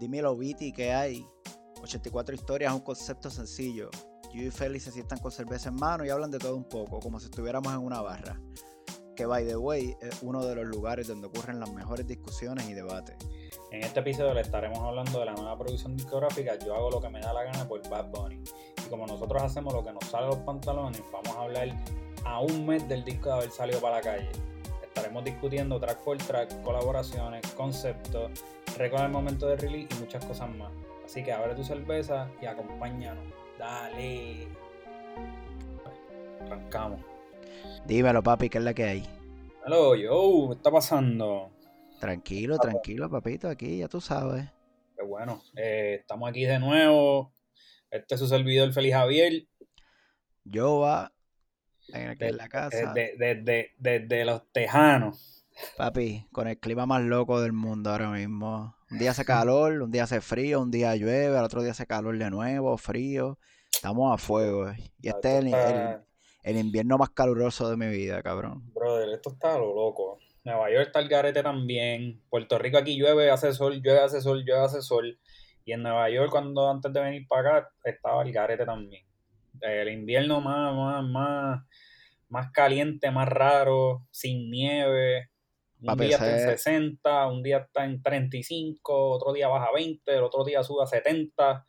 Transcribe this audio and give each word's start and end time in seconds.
Dímelo, 0.00 0.34
Viti, 0.34 0.72
que 0.72 0.94
hay 0.94 1.26
84 1.82 2.34
historias, 2.34 2.72
un 2.72 2.80
concepto 2.80 3.28
sencillo. 3.28 3.90
Yo 4.32 4.42
y 4.44 4.50
Félix 4.50 4.84
se 4.84 4.92
sientan 4.92 5.18
con 5.18 5.30
cerveza 5.30 5.68
en 5.68 5.74
mano 5.74 6.06
y 6.06 6.08
hablan 6.08 6.30
de 6.30 6.38
todo 6.38 6.56
un 6.56 6.64
poco, 6.64 7.00
como 7.00 7.20
si 7.20 7.26
estuviéramos 7.26 7.70
en 7.74 7.80
una 7.80 8.00
barra. 8.00 8.40
Que, 9.14 9.26
by 9.26 9.46
the 9.46 9.58
way, 9.58 9.94
es 10.00 10.22
uno 10.22 10.42
de 10.42 10.54
los 10.54 10.64
lugares 10.64 11.06
donde 11.06 11.26
ocurren 11.26 11.60
las 11.60 11.70
mejores 11.74 12.06
discusiones 12.06 12.66
y 12.70 12.72
debates. 12.72 13.14
En 13.72 13.82
este 13.84 14.00
episodio 14.00 14.32
le 14.32 14.40
estaremos 14.40 14.78
hablando 14.78 15.20
de 15.20 15.26
la 15.26 15.34
nueva 15.34 15.58
producción 15.58 15.94
discográfica 15.94 16.58
Yo 16.58 16.74
hago 16.74 16.90
lo 16.90 17.00
que 17.02 17.10
me 17.10 17.20
da 17.20 17.34
la 17.34 17.44
gana 17.44 17.68
por 17.68 17.86
Bad 17.90 18.10
Bunny. 18.10 18.42
Y 18.78 18.88
como 18.88 19.06
nosotros 19.06 19.42
hacemos 19.42 19.74
lo 19.74 19.84
que 19.84 19.92
nos 19.92 20.04
sale 20.04 20.24
a 20.24 20.28
los 20.28 20.38
pantalones, 20.38 21.02
vamos 21.12 21.36
a 21.36 21.42
hablar 21.42 21.68
a 22.24 22.40
un 22.40 22.64
mes 22.64 22.88
del 22.88 23.04
disco 23.04 23.28
de 23.28 23.34
haber 23.34 23.50
salido 23.50 23.80
para 23.82 23.96
la 23.96 24.00
calle. 24.00 24.30
Estaremos 24.82 25.24
discutiendo 25.24 25.78
track 25.78 25.98
por 26.04 26.16
track, 26.16 26.62
colaboraciones, 26.62 27.46
conceptos, 27.52 28.30
récord 28.80 29.02
el 29.04 29.10
momento 29.10 29.46
de 29.46 29.56
release 29.56 29.94
y 29.94 30.00
muchas 30.00 30.24
cosas 30.24 30.48
más. 30.56 30.72
Así 31.04 31.22
que 31.22 31.32
abre 31.32 31.54
tu 31.54 31.62
cerveza 31.62 32.30
y 32.40 32.46
acompáñanos. 32.46 33.26
Dale. 33.58 34.48
Arrancamos. 36.40 37.02
Dímelo, 37.84 38.22
papi, 38.22 38.48
¿qué 38.48 38.56
es 38.56 38.64
la 38.64 38.72
que 38.72 38.84
hay? 38.84 39.06
Hello, 39.66 39.94
yo, 39.94 40.48
¿qué 40.48 40.54
está 40.54 40.70
pasando? 40.70 41.50
Tranquilo, 42.00 42.56
tranquilo, 42.56 43.10
papito, 43.10 43.48
aquí 43.48 43.76
ya 43.76 43.88
tú 43.88 44.00
sabes. 44.00 44.48
Qué 44.96 45.04
bueno. 45.04 45.42
Eh, 45.56 45.98
estamos 46.00 46.30
aquí 46.30 46.46
de 46.46 46.58
nuevo. 46.58 47.34
Este 47.90 48.14
es 48.14 48.20
su 48.20 48.28
servidor 48.28 48.72
Feliz 48.72 48.94
Javier. 48.94 49.46
Yo 50.44 50.78
va 50.78 51.12
en, 51.88 52.16
en 52.18 52.36
la 52.38 52.48
casa. 52.48 52.94
Desde, 52.94 53.74
desde 53.76 54.24
los 54.24 54.50
tejanos. 54.52 55.39
Papi, 55.76 56.26
con 56.32 56.48
el 56.48 56.58
clima 56.58 56.86
más 56.86 57.02
loco 57.02 57.40
del 57.40 57.52
mundo 57.52 57.90
ahora 57.90 58.10
mismo. 58.10 58.76
Un 58.90 58.98
día 58.98 59.12
hace 59.12 59.24
calor, 59.24 59.82
un 59.82 59.90
día 59.90 60.04
hace 60.04 60.20
frío, 60.20 60.60
un 60.60 60.70
día 60.70 60.96
llueve, 60.96 61.36
al 61.36 61.44
otro 61.44 61.62
día 61.62 61.72
hace 61.72 61.86
calor 61.86 62.18
de 62.18 62.30
nuevo, 62.30 62.76
frío. 62.76 63.38
Estamos 63.72 64.12
a 64.12 64.18
fuego. 64.18 64.70
Y 65.00 65.08
este 65.08 65.38
es 65.38 65.44
el, 65.44 65.54
el, 65.54 66.00
el 66.42 66.56
invierno 66.56 66.98
más 66.98 67.10
caluroso 67.10 67.70
de 67.70 67.76
mi 67.76 67.88
vida, 67.88 68.22
cabrón. 68.22 68.72
Brother, 68.74 69.10
esto 69.10 69.30
está 69.30 69.54
a 69.54 69.58
lo 69.58 69.74
loco. 69.74 70.18
Nueva 70.44 70.70
York 70.70 70.86
está 70.86 71.00
el 71.00 71.08
garete 71.08 71.42
también. 71.42 72.22
Puerto 72.30 72.58
Rico 72.58 72.78
aquí 72.78 72.96
llueve, 72.98 73.30
hace 73.30 73.52
sol, 73.52 73.82
llueve, 73.82 74.00
hace 74.00 74.20
sol, 74.20 74.44
llueve, 74.44 74.64
hace 74.64 74.82
sol. 74.82 75.18
Y 75.64 75.72
en 75.72 75.82
Nueva 75.82 76.08
York, 76.10 76.30
cuando 76.30 76.70
antes 76.70 76.92
de 76.92 77.00
venir 77.00 77.28
para 77.28 77.58
acá, 77.58 77.70
estaba 77.84 78.22
el 78.22 78.32
garete 78.32 78.64
también. 78.64 79.04
El 79.60 79.90
invierno 79.90 80.40
más, 80.40 80.74
más, 80.74 81.04
más, 81.04 81.62
más 82.28 82.50
caliente, 82.52 83.10
más 83.10 83.28
raro, 83.28 84.06
sin 84.10 84.50
nieve. 84.50 85.30
Un 85.82 85.96
día 85.96 86.16
está 86.16 86.30
en 86.30 86.56
60, 86.56 87.26
un 87.28 87.42
día 87.42 87.58
está 87.58 87.84
en 87.84 88.02
35, 88.02 89.10
otro 89.10 89.32
día 89.32 89.48
baja 89.48 89.72
20, 89.72 90.14
el 90.14 90.22
otro 90.22 90.44
día 90.44 90.62
sube 90.62 90.82
a 90.82 90.86
70. 90.86 91.64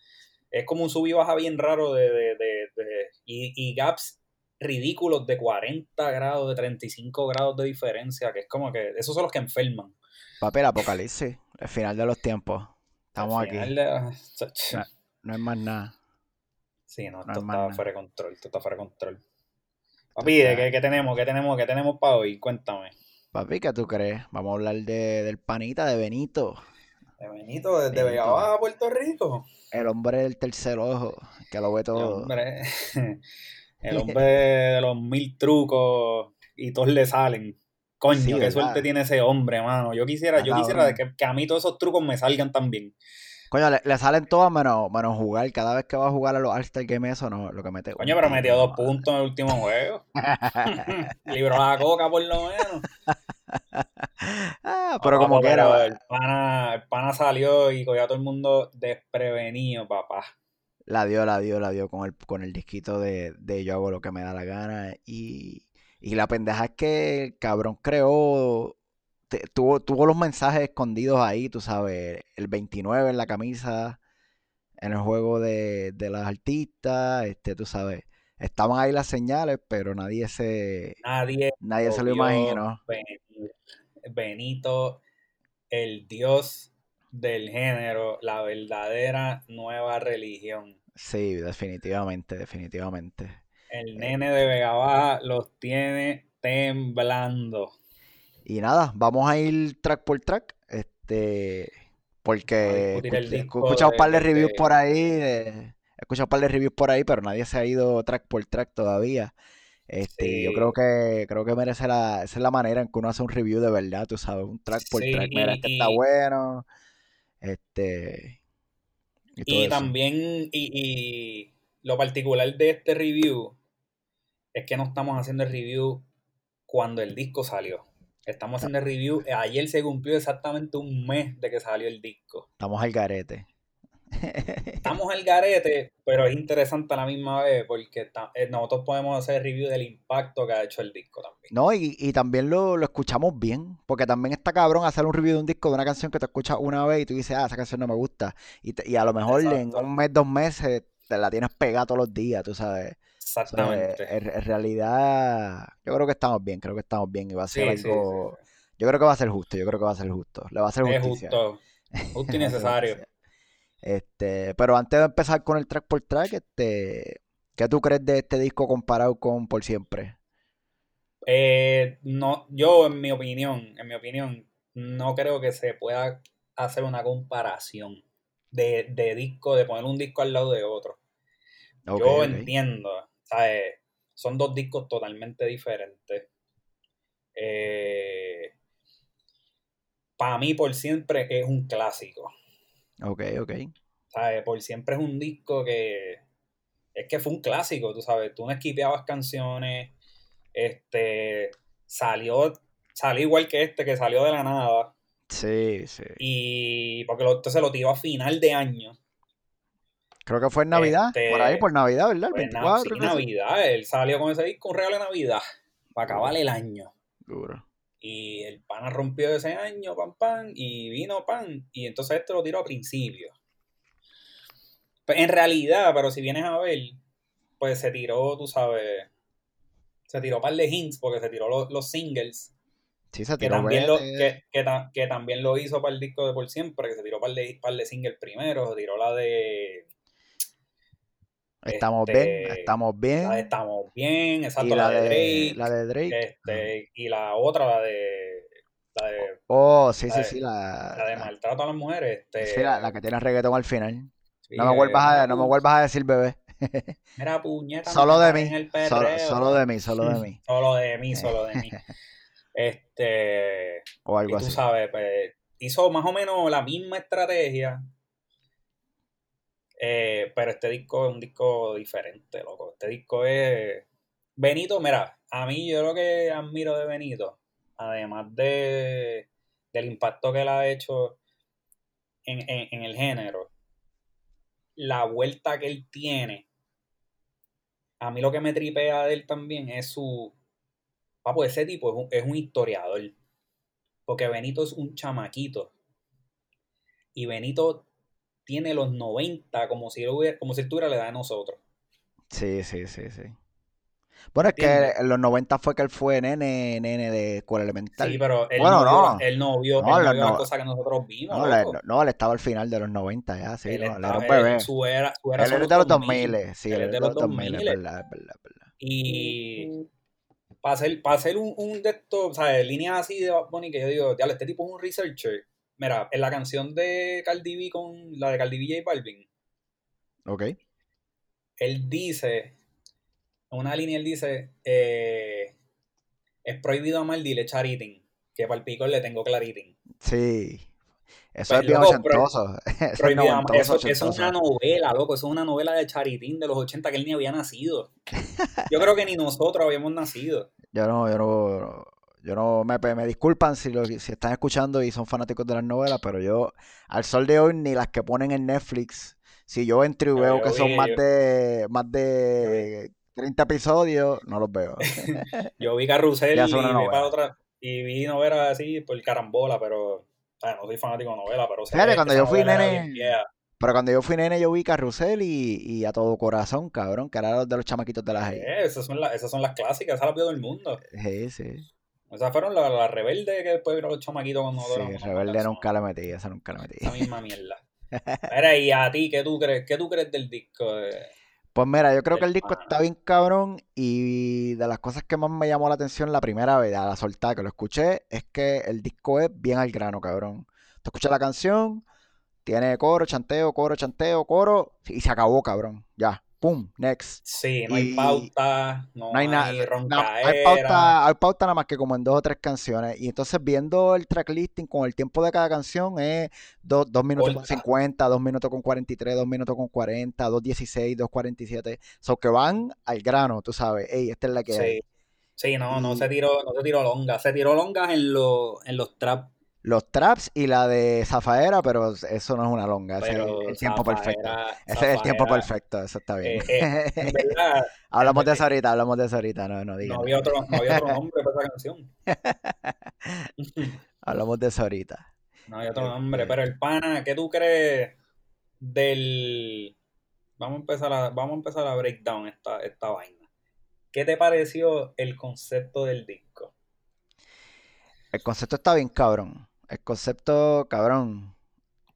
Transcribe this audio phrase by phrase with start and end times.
[0.50, 4.22] Es como un sub y baja bien raro de, de, de, de y, y gaps
[4.59, 9.23] ridículos de 40 grados, de 35 grados de diferencia, que es como que esos son
[9.23, 9.94] los que enferman.
[10.39, 12.67] Papel apocalipsis, el final de los tiempos.
[13.08, 13.58] Estamos aquí.
[15.23, 15.94] No, no, es más nada.
[16.84, 19.23] Sí, no, esto está fuera de control, esto está fuera de control.
[20.16, 21.16] Papi, ¿qué, ¿qué, tenemos?
[21.16, 21.56] ¿Qué tenemos?
[21.56, 22.39] ¿Qué tenemos para hoy?
[22.39, 22.89] Cuéntame.
[23.31, 24.23] Papi, ¿qué tú crees?
[24.31, 26.61] Vamos a hablar de, del panita de Benito.
[27.17, 29.45] De Benito, desde Vega Baja, Puerto Rico.
[29.71, 31.15] El hombre del tercer ojo,
[31.49, 32.17] que lo ve todo.
[32.17, 32.61] El hombre,
[33.80, 34.21] el hombre
[34.75, 37.58] de los mil trucos y todos le salen.
[37.97, 38.52] Coño, sí, qué ¿verdad?
[38.52, 39.93] suerte tiene ese hombre, mano.
[39.93, 42.93] Yo quisiera, yo quisiera que, que, a mí todos esos trucos me salgan también.
[43.52, 45.52] Coño, le, le salen todos menos, menos jugar.
[45.52, 47.92] Cada vez que va a jugar a los All-Star Game, eso no, lo que mete.
[47.92, 50.06] Coño, pero metió dos puntos en el último juego.
[51.26, 52.82] Libró la coca, por lo menos.
[54.64, 55.86] ah, pero como quiera.
[55.86, 60.23] El pana, el pana salió y cogió a todo el mundo desprevenido, papá.
[60.86, 63.92] La dio, la dio, la dio con el, con el disquito de, de Yo hago
[63.92, 64.94] lo que me da la gana.
[65.06, 65.68] Y,
[66.00, 68.78] y la pendeja es que el cabrón creó
[69.31, 74.02] te, tuvo, tuvo los mensajes escondidos ahí, tú sabes, el 29 en la camisa,
[74.75, 78.03] en el juego de, de las artistas, este, tú sabes,
[78.39, 82.81] estaban ahí las señales, pero nadie se, nadie, nadie se lo imaginó.
[84.11, 85.02] Benito,
[85.70, 86.73] el dios
[87.11, 90.77] del género, la verdadera nueva religión.
[90.93, 93.31] Sí, definitivamente, definitivamente.
[93.70, 97.71] El nene de Vega Baja los tiene temblando.
[98.43, 100.55] Y nada, vamos a ir track por track.
[100.67, 101.71] Este.
[102.23, 104.55] Porque he escuchado un par de reviews de...
[104.55, 104.95] por ahí.
[104.99, 108.45] He escuchado un par de reviews por ahí, pero nadie se ha ido track por
[108.45, 109.33] track todavía.
[109.87, 110.43] Este, sí.
[110.43, 113.23] yo creo que creo que merece la, esa es la manera en que uno hace
[113.23, 115.29] un review de verdad, tú sabes, un track por sí, track.
[115.29, 116.65] Mira, este está bueno.
[117.41, 118.41] Este.
[119.35, 123.55] Y, y también, y, y lo particular de este review
[124.53, 126.03] es que no estamos haciendo el review
[126.65, 127.85] cuando el disco salió.
[128.25, 129.24] Estamos haciendo el review.
[129.36, 132.50] Ayer se cumplió exactamente un mes de que salió el disco.
[132.51, 133.48] Estamos al garete.
[134.65, 139.42] Estamos al garete, pero es interesante a la misma vez porque eh, nosotros podemos hacer
[139.42, 141.50] review del impacto que ha hecho el disco también.
[141.51, 145.36] No, y, y también lo, lo, escuchamos bien, porque también está cabrón hacer un review
[145.36, 147.45] de un disco de una canción que te escuchas una vez y tú dices, ah,
[147.45, 148.36] esa canción no me gusta.
[148.62, 149.80] Y, te, y a lo mejor Exacto.
[149.80, 152.98] en un mes, dos meses, te la tienes pegada todos los días, tú sabes.
[153.39, 153.94] Exactamente.
[153.94, 157.33] O sea, en, en, realidad, yo creo que estamos bien, creo que estamos bien y
[157.33, 158.35] va a ser sí, algo...
[158.39, 158.51] Sí, sí,
[158.81, 160.44] yo creo que va a ser justo, yo creo que va a ser justo.
[160.50, 161.29] Le va a hacer justicia.
[161.29, 161.59] Es justo,
[162.13, 162.97] justo y necesario.
[163.79, 167.21] este, pero antes de empezar con el track por track, este,
[167.56, 170.17] ¿qué tú crees de este disco comparado con Por Siempre?
[171.27, 176.19] Eh, no, yo en mi opinión, en mi opinión, no creo que se pueda
[176.56, 178.03] hacer una comparación
[178.50, 180.97] de, de disco, de poner un disco al lado de otro.
[181.85, 182.33] Okay, yo okay.
[182.33, 182.89] entiendo,
[183.31, 183.75] ¿sabes?
[184.13, 186.28] Son dos discos totalmente diferentes.
[187.33, 188.54] Eh,
[190.18, 192.31] para mí, por siempre es un clásico.
[193.01, 193.54] Ok, ok.
[194.07, 194.44] ¿Sabes?
[194.44, 196.19] Por siempre es un disco que.
[196.94, 198.36] Es que fue un clásico, tú sabes.
[198.36, 199.94] Tú no esquipeabas canciones.
[200.54, 201.51] Este.
[201.86, 202.54] Salió.
[202.94, 204.94] Salió igual que este, que salió de la nada.
[205.30, 206.04] Sí, sí.
[206.19, 209.00] Y porque lo, entonces lo tiró a final de año.
[210.25, 212.29] Creo que fue en Navidad, por ahí, por Navidad, ¿verdad?
[212.29, 212.95] El 24.
[212.95, 215.41] Sí, Navidad, él salió con ese disco un regalo de Navidad,
[215.94, 216.94] para acabar el año.
[217.19, 217.65] Duro.
[218.00, 222.44] Y el pana rompió ese año, pam, pam, y vino pan, y entonces este lo
[222.44, 223.31] tiró a principio.
[225.06, 226.79] Pues, en realidad, pero si vienes a ver,
[227.57, 229.07] pues se tiró, tú sabes,
[230.07, 232.56] se tiró par de hints, porque se tiró los, singles.
[233.12, 236.50] Sí, se tiró que también, lo, que, también lo hizo para el disco de por
[236.50, 239.60] siempre, que se tiró par de, par de singles primero, se tiró la de
[241.63, 243.29] Estamos bien, este, estamos bien.
[243.29, 245.53] La de Estamos bien, exacto, la, de, Drake.
[245.55, 246.19] La de Drake.
[246.19, 248.47] Este, y la otra, la de.
[248.95, 249.17] La de
[249.47, 250.39] oh, sí, sí, sí.
[250.39, 252.19] La, la de maltrato a las mujeres.
[252.19, 254.09] Este, sí, la, que tiene reggaetón al final.
[254.49, 256.35] no, me vuelvas a, no me vuelvas a decir bebé.
[257.17, 257.91] Mira, puñeta.
[257.91, 258.49] Solo de mí.
[258.89, 260.41] Solo, de mí, solo de mí.
[260.45, 261.69] solo de mí, solo de mí.
[262.55, 263.83] Este.
[264.03, 267.81] O algo y tú sabes, pues, hizo más o menos la misma estrategia
[269.83, 272.74] eh, pero este disco es un disco diferente, loco.
[272.74, 273.83] Este disco es.
[274.36, 277.39] Benito, mira, a mí yo lo que admiro de Benito,
[277.78, 279.28] además de,
[279.74, 281.18] del impacto que él ha hecho
[282.25, 283.50] en, el género,
[284.75, 286.48] la vuelta que él tiene.
[288.00, 290.31] A mí lo que me tripea de él también es su.
[291.24, 293.01] Papo, ese tipo es un, es un historiador.
[294.06, 295.74] Porque Benito es un chamaquito.
[297.16, 297.90] Y Benito
[298.43, 301.59] tiene los 90 como si, hubiera, como si tuviera la edad de nosotros.
[302.29, 303.23] Sí, sí, sí, sí.
[304.33, 308.09] Bueno, es que en los 90 fue que él fue nene, nene de escuela elemental.
[308.09, 311.38] Sí, pero él, no, vio, él no vio, no, él no que nosotros vimos.
[311.83, 313.69] No, él, estaba al final de los 90 ya, sí.
[313.69, 314.59] Él, no, estaba, era un bebé.
[314.59, 317.55] Su era, su era él es de los 2000, sí, él es de los 2000,
[317.55, 318.67] es verdad, es verdad, verdad.
[318.79, 319.89] Y
[320.61, 323.81] para hacer, para hacer un, un de estos, o sea, líneas así de Bonnie que
[323.81, 325.45] yo digo, ya, este tipo es un researcher
[325.81, 329.28] Mira, en la canción de Cardi B con la de Cardi B J Balvin.
[330.28, 330.44] Ok.
[331.57, 332.54] Él dice,
[333.50, 335.56] en una línea él dice, eh,
[336.44, 338.06] es prohibido amar, dile charitin,
[338.36, 339.75] que para el pico le tengo claritin.
[340.00, 340.60] Sí.
[341.33, 342.60] Eso pues, es bien ochentoso.
[343.56, 345.16] Eso, eso, eso, es una novela, loco.
[345.16, 347.92] Eso es una novela de Charitín de los 80 que él ni había nacido.
[348.69, 350.51] Yo creo que ni nosotros habíamos nacido.
[350.74, 351.86] Yo no, yo no.
[352.23, 355.63] Yo no me, me disculpan si, lo, si están escuchando y son fanáticos de las
[355.63, 356.53] novelas, pero yo
[356.88, 360.41] al sol de hoy ni las que ponen en Netflix, si yo entro y veo
[360.41, 364.77] que son más de más de 30 episodios, no los veo.
[365.59, 366.51] yo vi Carrusel y, vi
[366.91, 370.06] para otra, y vi novelas así por carambola, pero
[370.44, 372.94] no soy fanático de novelas, pero Fíjate, cuando yo fui nene,
[373.57, 377.19] pero cuando yo fui nene, yo vi Carrusel y, y a todo corazón, cabrón, que
[377.19, 380.15] era de los chamaquitos de la eh, esas, son esas son las clásicas, esas las
[380.15, 380.79] vio todo el mundo.
[380.94, 381.57] Sí, sí.
[382.13, 385.71] O sea, fueron las la rebeldes que después vino los chamaquitos cuando Sí, rebelde nunca
[385.71, 386.75] la metí, esa nunca la metí.
[386.81, 387.55] Esa misma mierda.
[387.89, 389.65] Mira, y a ti, ¿qué tú crees?
[389.65, 390.65] ¿Qué tú crees del disco?
[391.53, 395.15] Pues mira, yo creo que el disco está bien cabrón y de las cosas que
[395.15, 398.25] más me llamó la atención la primera vez, a la soltada que lo escuché, es
[398.25, 400.45] que el disco es bien al grano, cabrón.
[400.81, 401.85] Tú escuchas la canción,
[402.43, 405.85] tiene coro, chanteo, coro, chanteo, coro y se acabó, cabrón.
[405.95, 407.21] Ya pum, next.
[407.23, 409.53] Sí, no hay pauta, no, hay, nada.
[409.88, 412.99] No, hay, pauta, hay pauta nada más que como en dos o tres canciones.
[412.99, 416.31] Y entonces viendo el tracklisting con el tiempo de cada canción es
[416.63, 421.80] 2 minutos con 50, 2 minutos con 43, 2 minutos con 40, 2.16, 2.47.
[421.99, 423.87] Son que van al grano, tú sabes.
[423.94, 424.59] Ey, esta es la que sí.
[424.59, 424.80] hay.
[425.35, 427.19] Sí, no, no se tiró, no se tiró longa.
[427.19, 429.30] Se tiró longas en, los en los traps
[429.63, 433.57] los traps y la de Zafaera, pero eso no es una longa, ese es el
[433.57, 434.30] tiempo perfecto.
[434.65, 436.41] Ese es el tiempo perfecto, eso está bien.
[436.47, 437.13] Eh, eh,
[437.91, 440.77] hablamos de eso ahorita, hablamos de eso ahorita, no, no No había otro, no había
[440.77, 441.91] otro nombre para esa canción.
[444.01, 445.13] hablamos de eso ahorita.
[445.47, 447.95] No había otro nombre, pero el pana, ¿qué tú crees
[448.59, 449.77] del...
[450.37, 453.30] Vamos a empezar a, vamos a empezar a breakdown esta, esta vaina.
[453.91, 456.56] ¿Qué te pareció el concepto del disco?
[458.11, 461.33] El concepto está bien cabrón el concepto, cabrón.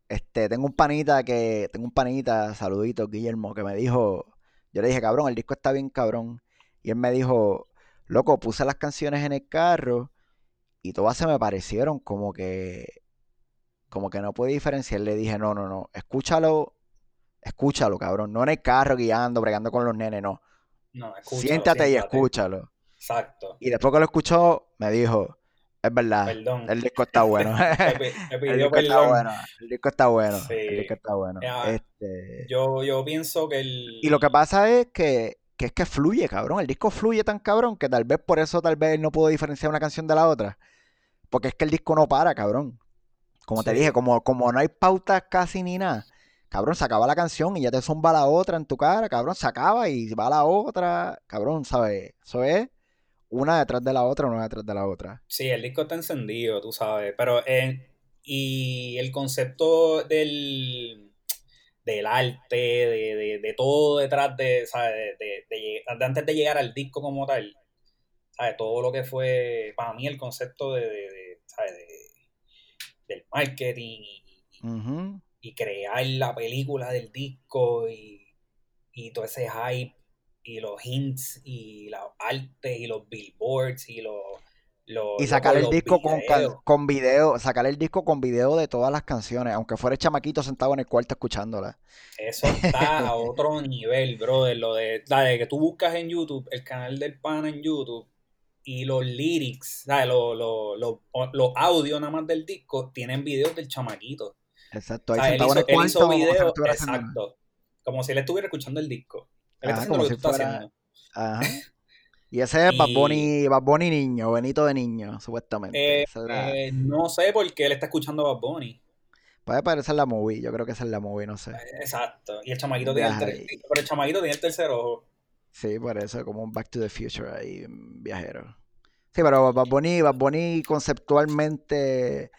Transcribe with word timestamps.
Este, 0.07 0.47
tengo 0.47 0.65
un 0.65 0.73
panita 0.73 1.23
que, 1.23 1.69
tengo 1.73 1.85
un 1.85 1.91
panita, 1.91 2.55
saludito, 2.55 3.07
Guillermo, 3.09 3.53
que 3.53 3.63
me 3.63 3.75
dijo, 3.75 4.25
yo 4.71 4.81
le 4.81 4.87
dije, 4.87 5.01
cabrón, 5.01 5.27
el 5.27 5.35
disco 5.35 5.55
está 5.55 5.73
bien 5.73 5.89
cabrón. 5.89 6.41
Y 6.81 6.91
él 6.91 6.95
me 6.95 7.11
dijo, 7.11 7.67
loco, 8.05 8.39
puse 8.39 8.63
las 8.63 8.75
canciones 8.75 9.25
en 9.25 9.33
el 9.33 9.47
carro 9.49 10.11
y 10.81 10.93
todas 10.93 11.17
se 11.17 11.27
me 11.27 11.37
parecieron 11.37 11.99
como 11.99 12.31
que, 12.31 13.01
como 13.89 14.09
que 14.09 14.21
no 14.21 14.33
puede 14.33 14.53
diferenciar. 14.53 15.01
Le 15.01 15.15
dije, 15.15 15.37
no, 15.37 15.53
no, 15.53 15.67
no, 15.67 15.89
escúchalo, 15.93 16.77
escúchalo, 17.41 17.97
cabrón. 17.97 18.31
No 18.31 18.43
en 18.43 18.49
el 18.49 18.61
carro 18.61 18.95
guiando, 18.95 19.41
bregando 19.41 19.69
con 19.69 19.83
los 19.83 19.95
nenes, 19.95 20.21
no. 20.21 20.41
No, 20.93 21.13
siéntate, 21.23 21.89
y 21.89 21.97
escúchalo. 21.97 22.71
Exacto. 22.95 23.57
Y 23.59 23.69
después 23.69 23.91
que 23.91 23.99
lo 23.99 24.05
escuchó, 24.05 24.73
me 24.77 24.91
dijo, 24.91 25.37
es 25.85 25.93
verdad. 25.93 26.29
El 26.69 26.81
disco 26.81 27.03
está 27.03 27.23
bueno. 27.23 27.55
el 27.57 28.57
disco 28.57 28.77
está 28.77 29.07
bueno. 29.07 29.31
El 29.59 29.69
disco 29.69 29.89
está 29.89 30.07
bueno. 30.07 30.37
El 30.49 30.77
disco 30.77 30.93
está 30.93 31.15
bueno. 31.15 31.39
Este... 31.67 32.45
Yo, 32.49 32.83
yo 32.83 33.03
pienso 33.05 33.47
que 33.49 33.59
el. 33.59 33.99
Y 34.01 34.09
lo 34.09 34.19
que 34.19 34.29
pasa 34.29 34.69
es 34.69 34.87
que, 34.93 35.37
que 35.57 35.67
es 35.67 35.71
que 35.71 35.85
fluye, 35.85 36.27
cabrón. 36.27 36.59
El 36.59 36.67
disco 36.67 36.89
fluye 36.89 37.23
tan 37.23 37.39
cabrón 37.39 37.77
que 37.77 37.89
tal 37.89 38.03
vez 38.03 38.19
por 38.19 38.39
eso 38.39 38.61
tal 38.61 38.75
vez 38.75 38.99
no 38.99 39.11
pudo 39.11 39.27
diferenciar 39.27 39.69
una 39.69 39.79
canción 39.79 40.07
de 40.07 40.15
la 40.15 40.27
otra. 40.27 40.57
Porque 41.29 41.49
es 41.49 41.55
que 41.55 41.65
el 41.65 41.71
disco 41.71 41.95
no 41.95 42.07
para, 42.07 42.33
cabrón. 42.35 42.79
Como 43.45 43.63
te 43.63 43.73
dije, 43.73 43.91
como, 43.91 44.21
como 44.23 44.51
no 44.51 44.59
hay 44.59 44.67
pautas 44.67 45.23
casi 45.29 45.61
ni 45.61 45.77
nada, 45.77 46.05
cabrón, 46.49 46.75
se 46.75 46.83
acaba 46.83 47.05
la 47.05 47.15
canción 47.15 47.55
y 47.57 47.61
ya 47.61 47.69
te 47.71 47.81
zumba 47.81 48.11
la 48.11 48.25
otra 48.25 48.57
en 48.57 48.65
tu 48.65 48.75
cara, 48.75 49.07
cabrón, 49.07 49.35
se 49.35 49.45
acaba 49.45 49.87
y 49.87 50.11
va 50.15 50.29
la 50.31 50.45
otra, 50.45 51.19
cabrón, 51.27 51.63
¿sabes? 51.63 52.13
Eso 52.23 52.43
es 52.43 52.69
una 53.35 53.59
detrás 53.59 53.83
de 53.83 53.93
la 53.93 54.03
otra, 54.03 54.27
una 54.27 54.43
detrás 54.43 54.65
de 54.65 54.73
la 54.73 54.87
otra. 54.87 55.21
Sí, 55.27 55.49
el 55.49 55.61
disco 55.61 55.83
está 55.83 55.95
encendido, 55.95 56.61
tú 56.61 56.71
sabes, 56.71 57.13
pero 57.17 57.45
eh, 57.45 57.89
y 58.23 58.97
el 58.97 59.11
concepto 59.11 60.03
del, 60.03 61.11
del 61.83 62.05
arte, 62.05 62.55
de, 62.55 63.53
todo 63.55 63.99
detrás 63.99 64.35
de, 64.37 64.65
¿sabes? 64.65 65.17
De, 65.19 65.83
antes 65.87 66.25
de 66.25 66.33
llegar 66.33 66.57
al 66.57 66.73
disco 66.73 67.01
como 67.01 67.25
tal, 67.25 67.55
¿sabes? 68.31 68.57
Todo 68.57 68.81
lo 68.81 68.91
que 68.91 69.03
fue, 69.03 69.73
para 69.75 69.93
mí, 69.93 70.07
el 70.07 70.17
concepto 70.17 70.73
de, 70.73 71.39
¿sabes? 71.45 71.73
del 73.07 73.23
marketing 73.31 74.01
y, 75.41 75.53
crear 75.55 76.03
la 76.07 76.33
película 76.33 76.91
del 76.91 77.11
disco 77.11 77.87
y, 77.87 78.25
y 78.91 79.11
todo 79.11 79.25
ese 79.25 79.47
hype 79.47 79.95
y 80.45 80.59
los 80.59 80.85
hints 80.85 81.41
y 81.43 81.89
la 81.89 82.01
arte 82.19 82.77
y 82.77 82.87
los 82.87 83.09
billboards 83.09 83.89
y 83.89 84.01
los 84.01 84.21
y 85.17 85.25
sacar 85.25 85.57
el 85.57 85.67
disco 85.71 85.99
con, 85.99 86.21
con 86.63 86.85
video, 86.85 87.39
sacar 87.39 87.65
el 87.65 87.77
disco 87.77 88.05
con 88.05 88.21
video 88.21 88.55
de 88.55 88.67
todas 88.67 88.91
las 88.91 89.01
canciones, 89.01 89.55
aunque 89.55 89.77
fuera 89.77 89.95
el 89.95 89.97
chamaquito 89.97 90.43
sentado 90.43 90.73
en 90.73 90.79
el 90.81 90.85
cuarto 90.85 91.15
escuchándola. 91.15 91.79
Eso 92.19 92.45
está 92.45 92.99
a 92.99 93.15
otro 93.15 93.61
nivel, 93.63 94.17
brother. 94.17 94.57
Lo 94.57 94.75
de, 94.75 95.03
la 95.07 95.21
de 95.21 95.39
que 95.39 95.47
tú 95.47 95.59
buscas 95.59 95.95
en 95.95 96.09
YouTube, 96.09 96.47
el 96.51 96.63
canal 96.63 96.99
del 96.99 97.19
pan 97.19 97.47
en 97.47 97.63
YouTube, 97.63 98.07
y 98.63 98.85
los 98.85 99.03
lyrics, 99.03 99.85
Los, 100.05 100.37
los, 100.37 101.51
audios 101.55 101.99
nada 101.99 102.11
más 102.11 102.27
del 102.27 102.45
disco, 102.45 102.91
tienen 102.93 103.23
videos 103.23 103.55
del 103.55 103.67
chamaquito. 103.67 104.35
Exacto, 104.71 105.13
ahí 105.13 105.31
sentado 105.31 105.51
en 105.53 105.57
el 105.57 105.65
cuarto. 105.65 106.09
video, 106.09 106.53
exacto. 106.67 107.37
Como 107.83 108.03
si 108.03 108.11
él 108.11 108.19
estuviera 108.19 108.47
escuchando 108.47 108.79
el 108.79 108.87
disco. 108.87 109.29
Lo 109.65 110.07
que 110.07 110.27
haciendo. 110.27 110.71
Ajá. 111.13 111.41
Y 112.35 112.41
ese 112.41 112.67
es 112.67 112.77
Bad 112.77 113.61
Bunny, 113.61 113.89
niño, 113.89 114.31
Benito 114.33 114.65
de 114.65 114.73
niño, 114.73 115.19
supuestamente. 115.21 116.01
Eh, 116.01 116.05
eh, 116.29 116.71
no 116.73 117.07
sé 117.07 117.31
por 117.31 117.53
qué 117.53 117.67
él 117.67 117.71
está 117.71 117.85
escuchando 117.85 118.27
a 118.27 118.33
Bad 118.33 118.41
Bunny. 118.41 118.81
Puede 119.45 119.63
parecer 119.63 119.95
la 119.95 120.05
movie, 120.05 120.41
yo 120.41 120.51
creo 120.51 120.65
que 120.65 120.73
esa 120.73 120.83
es 120.83 120.89
la 120.89 120.99
movie, 120.99 121.27
no 121.27 121.37
sé. 121.37 121.51
Exacto. 121.79 122.41
Y 122.43 122.51
el 122.51 122.57
chamaquito 122.57 122.93
tiene 122.93 123.09
el, 123.09 123.47
pero 123.69 123.81
el 123.81 123.87
chamaquito 123.87 124.19
tiene 124.19 124.33
el 124.33 124.41
tercer 124.41 124.69
ojo. 124.69 125.05
Sí, 125.51 125.79
por 125.79 125.97
eso, 125.97 126.25
como 126.25 126.43
un 126.43 126.51
Back 126.51 126.69
to 126.71 126.81
the 126.81 126.89
Future 126.89 127.29
ahí, 127.29 127.65
viajero. 127.69 128.57
Sí, 129.13 129.21
pero 129.21 129.53
Bad 129.53 129.67
Bunny, 129.67 130.01
Bad 130.01 130.15
Bunny 130.15 130.61
conceptualmente. 130.63 132.31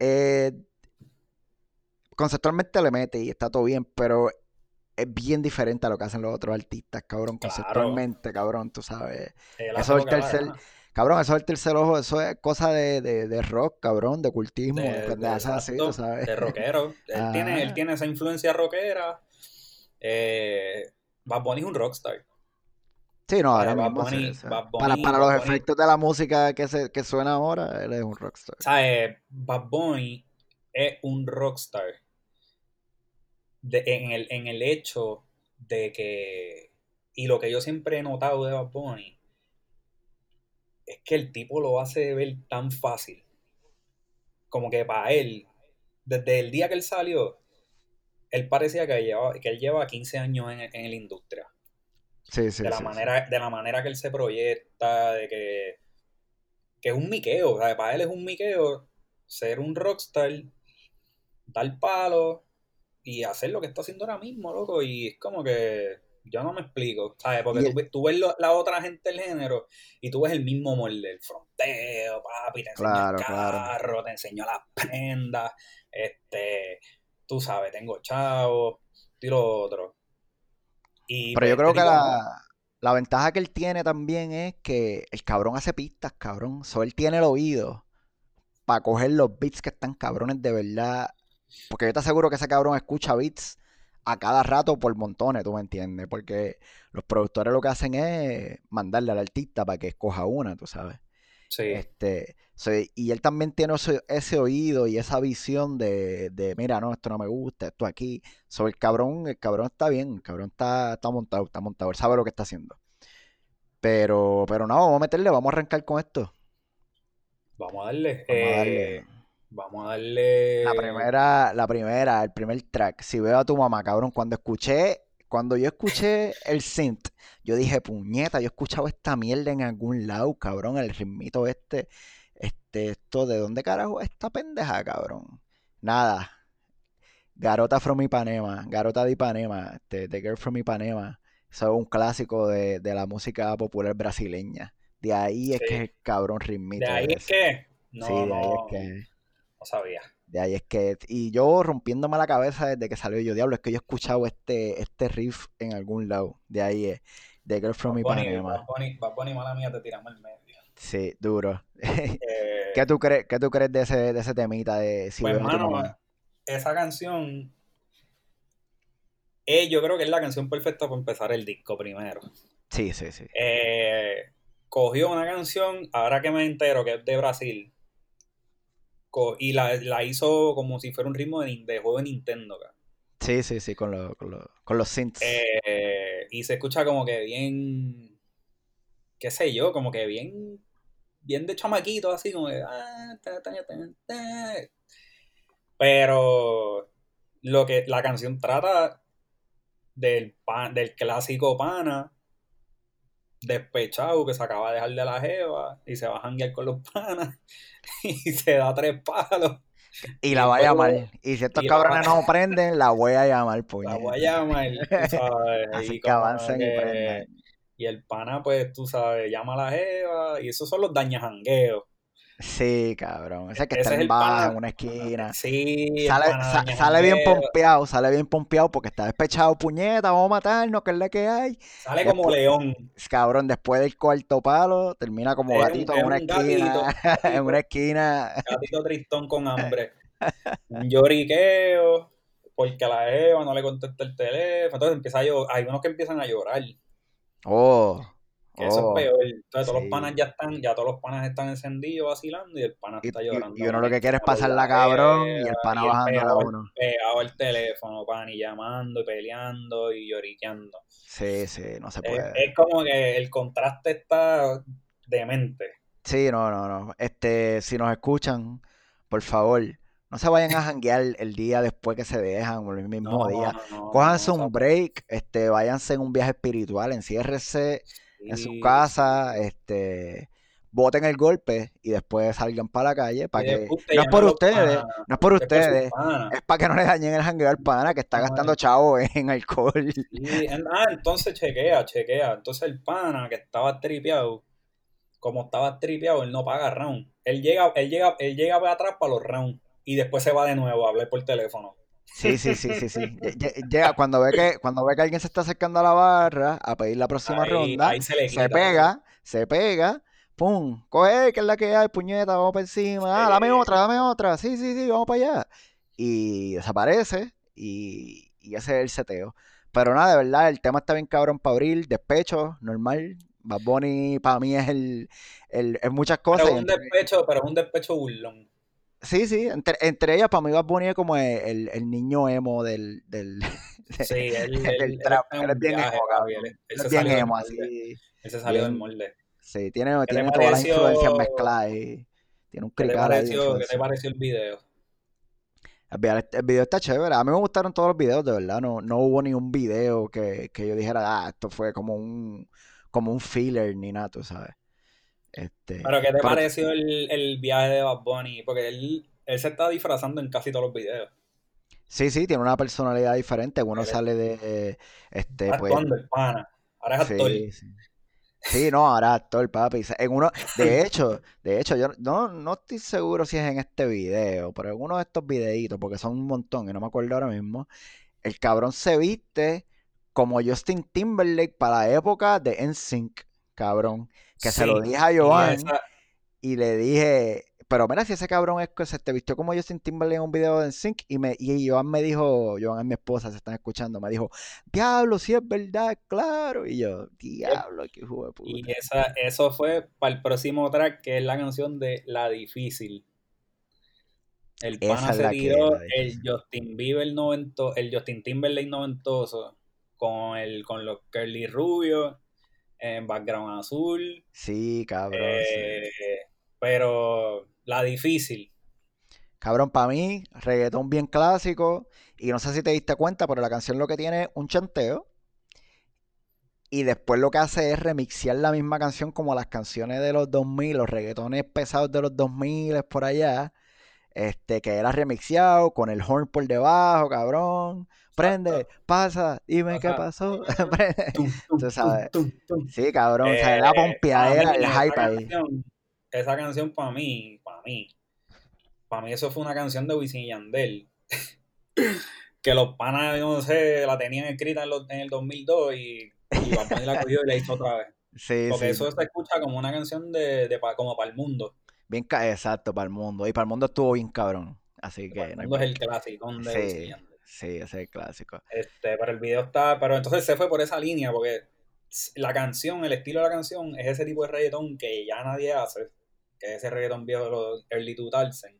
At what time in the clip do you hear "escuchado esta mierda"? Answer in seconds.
128.46-129.52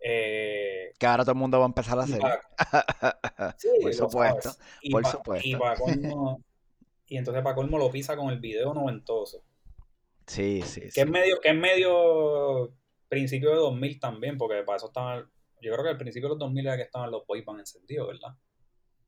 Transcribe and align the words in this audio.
Eh, 0.00 0.92
que 0.98 1.06
ahora 1.06 1.22
todo 1.22 1.32
el 1.32 1.38
mundo 1.38 1.60
va 1.60 1.66
a 1.66 1.68
empezar 1.68 1.96
a 1.96 2.02
hacer. 2.02 2.20
sí, 3.56 3.68
por 3.82 3.94
supuesto. 3.94 4.50
Y 4.82 4.90
por 4.90 5.06
supuesto. 5.06 5.48
Y, 5.48 5.54
colmo, 5.78 6.42
y 7.06 7.18
entonces 7.18 7.40
para 7.44 7.54
colmo 7.54 7.78
lo 7.78 7.88
pisa 7.88 8.16
con 8.16 8.30
el 8.30 8.40
video 8.40 8.74
noventoso. 8.74 9.44
Sí, 10.30 10.62
sí. 10.62 10.82
Que 10.82 10.90
sí. 10.90 11.00
es 11.00 11.10
medio, 11.10 11.40
que 11.40 11.48
es 11.48 11.56
medio 11.56 12.72
principio 13.08 13.50
de 13.50 13.56
2000 13.56 13.98
también, 13.98 14.38
porque 14.38 14.62
para 14.62 14.76
eso 14.76 14.86
estaba 14.86 15.28
yo 15.60 15.72
creo 15.72 15.82
que 15.82 15.90
al 15.90 15.98
principio 15.98 16.28
de 16.28 16.34
los 16.34 16.38
2000 16.38 16.66
era 16.66 16.76
que 16.76 16.82
estaban 16.84 17.10
los 17.10 17.26
boy 17.26 17.42
bands 17.42 17.60
encendidos, 17.74 18.08
¿verdad? 18.08 18.36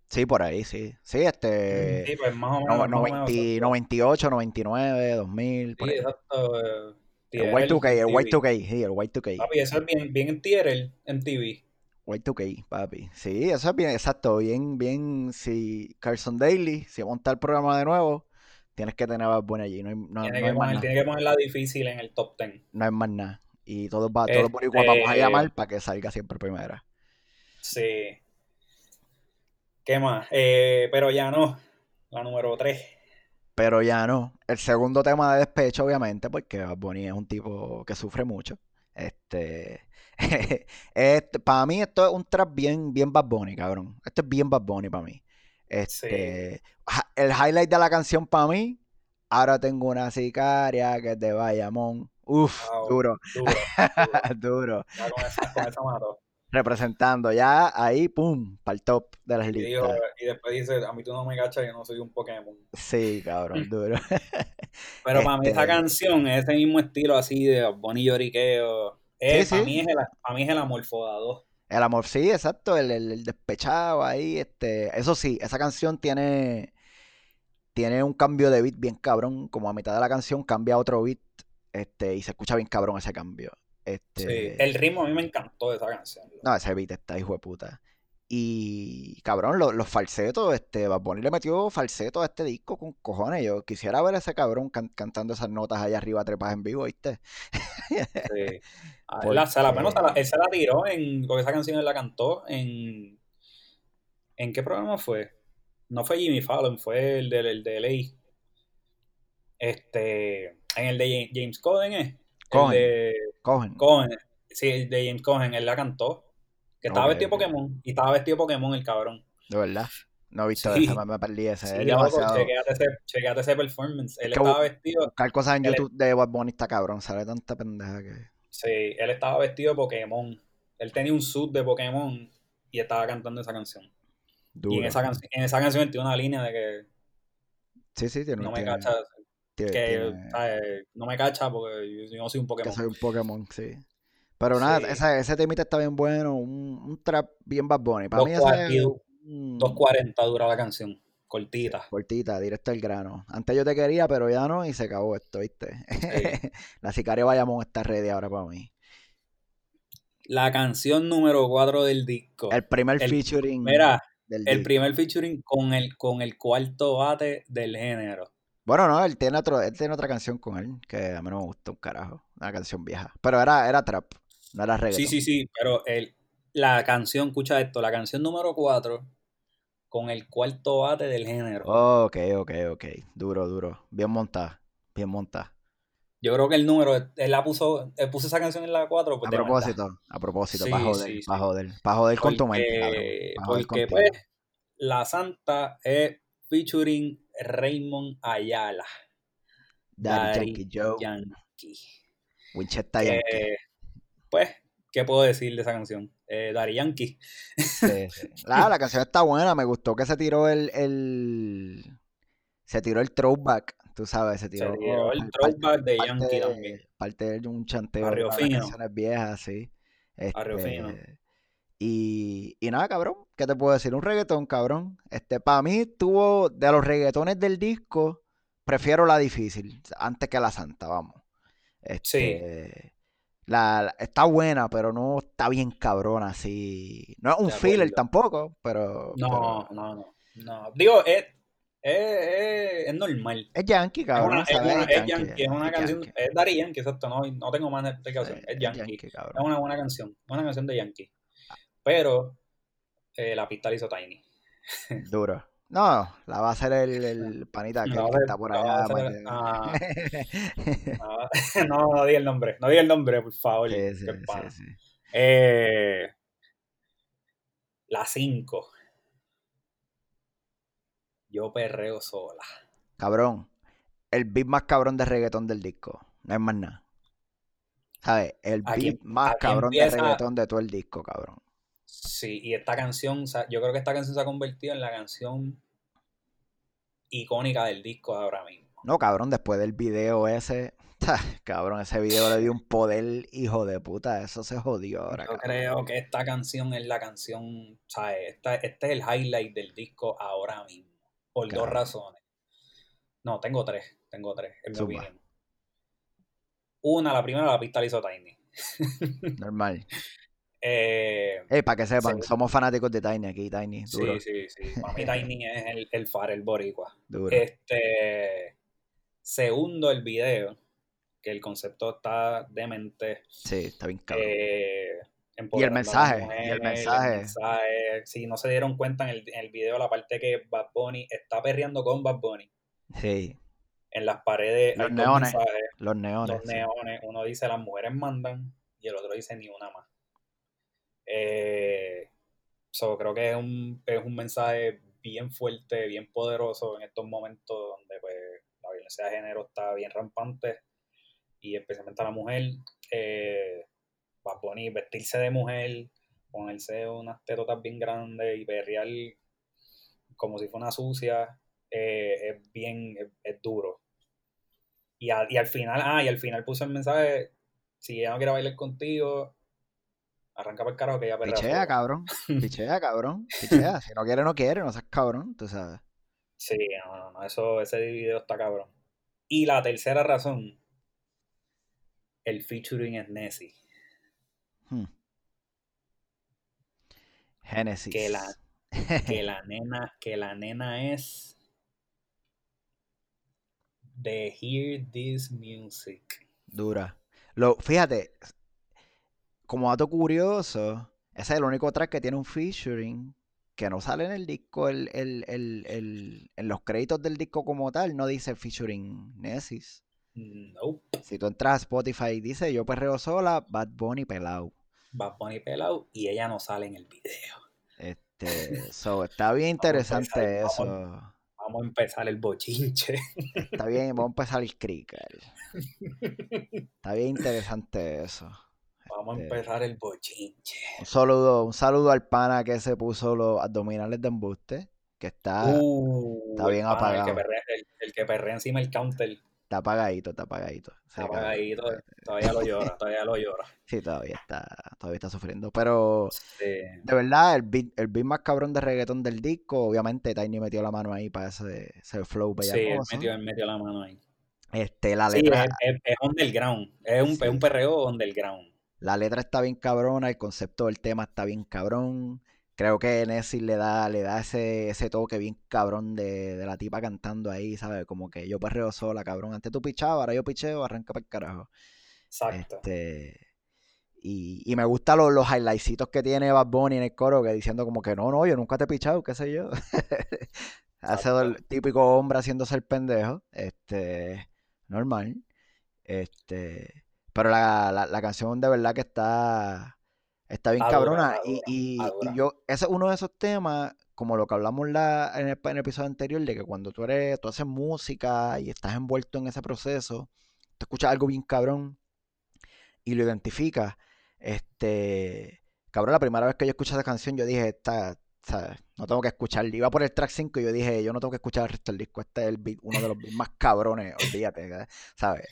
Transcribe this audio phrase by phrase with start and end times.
[0.08, 0.92] Sí, por ahí, sí.
[1.02, 2.04] Sí, este.
[2.06, 2.90] Sí, pues más o menos.
[2.90, 5.76] 98, 99, 2000.
[5.78, 6.60] sí, exacto.
[6.60, 6.94] Eh,
[7.30, 9.36] El Y2K, el Y2K, sí, el Y2K.
[9.38, 11.64] Papi, eso es bien, bien en tier en TV.
[12.04, 13.08] Y2K, papi.
[13.14, 14.38] Sí, eso es bien, exacto.
[14.38, 15.32] Bien, bien.
[15.32, 18.26] Si Carson Daly, si monta el programa de nuevo,
[18.74, 19.82] tienes que tener a Bad Bunny allí.
[19.82, 22.62] No hay, no, tiene, que poner, tiene que ponerla difícil en el top 10.
[22.72, 23.42] No hay más nada.
[23.64, 26.84] Y todos, va, todos por igual vamos a este llamar para que salga siempre primera.
[27.60, 28.18] Sí.
[29.84, 30.26] ¿Qué más?
[30.30, 31.58] Eh, pero ya no.
[32.10, 32.80] La número 3.
[33.54, 34.34] Pero ya no.
[34.46, 38.58] El segundo tema de despecho, obviamente, porque Bad Bunny es un tipo que sufre mucho.
[38.94, 39.86] Este.
[40.94, 44.00] este, para mí esto es un trap bien, bien Bad Bunny, cabrón.
[44.04, 45.22] Esto es bien Bad Bunny para mí.
[45.72, 46.62] Este,
[47.16, 48.78] El highlight de la canción para mí,
[49.30, 52.10] ahora tengo una sicaria que te va Bayamón.
[52.24, 53.18] Uf, duro.
[53.34, 53.52] Duro.
[54.36, 54.86] duro.
[56.50, 59.98] Representando ya ahí, pum, para el top de las listas.
[60.20, 62.54] Y, después dice, a mí tú no me cachas, yo no soy un Pokémon.
[62.74, 63.96] Sí, cabrón, duro.
[65.02, 69.46] Pero para mí esa este canción es ese mismo estilo así de Bonnie Lloriqueo eh,
[69.48, 71.46] para, Mí es el, para mí es el amor fodado.
[71.72, 76.74] El amor, sí, exacto, el, el, despechado ahí, este, eso sí, esa canción tiene,
[77.72, 81.02] tiene un cambio de beat bien cabrón, como a mitad de la canción cambia otro
[81.02, 81.18] beat,
[81.72, 83.52] este, y se escucha bien cabrón ese cambio.
[83.86, 86.26] Este, sí, el ritmo a mí me encantó de esa canción.
[86.42, 87.80] No, ese beat está hijo de puta.
[88.34, 93.44] Y cabrón, los, falsetos, este, Bad le metió falsetos a este disco con cojones.
[93.44, 97.20] Yo quisiera ver a ese cabrón cantando esas notas allá arriba trepas en vivo, ¿viste?
[97.88, 97.96] Sí.
[99.30, 101.26] la, se la, él se la tiró en.
[101.26, 103.18] Porque esa canción él la cantó en.
[104.38, 105.32] ¿En qué programa fue?
[105.90, 108.16] No fue Jimmy Fallon, fue el de, el de LA.
[109.58, 110.46] Este.
[110.74, 112.18] En el de James Cohen, ¿eh?
[112.48, 113.12] Cohen.
[113.42, 113.74] Cohen.
[113.74, 114.10] Cohen.
[114.48, 116.31] Sí, el de James Cohen, él la cantó.
[116.82, 117.80] Que estaba vestido Pokémon.
[117.84, 119.24] Y estaba vestido Pokémon el cabrón.
[119.48, 119.88] De verdad.
[120.30, 120.84] No he visto sí.
[120.84, 121.66] esa, me perdí ese.
[121.66, 121.86] Sí,
[123.06, 124.18] chequeate ese, performance.
[124.20, 125.04] Él estaba vestido.
[125.04, 127.00] Buscar cosas en YouTube de Bad Bunny está cabrón.
[127.00, 128.12] Sale tanta pendeja que.
[128.50, 130.40] Sí, él estaba vestido de Pokémon.
[130.78, 132.30] Él tenía un suit de Pokémon
[132.70, 133.90] y estaba cantando esa canción.
[134.54, 136.86] Y en esa, en esa canción tiene una línea de que.
[137.94, 138.90] Sí, sí, tiene No me cacha.
[139.54, 140.12] que,
[140.94, 142.72] no me cacha porque yo no soy un Pokémon.
[142.72, 143.76] Que soy un Pokémon, sí.
[144.42, 148.08] Pero nada, ese, ese temita está bien bueno, un, un trap bien Bad Bunny.
[148.08, 151.86] Para mí ese, 2.40 dura la canción, cortita.
[151.88, 153.24] Cortita, directo al grano.
[153.28, 155.86] Antes yo te quería, pero ya no, y se acabó esto, ¿viste?
[156.80, 158.72] la sicaria Bayamón está ready ahora para mí.
[160.24, 162.50] La canción número 4 del disco.
[162.50, 163.62] El primer featuring.
[163.62, 168.32] Mira, el primer featuring con el, con el cuarto bate del género.
[168.64, 171.38] Bueno, no, él tiene, otro, él tiene otra canción con él que a mí no
[171.38, 172.24] me gusta un carajo.
[172.40, 173.12] Una canción vieja.
[173.20, 174.04] Pero era, era trap.
[174.54, 175.06] No era reggaeton.
[175.06, 176.14] Sí, sí, sí, pero el,
[176.52, 179.06] la canción, escucha esto, la canción número 4
[179.88, 181.64] con el cuarto bate del género.
[181.66, 182.84] ok, ok, ok.
[183.14, 183.86] Duro, duro.
[183.90, 184.62] Bien montada,
[184.94, 185.54] bien montada.
[186.22, 189.18] Yo creo que el número, él la puso, él puso esa canción en la 4.
[189.18, 193.86] Pues, a, propósito, a propósito, para joder, para joder, para joder con tu mente, Porque,
[193.88, 194.10] pues,
[194.76, 198.84] la Santa es featuring Raymond Ayala.
[199.96, 200.96] Daddy, Yankee Joe.
[201.00, 201.78] Yankee.
[202.54, 203.36] Winchester Yankee.
[203.36, 203.56] Eh,
[204.32, 204.48] pues,
[204.90, 206.10] ¿qué puedo decir de esa canción?
[206.26, 207.18] Eh, Daddy Yankee.
[208.46, 212.00] la canción está buena, me gustó que se tiró el, el
[212.64, 214.72] se tiró el throwback, tú sabes, se tiró,
[215.12, 216.80] el throwback de Yankee también.
[216.96, 219.70] Parte de un chanteo de canciones viejas, sí.
[220.16, 221.18] Este,
[221.78, 223.94] y, y nada, cabrón, ¿qué te puedo decir?
[223.94, 224.96] Un reggaetón, cabrón.
[225.10, 228.22] Este, para mí tuvo, de los reggaetones del disco,
[228.64, 231.20] prefiero la difícil, antes que la santa, vamos.
[231.82, 232.91] Este, sí.
[233.46, 237.16] La, está buena, pero no está bien cabrona así.
[237.20, 239.12] No es un filler tampoco, pero.
[239.16, 240.72] No, no, no, no.
[240.74, 241.24] Digo, es,
[241.82, 243.50] es, es, normal.
[243.52, 244.44] Es Yankee, cabrón.
[244.48, 246.12] Es una, es, Yankee, es una canción.
[246.14, 247.08] Es Dari Yankee, exacto.
[247.08, 248.40] No, no tengo más explicación.
[248.46, 248.98] Es, Yankee.
[249.02, 250.10] es una buena canción.
[250.10, 251.10] Es una canción de Yankee.
[251.82, 252.38] Pero
[253.16, 254.22] eh, la pista la hizo Tiny.
[255.10, 255.51] Duro.
[255.72, 258.84] No, la va a hacer el, el panita que, está por allá.
[259.26, 259.72] Ah.
[261.66, 262.58] no, no di el nombre.
[262.60, 263.70] No di el nombre, por favor.
[263.70, 264.06] Sí, sí,
[264.50, 264.64] sí,
[265.14, 266.10] eh,
[267.86, 268.70] la 5.
[271.30, 272.44] Yo perreo sola.
[272.98, 273.48] Cabrón.
[274.10, 276.06] El beat más cabrón de reggaetón del disco.
[276.24, 276.84] No es más nada.
[278.02, 278.34] ¿Sabes?
[278.42, 281.38] El beat más cabrón de reggaetón de todo el disco, cabrón.
[281.86, 285.61] Sí, y esta canción, yo creo que esta canción se ha convertido en la canción
[287.12, 288.72] icónica del disco ahora mismo.
[288.84, 290.74] No, cabrón, después del video ese,
[291.44, 295.26] cabrón, ese video le dio un poder hijo de puta, eso se jodió ahora.
[295.30, 298.34] Yo creo que esta canción es la canción, ¿sabes?
[298.34, 300.90] Esta, este es el highlight del disco ahora mismo,
[301.32, 302.22] por dos razones.
[303.24, 305.20] No, tengo tres, tengo tres, en mi opinión.
[306.80, 308.36] Una, la primera la pista la hizo Tiny.
[309.38, 309.86] Normal.
[310.64, 313.84] Eh, para que sepan, somos fanáticos de Tiny aquí, Tiny.
[313.84, 314.62] Sí, sí, sí.
[314.80, 316.96] Para mí Tiny es el, el far, el boricua.
[317.30, 318.56] Este,
[319.20, 320.56] segundo, el video,
[321.20, 323.22] que el concepto está demente.
[323.28, 324.26] Sí, está bien cabrón.
[324.28, 325.00] Eh,
[325.52, 327.24] y el mensaje, y el mensaje.
[328.04, 331.08] Si no se dieron cuenta en el, en el video, la parte que Bad Bunny
[331.10, 332.48] está perreando con Bad Bunny.
[333.00, 333.36] Sí.
[333.90, 335.34] En las paredes los neones,
[335.78, 336.36] los neones.
[336.36, 337.00] Los neones.
[337.02, 339.86] Uno dice las mujeres mandan y el otro dice ni una más.
[341.06, 342.10] Eh,
[342.98, 348.00] creo que es un, es un mensaje bien fuerte, bien poderoso en estos momentos donde
[348.00, 348.14] pues,
[348.62, 350.58] la violencia de género está bien rampante
[351.40, 352.42] y especialmente a la mujer.
[354.26, 355.88] Va a poner vestirse de mujer,
[356.30, 358.86] ponerse unas tetotas bien grandes y perrear
[360.16, 361.38] como si fuera una sucia,
[361.70, 363.80] eh, es bien, es, duro.
[364.98, 367.32] Y, y, al final, ah, y al final puso el mensaje,
[367.78, 369.34] si ella no quiere bailar contigo,
[370.42, 371.34] arranca para el carajo que ya perrea.
[371.34, 372.04] Pichea, cabrón.
[372.26, 373.26] Pichea, cabrón.
[373.40, 373.80] Pichea.
[373.80, 375.80] Si no quiere, no quiere, no seas cabrón, tú sabes.
[376.36, 378.68] Sí, no, no, eso, ese video está cabrón.
[379.28, 380.60] Y la tercera razón,
[382.24, 383.54] el featuring es Nessie.
[384.68, 384.84] Hmm.
[387.42, 387.92] Genesis.
[387.92, 388.24] Que la,
[389.06, 391.38] que la nena, que la nena es
[393.94, 396.28] de Hear This Music.
[396.46, 396.98] Dura.
[397.34, 398.14] Lo, fíjate,
[399.52, 403.14] como dato curioso, ese es el único track que tiene un featuring
[403.54, 408.06] que no sale en el disco, el, en los créditos del disco como tal, no
[408.06, 409.84] dice featuring Nessis.
[410.14, 411.02] Nope.
[411.02, 414.54] Si tú entras a Spotify, dice yo perreo sola, Bad Bunny pelado.
[414.90, 417.36] Bad Bunny pelado y ella no sale en el video.
[417.76, 420.64] Este, so, está bien interesante eso.
[420.64, 422.98] Vamos, a empezar el bochinche.
[423.34, 425.02] Está bien, vamos a empezar el cricket.
[426.80, 428.30] Está bien interesante eso.
[428.96, 430.58] Vamos a empezar el bochinche.
[430.80, 435.46] Un saludo, un saludo al pana que se puso los abdominales de embuste, que está,
[435.46, 437.08] uh, está bien apagado.
[437.80, 439.18] El que, perrea, encima el counter.
[439.42, 440.72] Está apagadito, está apagadito.
[440.86, 441.64] Está apagadito,
[442.04, 443.44] todavía lo llora, todavía lo llora.
[443.64, 444.46] Sí, todavía está,
[444.78, 445.50] todavía está sufriendo.
[445.50, 450.38] Pero de verdad, el beat, el beat más cabrón de reggaetón del disco, obviamente Tiny
[450.38, 453.98] metió la mano ahí para ese, ese flow Sí, él metió, metió la mano ahí.
[454.52, 455.44] Este, la letra.
[455.44, 458.51] es, es, underground, es un, es un perreo underground.
[458.82, 462.20] La letra está bien cabrona, el concepto del tema está bien cabrón.
[462.56, 466.80] Creo que Nessie le da, le da ese, ese toque bien cabrón de, la tipa
[466.80, 467.86] cantando ahí, ¿sabes?
[467.86, 469.34] Como que yo perreo sola, cabrón.
[469.34, 471.48] Antes tú pichabas, ahora yo picheo, arranca para el carajo.
[472.06, 472.56] Exacto.
[472.56, 473.20] Este,
[474.02, 477.64] y, me gustan los, los highlightsitos que tiene Bad Bunny en el coro, que diciendo
[477.64, 479.48] como que no, no, yo nunca te he pichado, qué sé yo.
[480.80, 483.22] Hace el típico hombre haciéndose el pendejo.
[483.30, 484.28] Este,
[484.66, 485.22] normal.
[485.84, 486.81] Este,
[487.12, 489.78] pero la, la, canción de verdad que está,
[490.28, 491.16] está bien cabrona.
[491.24, 491.78] y, y,
[492.14, 495.50] yo, ese es uno de esos temas, como lo que hablamos la, en, el, en,
[495.50, 499.26] el, episodio anterior, de que cuando tú eres, tú haces música y estás envuelto en
[499.26, 500.08] ese proceso,
[500.56, 501.78] tú escuchas algo bien cabrón
[502.84, 503.74] y lo identificas.
[504.18, 507.98] Este, cabrón, la primera vez que yo escuché esa canción, yo dije, esta,
[508.76, 509.44] no tengo que escuchar.
[509.46, 511.72] Iba por el track 5 y yo dije, yo no tengo que escuchar el resto
[511.72, 512.00] del disco.
[512.00, 515.28] Este es el beat, uno de los beats más cabrones, olvídate, ¿sabes?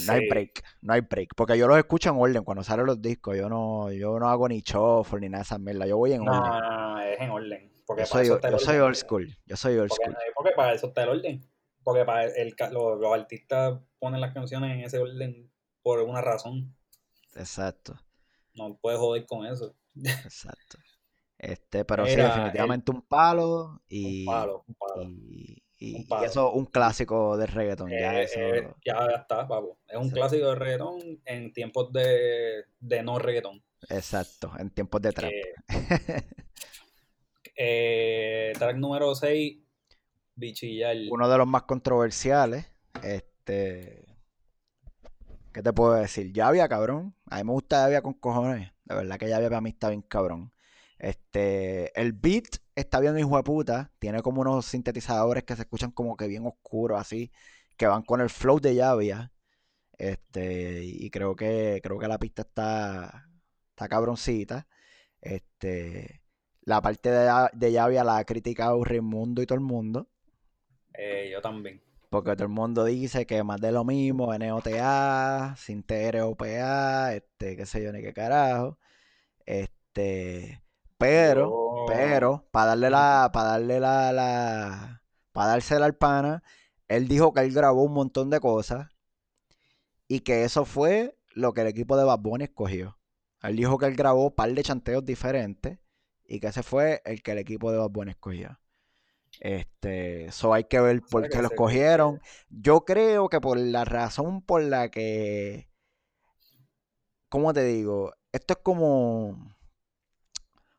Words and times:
No, 0.00 0.12
hay 0.12 0.28
break, 0.28 0.64
no 0.82 0.92
hay 0.92 1.00
break. 1.00 1.34
Porque 1.36 1.58
yo 1.58 1.66
los 1.66 1.78
escucho 1.78 2.10
en 2.10 2.16
orden 2.16 2.44
cuando 2.44 2.62
salen 2.62 2.86
los 2.86 3.00
discos. 3.00 3.36
Yo 3.36 3.48
no, 3.48 3.90
yo 3.92 4.18
no 4.18 4.28
hago 4.28 4.48
ni 4.48 4.60
shuffle 4.60 5.20
ni 5.20 5.28
nada 5.28 5.42
de 5.42 5.44
esas 5.44 5.60
mierdas. 5.60 5.88
Yo 5.88 5.96
voy 5.96 6.12
en 6.12 6.28
orden. 6.28 6.40
No, 6.40 7.00
es 7.00 7.20
en 7.20 7.30
orden. 7.30 7.72
Porque 7.86 8.02
yo 8.02 8.06
soy, 8.06 8.28
yo 8.28 8.58
soy 8.58 8.76
old 8.78 8.96
school. 8.96 9.38
Yo 9.46 9.56
soy 9.56 9.76
old 9.76 9.88
porque, 9.88 10.04
school. 10.04 10.16
Porque 10.34 10.50
para 10.56 10.72
eso 10.72 10.86
está 10.88 11.02
el 11.02 11.08
orden. 11.10 11.46
Porque 11.82 12.04
para 12.04 12.24
el, 12.24 12.54
los, 12.72 12.98
los 12.98 13.12
artistas 13.12 13.78
ponen 13.98 14.20
las 14.20 14.32
canciones 14.32 14.72
en 14.72 14.80
ese 14.80 14.98
orden 14.98 15.50
por 15.82 16.00
una 16.00 16.20
razón. 16.20 16.74
Exacto. 17.34 17.94
No 18.54 18.78
puedes 18.80 18.98
joder 18.98 19.26
con 19.26 19.46
eso. 19.46 19.74
Exacto. 20.04 20.78
Este, 21.38 21.84
pero 21.84 22.06
sí, 22.06 22.16
definitivamente 22.16 22.90
un 22.90 23.02
palo 23.02 23.82
y. 23.88 24.20
Un 24.20 24.26
palo, 24.26 24.64
un 24.66 24.74
palo. 24.74 25.02
Y, 25.02 25.62
eso 25.78 26.52
un 26.52 26.66
clásico 26.66 27.36
de 27.36 27.46
reggaetón. 27.46 27.90
ya, 27.90 28.22
eh, 28.22 28.28
eh, 28.36 28.68
ya 28.84 29.06
está, 29.20 29.46
papo. 29.46 29.78
Es 29.88 29.96
un 29.96 30.10
clásico 30.10 30.48
de 30.48 30.54
reggaetón 30.54 31.20
en 31.24 31.52
tiempos 31.52 31.92
de, 31.92 32.64
de 32.80 33.02
no 33.02 33.18
reggaetón. 33.18 33.62
Exacto, 33.88 34.52
en 34.58 34.70
tiempos 34.70 35.02
de 35.02 35.12
trap. 35.12 35.32
Eh, 37.56 38.52
track 38.58 38.76
número 38.76 39.14
6, 39.14 39.58
Bichillar. 40.34 40.96
Uno 41.10 41.28
de 41.28 41.38
los 41.38 41.46
más 41.46 41.62
controversiales. 41.62 42.66
Este. 43.02 44.04
¿Qué 45.52 45.62
te 45.62 45.72
puedo 45.72 45.94
decir? 45.94 46.32
Ya 46.32 46.48
había 46.48 46.68
cabrón. 46.68 47.14
A 47.26 47.36
mí 47.36 47.44
me 47.44 47.52
gusta 47.52 47.76
ya 47.76 47.84
había 47.84 48.02
con 48.02 48.14
cojones. 48.14 48.72
La 48.86 48.96
verdad 48.96 49.18
que 49.18 49.28
ya 49.28 49.36
había 49.36 49.48
para 49.48 49.60
mí 49.60 49.70
está 49.70 49.88
bien 49.88 50.02
cabrón. 50.02 50.52
Este, 51.04 52.00
el 52.00 52.14
beat 52.14 52.46
está 52.74 52.98
bien 52.98 53.18
hijo 53.18 53.36
de 53.36 53.42
puta. 53.42 53.92
Tiene 53.98 54.22
como 54.22 54.40
unos 54.40 54.64
sintetizadores 54.64 55.44
que 55.44 55.54
se 55.54 55.62
escuchan 55.62 55.90
como 55.90 56.16
que 56.16 56.26
bien 56.26 56.46
oscuros 56.46 56.98
así. 56.98 57.30
Que 57.76 57.86
van 57.86 58.02
con 58.02 58.22
el 58.22 58.30
flow 58.30 58.58
de 58.58 58.74
Llavia. 58.74 59.30
Este, 59.98 60.82
y 60.82 61.10
creo 61.10 61.36
que, 61.36 61.80
creo 61.82 61.98
que 61.98 62.08
la 62.08 62.18
pista 62.18 62.40
está, 62.40 63.28
está 63.68 63.86
cabroncita. 63.86 64.66
Este, 65.20 66.22
la 66.62 66.80
parte 66.80 67.10
de, 67.10 67.30
de 67.52 67.72
Llavia 67.72 68.02
la 68.02 68.16
ha 68.16 68.24
criticado 68.24 68.82
Raimundo 68.82 69.42
y 69.42 69.46
todo 69.46 69.58
el 69.58 69.64
mundo. 69.64 70.08
Eh, 70.94 71.28
yo 71.30 71.42
también. 71.42 71.82
Porque 72.08 72.32
todo 72.34 72.44
el 72.44 72.48
mundo 72.48 72.82
dice 72.82 73.26
que 73.26 73.42
más 73.42 73.60
de 73.60 73.72
lo 73.72 73.84
mismo, 73.84 74.32
NOTA, 74.38 75.54
sin 75.58 75.82
TROPA, 75.82 77.14
este, 77.14 77.56
qué 77.56 77.66
sé 77.66 77.82
yo, 77.82 77.92
ni 77.92 78.00
qué 78.00 78.14
carajo. 78.14 78.78
Este, 79.44 80.63
pero, 80.98 81.86
pero, 81.88 82.46
para 82.50 82.68
darle 82.68 82.90
la, 82.90 83.30
para 83.32 83.50
darle 83.50 83.80
la, 83.80 84.12
la, 84.12 85.02
para 85.32 85.48
dársela 85.48 85.86
al 85.86 85.96
pana, 85.96 86.42
él 86.88 87.08
dijo 87.08 87.32
que 87.32 87.40
él 87.40 87.52
grabó 87.52 87.82
un 87.82 87.92
montón 87.92 88.30
de 88.30 88.40
cosas 88.40 88.88
y 90.08 90.20
que 90.20 90.44
eso 90.44 90.64
fue 90.64 91.16
lo 91.32 91.52
que 91.52 91.62
el 91.62 91.66
equipo 91.66 91.96
de 91.96 92.04
Bad 92.04 92.20
Bunny 92.20 92.44
escogió. 92.44 92.98
Él 93.42 93.56
dijo 93.56 93.78
que 93.78 93.86
él 93.86 93.96
grabó 93.96 94.26
un 94.26 94.34
par 94.34 94.52
de 94.52 94.62
chanteos 94.62 95.04
diferentes 95.04 95.78
y 96.26 96.40
que 96.40 96.48
ese 96.48 96.62
fue 96.62 97.02
el 97.04 97.22
que 97.22 97.32
el 97.32 97.38
equipo 97.38 97.70
de 97.70 97.78
Bad 97.78 97.90
Bunny 97.90 98.10
escogió. 98.12 98.58
Este, 99.40 100.26
eso 100.26 100.54
hay 100.54 100.64
que 100.64 100.80
ver 100.80 101.02
por 101.02 101.28
qué 101.28 101.42
lo 101.42 101.48
escogieron. 101.48 102.20
Yo 102.48 102.84
creo 102.84 103.28
que 103.28 103.40
por 103.40 103.58
la 103.58 103.84
razón 103.84 104.42
por 104.42 104.62
la 104.62 104.90
que, 104.90 105.68
¿cómo 107.28 107.52
te 107.52 107.64
digo? 107.64 108.12
Esto 108.32 108.54
es 108.54 108.60
como, 108.62 109.53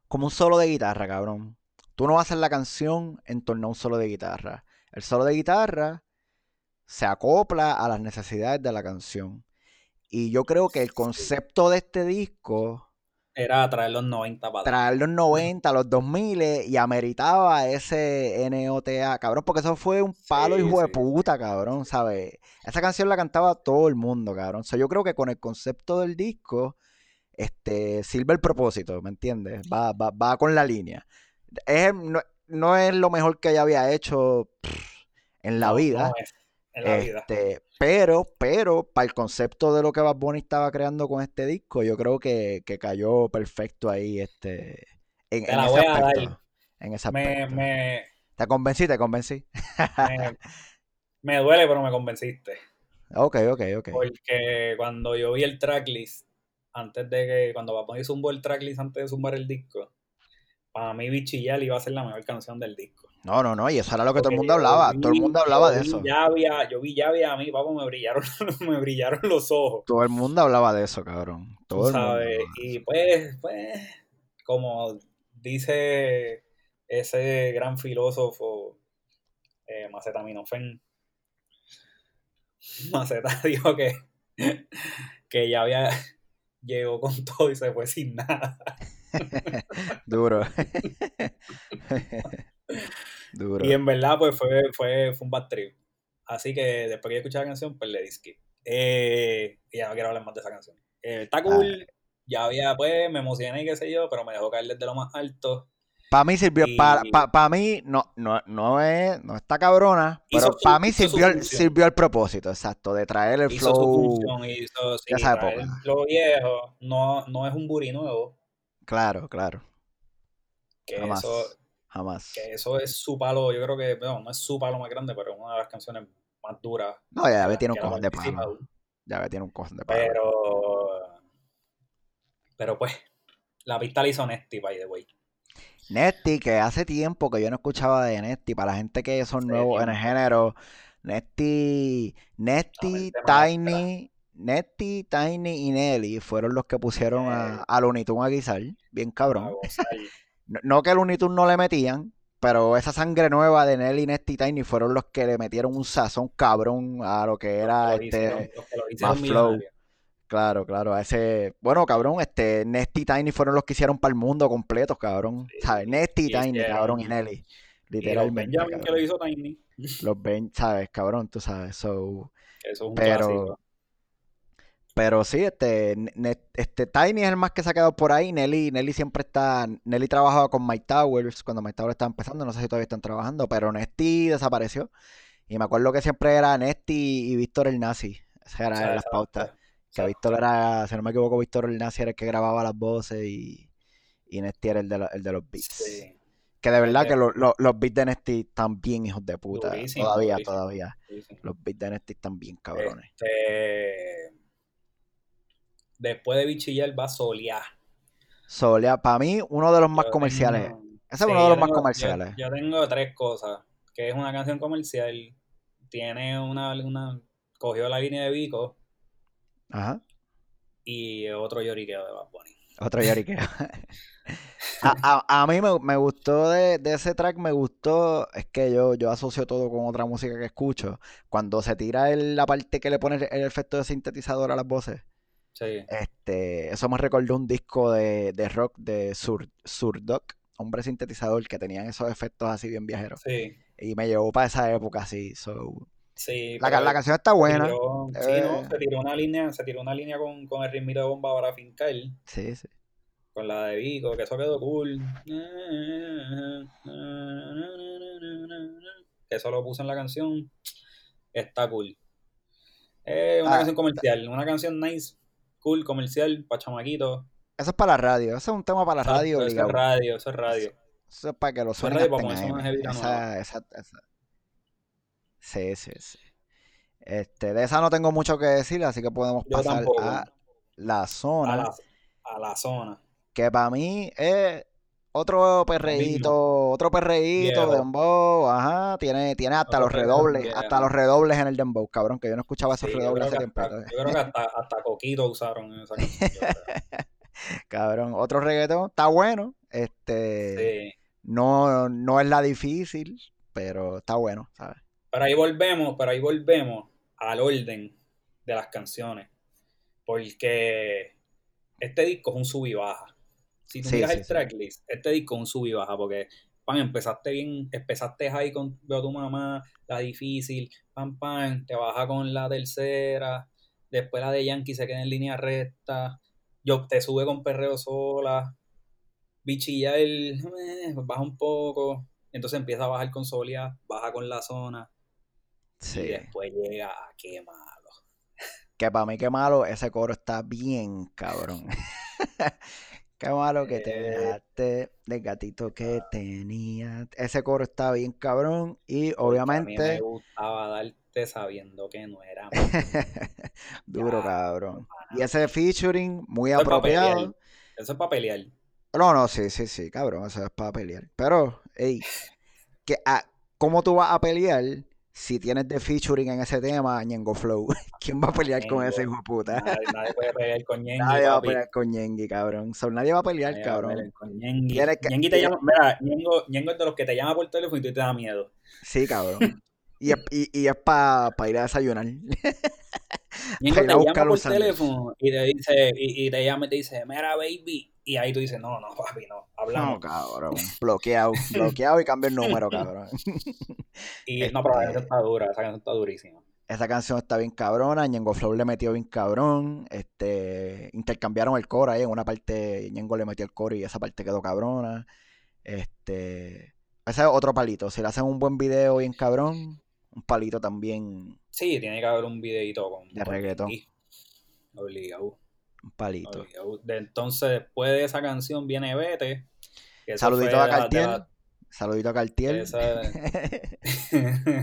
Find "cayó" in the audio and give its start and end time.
42.79-43.29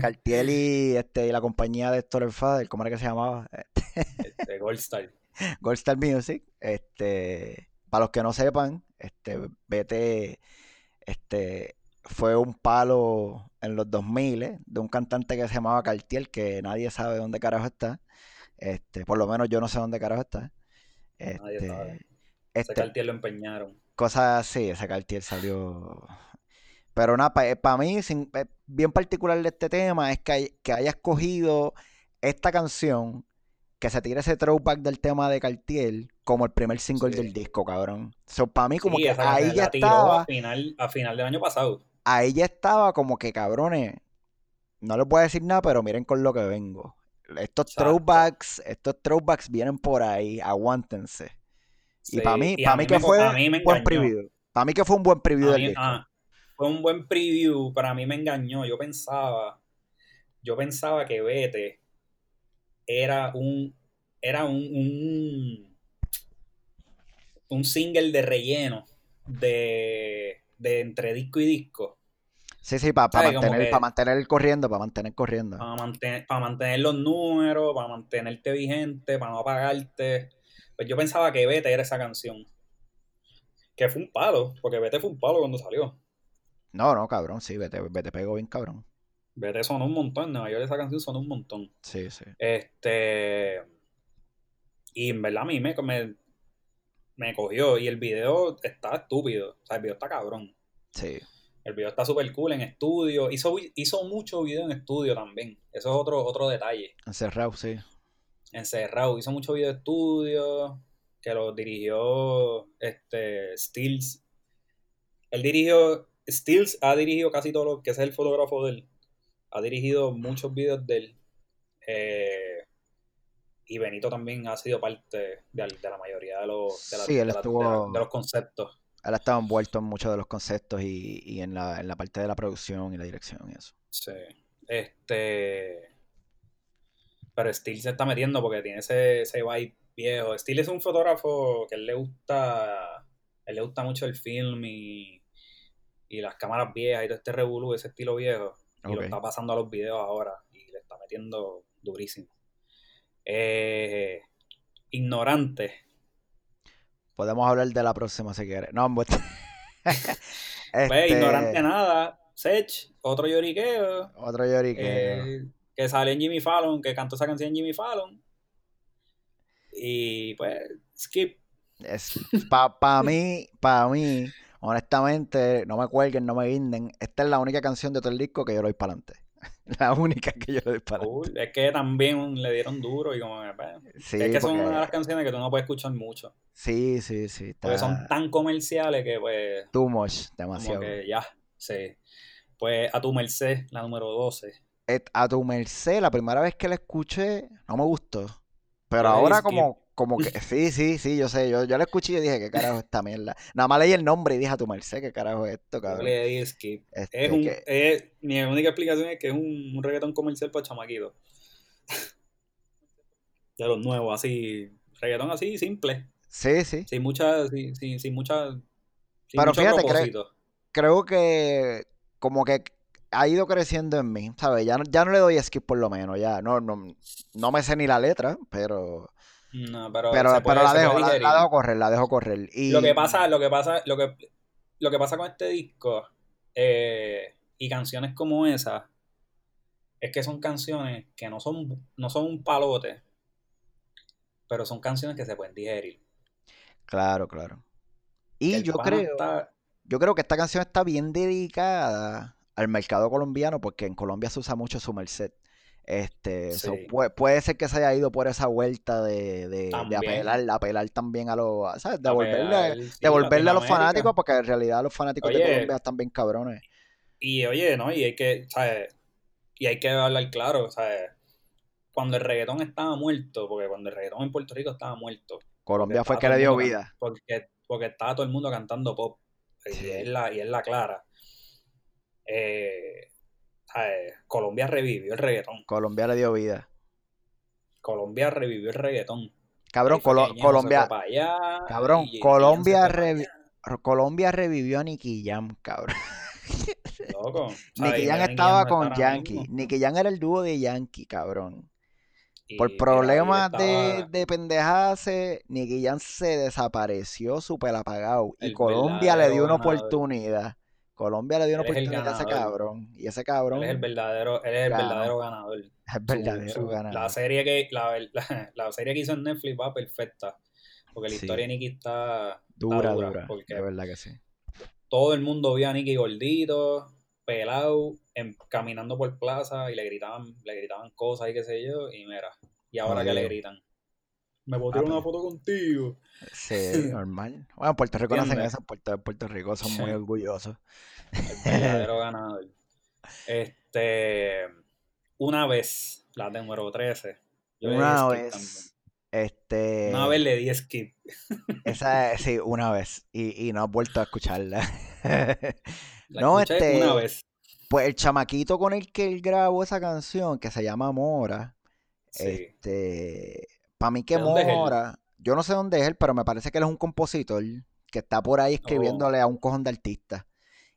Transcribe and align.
Cartier 0.01 0.49
y, 0.49 0.95
este, 0.95 1.27
y 1.27 1.31
la 1.31 1.41
compañía 1.41 1.91
de 1.91 1.99
Héctor 1.99 2.31
Fader, 2.31 2.67
¿cómo 2.67 2.83
era 2.83 2.91
que 2.91 2.97
se 2.97 3.05
llamaba? 3.05 3.49
este, 3.95 4.57
Goldstar. 4.59 5.11
Goldstar 5.61 5.97
Music. 5.97 6.43
Este, 6.59 7.69
para 7.89 8.05
los 8.05 8.11
que 8.11 8.23
no 8.23 8.33
sepan, 8.33 8.83
este, 8.99 9.39
Vete 9.67 10.39
este, 11.05 11.75
fue 12.03 12.35
un 12.35 12.53
palo 12.53 13.51
en 13.61 13.75
los 13.75 13.89
2000 13.89 14.43
¿eh? 14.43 14.59
de 14.65 14.79
un 14.79 14.87
cantante 14.87 15.35
que 15.35 15.47
se 15.47 15.53
llamaba 15.53 15.83
Cartier, 15.83 16.29
que 16.29 16.61
nadie 16.61 16.89
sabe 16.91 17.17
dónde 17.17 17.39
carajo 17.39 17.67
está. 17.67 18.01
Este, 18.57 19.05
por 19.05 19.17
lo 19.17 19.27
menos 19.27 19.49
yo 19.49 19.59
no 19.59 19.67
sé 19.67 19.79
dónde 19.79 19.99
carajo 19.99 20.21
está. 20.21 20.51
Este, 21.31 21.65
ese 21.65 21.99
este 22.53 22.73
Cartier 22.73 23.05
lo 23.05 23.13
empeñaron. 23.13 23.79
Cosas 23.95 24.39
así, 24.47 24.69
ese 24.69 24.87
Cartier 24.87 25.21
salió. 25.21 26.07
Pero 26.93 27.17
nada, 27.17 27.33
para 27.33 27.77
mí, 27.77 27.97
eh, 27.97 28.45
bien 28.67 28.91
particular 28.91 29.41
de 29.41 29.49
este 29.49 29.69
tema 29.69 30.11
es 30.11 30.19
que, 30.19 30.55
que 30.61 30.73
hayas 30.73 30.95
cogido 30.95 31.73
esta 32.21 32.51
canción, 32.51 33.25
que 33.79 33.89
se 33.89 34.01
tire 34.01 34.19
ese 34.19 34.37
throwback 34.37 34.79
del 34.79 34.99
tema 34.99 35.29
de 35.29 35.39
Cartier 35.39 36.07
como 36.23 36.45
el 36.45 36.51
primer 36.51 36.79
single 36.79 37.09
del 37.09 37.33
disco, 37.33 37.65
cabrón. 37.65 38.15
para 38.53 38.69
mí, 38.69 38.79
como 38.79 38.97
que 38.97 39.09
ahí 39.09 39.53
ya 39.55 39.65
estaba. 39.65 40.21
A 40.21 40.25
final, 40.25 40.75
a 40.77 40.89
final 40.89 41.17
del 41.17 41.25
año 41.25 41.39
pasado. 41.39 41.81
Ahí 42.03 42.33
ya 42.33 42.45
estaba 42.45 42.93
como 42.93 43.17
que, 43.17 43.33
cabrones. 43.33 43.95
No 44.79 44.97
les 44.97 45.07
voy 45.07 45.19
a 45.19 45.23
decir 45.23 45.41
nada, 45.41 45.61
pero 45.61 45.81
miren 45.81 46.03
con 46.03 46.23
lo 46.23 46.33
que 46.33 46.41
vengo. 46.41 46.95
Estos 47.37 47.73
throwbacks, 47.73 48.61
estos 48.65 49.01
throwbacks 49.01 49.49
vienen 49.49 49.77
por 49.77 50.03
ahí, 50.03 50.39
aguántense. 50.39 51.31
y 52.09 52.21
para 52.21 52.37
mí, 52.37 52.57
para 52.57 52.75
mí, 52.77 52.85
que 52.85 52.99
fue 52.99 53.19
un 53.19 53.63
buen 53.63 53.83
preview. 53.83 54.29
Para 54.51 54.65
mí 54.65 54.73
que 54.73 54.85
fue 54.85 54.95
un 54.97 55.03
buen 55.03 55.21
preview 55.21 55.51
del 55.51 55.65
disco. 55.65 55.81
Ah, 55.81 56.07
fue 56.55 56.67
un 56.67 56.81
buen 56.81 57.07
preview, 57.07 57.73
para 57.73 57.93
mí 57.93 58.05
me 58.05 58.15
engañó. 58.15 58.65
Yo 58.65 58.77
pensaba, 58.77 59.59
yo 60.41 60.55
pensaba 60.55 61.05
que 61.05 61.21
Vete 61.21 61.79
era 62.85 63.31
un, 63.33 63.73
era 64.21 64.43
un, 64.45 64.55
un, 64.55 65.77
un 67.49 67.63
single 67.63 68.11
de 68.11 68.21
relleno 68.21 68.85
de, 69.25 70.43
de 70.57 70.79
entre 70.81 71.13
disco 71.13 71.39
y 71.39 71.45
disco. 71.45 71.97
Sí, 72.63 72.79
sí, 72.79 72.93
para 72.93 73.09
mantener, 73.11 73.77
mantener 73.77 74.25
corriendo, 74.25 74.69
para 74.69 74.79
mantener 74.79 75.13
corriendo. 75.13 75.57
Para 75.57 75.75
mantener, 75.75 76.25
para 76.25 76.39
mantener 76.39 76.79
los 76.79 76.95
números, 76.95 77.73
para 77.75 77.89
mantenerte 77.89 78.53
vigente, 78.53 79.19
para 79.19 79.31
no 79.31 79.39
apagarte. 79.39 80.29
Pues 80.77 80.87
yo 80.87 80.95
pensaba 80.95 81.33
que 81.33 81.45
Vete 81.45 81.73
era 81.73 81.83
esa 81.83 81.97
canción. 81.97 82.47
Que 83.75 83.89
fue 83.89 84.03
un 84.03 84.11
palo, 84.13 84.53
porque 84.61 84.79
Vete 84.79 85.01
fue 85.01 85.09
un 85.09 85.19
palo 85.19 85.39
cuando 85.39 85.57
salió. 85.57 85.99
No, 86.71 86.95
no, 86.95 87.05
cabrón, 87.05 87.41
sí, 87.41 87.57
Vete, 87.57 87.81
Vete 87.81 88.13
pegó 88.13 88.35
bien 88.35 88.47
cabrón. 88.47 88.85
Vete 89.35 89.61
sonó 89.65 89.85
un 89.85 89.93
montón, 89.93 90.27
en 90.27 90.31
Nueva 90.31 90.49
York 90.49 90.63
esa 90.63 90.77
canción 90.77 91.01
sonó 91.01 91.19
un 91.19 91.27
montón. 91.27 91.69
Sí, 91.81 92.09
sí. 92.09 92.23
Este. 92.39 93.61
Y 94.93 95.09
en 95.09 95.21
verdad 95.21 95.43
a 95.43 95.45
mí 95.47 95.59
me, 95.59 95.75
me, 95.83 96.15
me 97.17 97.35
cogió. 97.35 97.77
Y 97.77 97.89
el 97.89 97.97
video 97.97 98.55
está 98.63 98.95
estúpido. 98.95 99.57
O 99.61 99.65
sea, 99.65 99.75
el 99.75 99.81
video 99.81 99.95
está 99.95 100.07
cabrón. 100.07 100.55
Sí. 100.93 101.19
El 101.63 101.73
video 101.73 101.89
está 101.89 102.03
súper 102.03 102.31
cool 102.33 102.53
en 102.53 102.61
estudio. 102.61 103.31
Hizo, 103.31 103.55
hizo 103.75 104.03
mucho 104.03 104.43
video 104.43 104.65
en 104.65 104.71
estudio 104.71 105.15
también. 105.15 105.57
Eso 105.71 105.89
es 105.89 105.95
otro, 105.95 106.23
otro 106.23 106.49
detalle. 106.49 106.95
Encerrado, 107.05 107.53
sí. 107.53 107.75
Encerrado. 108.51 109.17
Hizo 109.17 109.31
mucho 109.31 109.53
video 109.53 109.69
de 109.69 109.77
estudio. 109.77 110.81
Que 111.21 111.33
lo 111.33 111.53
dirigió 111.53 112.67
este 112.79 113.57
Stills. 113.57 114.25
Él 115.31 115.41
dirigió. 115.41 116.09
Stills 116.29 116.77
ha 116.81 116.95
dirigido 116.95 117.31
casi 117.31 117.53
todo 117.53 117.65
lo 117.65 117.81
que 117.81 117.91
es 117.91 117.99
el 117.99 118.11
fotógrafo 118.11 118.65
de 118.65 118.71
él. 118.71 118.89
Ha 119.51 119.61
dirigido 119.61 120.11
muchos 120.11 120.53
videos 120.53 120.85
de 120.85 120.97
él. 120.97 121.17
Eh, 121.87 122.65
y 123.65 123.77
Benito 123.77 124.09
también 124.09 124.47
ha 124.47 124.57
sido 124.57 124.81
parte 124.81 125.43
de, 125.53 125.67
la 125.81 125.97
mayoría 125.97 126.41
de 126.41 126.47
los, 126.47 126.89
de 127.07 127.99
los 127.99 128.07
conceptos 128.09 128.82
él 129.03 129.13
ha 129.13 129.17
estado 129.17 129.39
envuelto 129.39 129.79
en 129.79 129.85
muchos 129.85 130.11
de 130.11 130.17
los 130.17 130.27
conceptos 130.27 130.81
y, 130.81 131.41
en, 131.41 131.53
la, 131.53 131.95
parte 131.97 132.21
de 132.21 132.27
la 132.27 132.35
producción 132.35 132.93
y 132.93 132.97
la 132.97 133.03
dirección 133.03 133.49
y 133.49 133.57
eso. 133.57 133.73
Sí. 133.89 134.13
Este. 134.67 135.89
Pero 137.35 137.53
Steel 137.53 137.81
se 137.81 137.89
está 137.89 138.05
metiendo 138.05 138.41
porque 138.41 138.61
tiene 138.61 138.79
ese, 138.79 139.21
ese 139.21 139.43
vibe 139.43 139.75
viejo. 139.95 140.37
Steel 140.37 140.59
es 140.59 140.67
un 140.69 140.81
fotógrafo 140.81 141.67
que 141.67 141.75
él 141.75 141.85
le 141.85 141.95
gusta. 141.95 143.05
Él 143.45 143.55
le 143.55 143.61
gusta 143.61 143.83
mucho 143.83 144.05
el 144.05 144.15
film 144.15 144.63
y, 144.63 145.21
y 146.07 146.21
las 146.21 146.35
cámaras 146.35 146.73
viejas 146.73 147.03
y 147.03 147.07
todo 147.07 147.17
este 147.17 147.31
revolú, 147.33 147.73
ese 147.73 147.89
estilo 147.89 148.15
viejo. 148.15 148.55
Y 148.85 148.93
lo 148.93 149.01
está 149.01 149.21
pasando 149.21 149.51
a 149.51 149.55
los 149.57 149.69
videos 149.69 149.99
ahora. 149.99 150.31
Y 150.51 150.71
le 150.71 150.77
está 150.77 150.97
metiendo 150.97 151.65
durísimo. 151.81 152.29
Eh, 153.25 154.21
ignorante. 154.91 155.73
Podemos 157.15 157.47
hablar 157.47 157.67
de 157.67 157.83
la 157.83 157.93
próxima 157.93 158.33
si 158.33 158.45
quieres. 158.45 158.73
No, 158.73 158.93
pues, 158.95 159.07
este... 160.73 161.09
ignorante 161.09 161.61
nada. 161.61 162.19
Sech, 162.33 162.91
otro 163.01 163.27
lloriqueo. 163.27 164.11
Otro 164.15 164.45
lloriqueo. 164.45 164.85
Eh, 164.85 165.45
que 165.75 165.89
sale 165.89 166.13
en 166.13 166.19
Jimmy 166.19 166.39
Fallon, 166.39 166.81
que 166.81 166.93
cantó 166.93 167.15
esa 167.15 167.25
canción 167.25 167.49
en 167.49 167.55
Jimmy 167.55 167.73
Fallon. 167.73 168.21
Y 169.71 170.35
pues, 170.35 170.59
skip. 170.97 171.39
Para 172.49 173.03
mí, 173.03 173.49
para 173.59 173.87
mí, 173.89 174.25
honestamente, 174.59 175.65
no 175.65 175.77
me 175.77 175.87
cuelguen, 175.87 176.25
no 176.25 176.35
me 176.35 176.47
guinden. 176.47 176.91
Esta 176.99 177.23
es 177.23 177.29
la 177.29 177.39
única 177.39 177.61
canción 177.61 177.93
de 177.93 178.01
todo 178.01 178.11
el 178.11 178.17
disco 178.17 178.45
que 178.45 178.53
yo 178.53 178.61
lo 178.61 178.67
doy 178.67 178.73
para 178.73 178.93
adelante. 178.93 179.22
La 179.79 179.93
única 179.93 180.31
que 180.31 180.53
yo 180.53 180.61
le 180.65 180.79
doy 180.79 181.31
Es 181.35 181.51
que 181.51 181.71
también 181.71 182.41
le 182.41 182.51
dieron 182.51 182.81
duro 182.81 183.15
y 183.15 183.19
como... 183.19 183.41
Pues, 183.55 184.13
es 184.13 184.31
que 184.31 184.41
son 184.41 184.59
una 184.59 184.69
de 184.69 184.79
las 184.79 184.89
canciones 184.89 185.25
que 185.25 185.31
tú 185.31 185.37
no 185.37 185.49
puedes 185.49 185.63
escuchar 185.63 185.93
mucho. 185.93 186.33
Sí, 186.53 187.01
sí, 187.01 187.29
sí. 187.29 187.53
Porque 187.59 187.77
son 187.77 188.07
tan 188.07 188.29
comerciales 188.29 189.03
que 189.03 189.19
pues... 189.19 189.65
Too 189.71 189.89
much, 189.89 190.29
demasiado. 190.37 190.81
ya, 191.07 191.25
sí. 191.57 191.95
Pues 192.57 192.93
a 192.93 193.01
tu 193.01 193.13
merced, 193.13 193.65
la 193.71 193.81
número 193.81 194.07
12. 194.11 194.53
A 195.13 195.27
tu 195.27 195.43
merced, 195.43 196.01
la 196.01 196.11
primera 196.11 196.41
vez 196.41 196.55
que 196.55 196.67
la 196.67 196.75
escuché, 196.75 197.49
no 197.67 197.77
me 197.77 197.83
gustó. 197.83 198.27
Pero 198.89 199.09
ahora 199.09 199.41
como, 199.41 199.82
como 199.95 200.17
que, 200.17 200.31
sí, 200.39 200.71
sí, 200.71 200.97
sí, 200.97 201.17
yo 201.17 201.29
sé, 201.29 201.49
yo, 201.49 201.65
yo 201.65 201.77
la 201.77 201.83
escuché 201.83 202.13
y 202.13 202.19
dije, 202.19 202.39
¿qué 202.39 202.49
carajo 202.49 202.79
es 202.79 202.83
esta 202.83 203.03
mierda? 203.03 203.35
Nada 203.53 203.67
más 203.67 203.79
leí 203.79 203.91
el 203.91 204.03
nombre 204.03 204.35
y 204.35 204.37
dije 204.39 204.51
a 204.51 204.57
tu 204.57 204.65
merced, 204.65 205.01
¿qué 205.01 205.11
carajo 205.11 205.45
es 205.45 205.53
esto, 205.53 205.81
cabrón? 205.81 206.05
Le 206.05 206.45
skip. 206.45 206.83
Este, 206.91 207.25
es 207.25 207.31
un, 207.31 207.49
es, 207.65 208.03
mi 208.21 208.41
única 208.41 208.69
explicación 208.69 209.09
es 209.09 209.19
que 209.19 209.27
es 209.27 209.33
un, 209.33 209.73
un 209.75 209.83
reggaetón 209.83 210.13
comercial 210.13 210.49
para 210.49 210.63
chamaquito. 210.63 211.13
de 213.57 213.67
los 213.67 213.79
nuevos, 213.79 214.15
así, 214.15 214.71
reggaetón 214.99 215.29
así, 215.29 215.57
simple. 215.57 216.07
Sí, 216.27 216.65
sí. 216.65 216.85
Sin 216.87 217.03
mucha, 217.03 217.47
sin, 217.47 217.75
sin, 217.75 217.99
sin 217.99 218.15
mucha, 218.15 218.51
sin 218.51 219.37
Pero 219.37 219.53
fíjate, 219.53 219.83
creo 220.71 221.05
que 221.05 221.85
como 222.17 222.43
que 222.45 222.63
ha 223.11 223.27
ido 223.27 223.45
creciendo 223.45 223.99
en 223.99 224.11
mí, 224.11 224.31
¿sabes? 224.37 224.65
Ya 224.65 224.77
no, 224.79 224.83
ya 224.89 225.05
no 225.05 225.11
le 225.11 225.19
doy 225.19 225.39
skip 225.39 225.63
por 225.63 225.77
lo 225.77 225.91
menos, 225.91 226.19
ya 226.19 226.41
no, 226.41 226.59
no, 226.59 226.95
no 227.35 227.51
me 227.51 227.61
sé 227.61 227.75
ni 227.75 227.85
la 227.85 227.99
letra, 227.99 228.39
pero... 228.49 229.13
No, 229.53 229.91
pero, 229.93 230.11
pero, 230.11 230.31
la, 230.31 230.39
dejo, 230.73 230.99
la, 230.99 231.13
dejo 231.13 231.49
correr, 231.49 231.77
la 231.77 231.89
dejo 231.91 232.07
correr. 232.07 232.49
Y... 232.53 232.71
Lo 232.71 232.81
que 232.81 232.95
pasa, 232.95 233.27
lo 233.27 233.39
que 233.39 233.49
pasa, 233.49 233.83
lo 233.85 233.95
que, 233.95 234.31
lo 234.79 234.89
que 234.89 234.97
pasa 234.97 235.15
con 235.15 235.29
este 235.29 235.49
disco 235.49 236.07
eh, 236.55 237.35
y 237.59 237.69
canciones 237.69 238.15
como 238.15 238.47
esa 238.47 238.89
es 240.01 240.11
que 240.11 240.23
son 240.23 240.39
canciones 240.39 241.05
que 241.15 241.29
no 241.29 241.39
son, 241.39 241.87
no 241.95 242.09
son 242.09 242.25
un 242.25 242.43
palote, 242.43 243.03
pero 244.49 244.65
son 244.65 244.79
canciones 244.79 245.15
que 245.15 245.25
se 245.25 245.35
pueden 245.35 245.53
digerir. 245.53 246.03
Claro, 246.85 247.27
claro. 247.27 247.63
Y 248.39 248.63
yo 248.63 248.73
creo, 248.73 249.07
yo 249.83 249.99
creo 249.99 250.15
que 250.15 250.21
esta 250.21 250.35
canción 250.35 250.61
está 250.61 250.83
bien 250.83 251.13
dedicada 251.13 252.35
al 252.55 252.67
mercado 252.67 253.09
colombiano 253.09 253.61
porque 253.61 253.85
en 253.85 253.93
Colombia 253.93 254.29
se 254.29 254.39
usa 254.39 254.55
mucho 254.55 254.79
su 254.79 254.93
merced. 254.93 255.31
Este, 255.85 256.51
puede, 257.13 257.41
ser 257.41 257.57
que 257.57 257.67
se 257.67 257.77
haya 257.77 257.93
ido 257.93 258.09
por 258.09 258.27
esa 258.27 258.47
vuelta 258.47 259.03
de, 259.03 259.49
de, 259.49 259.69
de 259.89 259.95
apelar, 259.97 260.39
apelar 260.49 260.89
también 260.89 261.29
a 261.29 261.35
los, 261.35 261.81
¿sabes? 261.81 262.01
Devolverle, 262.01 262.89
devolverle 263.01 263.49
a 263.49 263.53
los 263.53 263.67
fanáticos, 263.67 264.13
porque 264.15 264.31
en 264.31 264.45
realidad 264.45 264.81
los 264.81 264.93
fanáticos 264.93 265.33
de 265.33 265.43
Colombia 265.43 265.75
están 265.75 265.97
bien 265.97 266.09
cabrones. 266.09 266.61
Y 267.19 267.45
oye, 267.45 267.75
¿no? 267.75 267.91
Y 267.91 268.03
hay 268.03 268.15
que, 268.15 268.45
¿sabes? 268.49 268.95
Y 269.55 269.65
hay 269.65 269.79
que 269.79 269.89
hablar 269.89 270.29
claro, 270.29 270.71
¿sabes? 270.71 271.11
Cuando 271.91 272.17
el 272.17 272.23
reggaetón 272.23 272.61
estaba 272.61 272.95
muerto, 272.95 273.47
porque 273.49 273.67
cuando 273.67 273.89
el 273.89 273.95
reggaetón 273.95 274.23
en 274.23 274.31
Puerto 274.31 274.53
Rico 274.55 274.71
estaba 274.71 274.95
muerto. 274.95 275.39
Colombia 275.63 276.03
fue 276.03 276.17
que 276.17 276.29
le 276.29 276.37
dio 276.37 276.55
vida. 276.55 276.95
Porque, 276.97 277.49
porque 277.67 277.87
estaba 277.87 278.15
todo 278.15 278.25
el 278.25 278.31
mundo 278.31 278.49
cantando 278.49 278.95
pop. 278.95 279.19
Y, 279.65 279.89
es 279.89 280.07
la, 280.07 280.33
y 280.33 280.39
es 280.39 280.47
la 280.47 280.61
clara. 280.61 281.03
Eh, 282.25 283.09
Colombia 284.27 284.67
revivió 284.67 285.13
el 285.13 285.19
reggaetón. 285.19 285.63
Colombia 285.65 286.07
le 286.07 286.15
dio 286.15 286.33
vida. 286.33 286.69
Colombia 287.81 288.29
revivió 288.29 288.69
el 288.69 288.75
reggaetón. 288.75 289.31
Cabrón, 289.71 290.01
Colombia. 290.01 290.87
cabrón, 291.67 292.07
Colombia, 292.21 292.87
Colombia 293.81 294.31
revivió 294.31 294.79
a 294.79 294.83
Nicky 294.83 295.23
Jam, 295.25 295.55
cabrón. 295.61 295.95
Loco. 297.11 297.47
Nicky 297.77 298.05
Jam 298.05 298.21
estaba 298.21 298.65
con 298.65 298.93
Yankee. 298.93 299.47
Nicky 299.49 299.79
Jam 299.79 299.97
era 299.97 300.09
el 300.09 300.19
dúo 300.19 300.41
de 300.43 300.59
Yankee, 300.59 301.05
cabrón. 301.05 301.69
Por 302.57 302.77
problemas 302.77 303.51
de, 303.51 304.05
de 304.09 304.27
pendejadas, 304.27 305.09
Nicky 305.47 305.83
Jam 305.83 305.99
se 305.99 306.37
desapareció 306.37 307.41
súper 307.41 307.75
apagado. 307.75 308.35
y 308.39 308.53
Colombia 308.53 309.15
le 309.15 309.31
dio 309.31 309.43
una 309.45 309.55
oportunidad. 309.55 310.55
Colombia 310.93 311.39
le 311.39 311.47
dio 311.47 311.55
una 311.55 311.63
oportunidad 311.63 312.07
a 312.07 312.15
ese 312.15 312.25
cabrón. 312.25 312.93
Y 312.95 313.07
ese 313.07 313.23
cabrón. 313.23 313.59
Él 313.59 313.65
es 313.65 313.69
el 313.71 313.77
verdadero, 313.77 314.43
él 314.43 314.55
es 314.55 314.65
el 314.65 314.71
verdadero 314.71 315.17
ganador. 315.17 315.63
Es 315.85 316.05
verdadero 316.05 316.67
ganador. 316.67 316.93
La 316.93 317.09
serie, 317.09 317.43
que, 317.43 317.67
la, 317.71 317.97
la, 318.55 318.71
serie 318.71 318.93
que 318.93 319.01
hizo 319.01 319.13
en 319.13 319.23
Netflix 319.23 319.57
va 319.59 319.73
perfecta. 319.73 320.37
Porque 320.93 321.09
la 321.09 321.15
historia 321.15 321.47
de 321.47 321.47
Nicky 321.47 321.67
está 321.67 322.41
dura, 322.55 322.93
dura. 322.93 323.25
Porque 323.27 323.53
verdad 323.53 323.85
que 323.85 323.95
sí. 323.95 324.11
Todo 324.87 325.13
el 325.13 325.21
mundo 325.21 325.55
vio 325.55 325.69
a 325.69 325.73
Nicky 325.73 325.95
gordito, 325.95 326.87
pelado, 327.25 327.95
caminando 328.47 328.97
por 328.97 329.17
plaza 329.17 329.71
y 329.71 329.75
le 329.75 329.83
gritaban, 329.85 330.35
le 330.43 330.55
gritaban 330.55 330.91
cosas 330.91 331.29
y 331.29 331.33
qué 331.33 331.43
sé 331.43 331.65
yo. 331.65 331.91
Y 331.91 332.05
mira, 332.05 332.29
y 332.71 332.79
ahora 332.79 333.03
que 333.03 333.13
le 333.13 333.23
gritan. 333.23 333.59
Me 334.45 334.57
voy 334.57 334.69
a 334.69 334.73
tirar 334.73 334.85
una 334.85 335.01
foto 335.01 335.21
contigo. 335.21 335.97
Sí, 336.33 336.55
normal. 336.91 337.47
Bueno, 337.55 337.75
Puerto 337.75 337.97
Rico 337.97 338.15
no 338.15 338.23
hacen 338.23 338.41
eso. 338.41 338.59
Puerto, 338.61 339.01
Puerto 339.01 339.27
Rico 339.27 339.55
son 339.55 339.71
muy 339.73 339.91
orgullosos. 339.91 340.57
El 341.11 341.51
verdadero 341.61 341.99
ganador. 341.99 342.47
Este. 343.27 344.47
Una 345.17 345.47
vez, 345.47 346.07
la 346.15 346.29
número 346.29 346.69
13. 346.71 347.17
una 347.61 348.07
vez. 348.07 348.75
Este. 349.11 349.89
Una 349.91 350.07
vez 350.07 350.21
le 350.21 350.35
di 350.35 350.53
skip. 350.53 350.95
Esa, 351.63 352.17
sí, 352.17 352.37
una 352.39 352.71
vez. 352.71 353.07
Y, 353.13 353.47
y 353.47 353.53
no 353.53 353.63
he 353.63 353.67
vuelto 353.67 354.01
a 354.01 354.03
escucharla. 354.03 354.61
no, 356.09 356.41
este. 356.41 356.77
Una 356.77 356.95
vez. 356.95 357.25
Pues 357.69 357.87
el 357.87 357.95
chamaquito 357.95 358.59
con 358.59 358.73
el 358.73 358.91
que 358.91 359.07
él 359.07 359.21
grabó 359.21 359.63
esa 359.63 359.79
canción, 359.79 360.37
que 360.37 360.51
se 360.51 360.63
llama 360.63 360.91
Mora. 360.91 361.55
Este 362.13 363.47
para 363.83 363.91
mí 363.91 364.03
que 364.05 364.17
Mora, 364.17 364.97
yo 365.17 365.35
no 365.35 365.43
sé 365.43 365.53
dónde 365.53 365.77
es 365.81 365.85
él, 365.85 365.95
pero 365.95 366.13
me 366.13 366.23
parece 366.23 366.51
que 366.51 366.57
él 366.57 366.63
es 366.63 366.69
un 366.69 366.77
compositor 366.77 367.43
que 367.91 367.99
está 367.99 368.21
por 368.21 368.39
ahí 368.39 368.53
escribiéndole 368.53 369.19
a 369.19 369.27
un 369.27 369.35
cojón 369.35 369.61
de 369.61 369.71
artistas. 369.71 370.23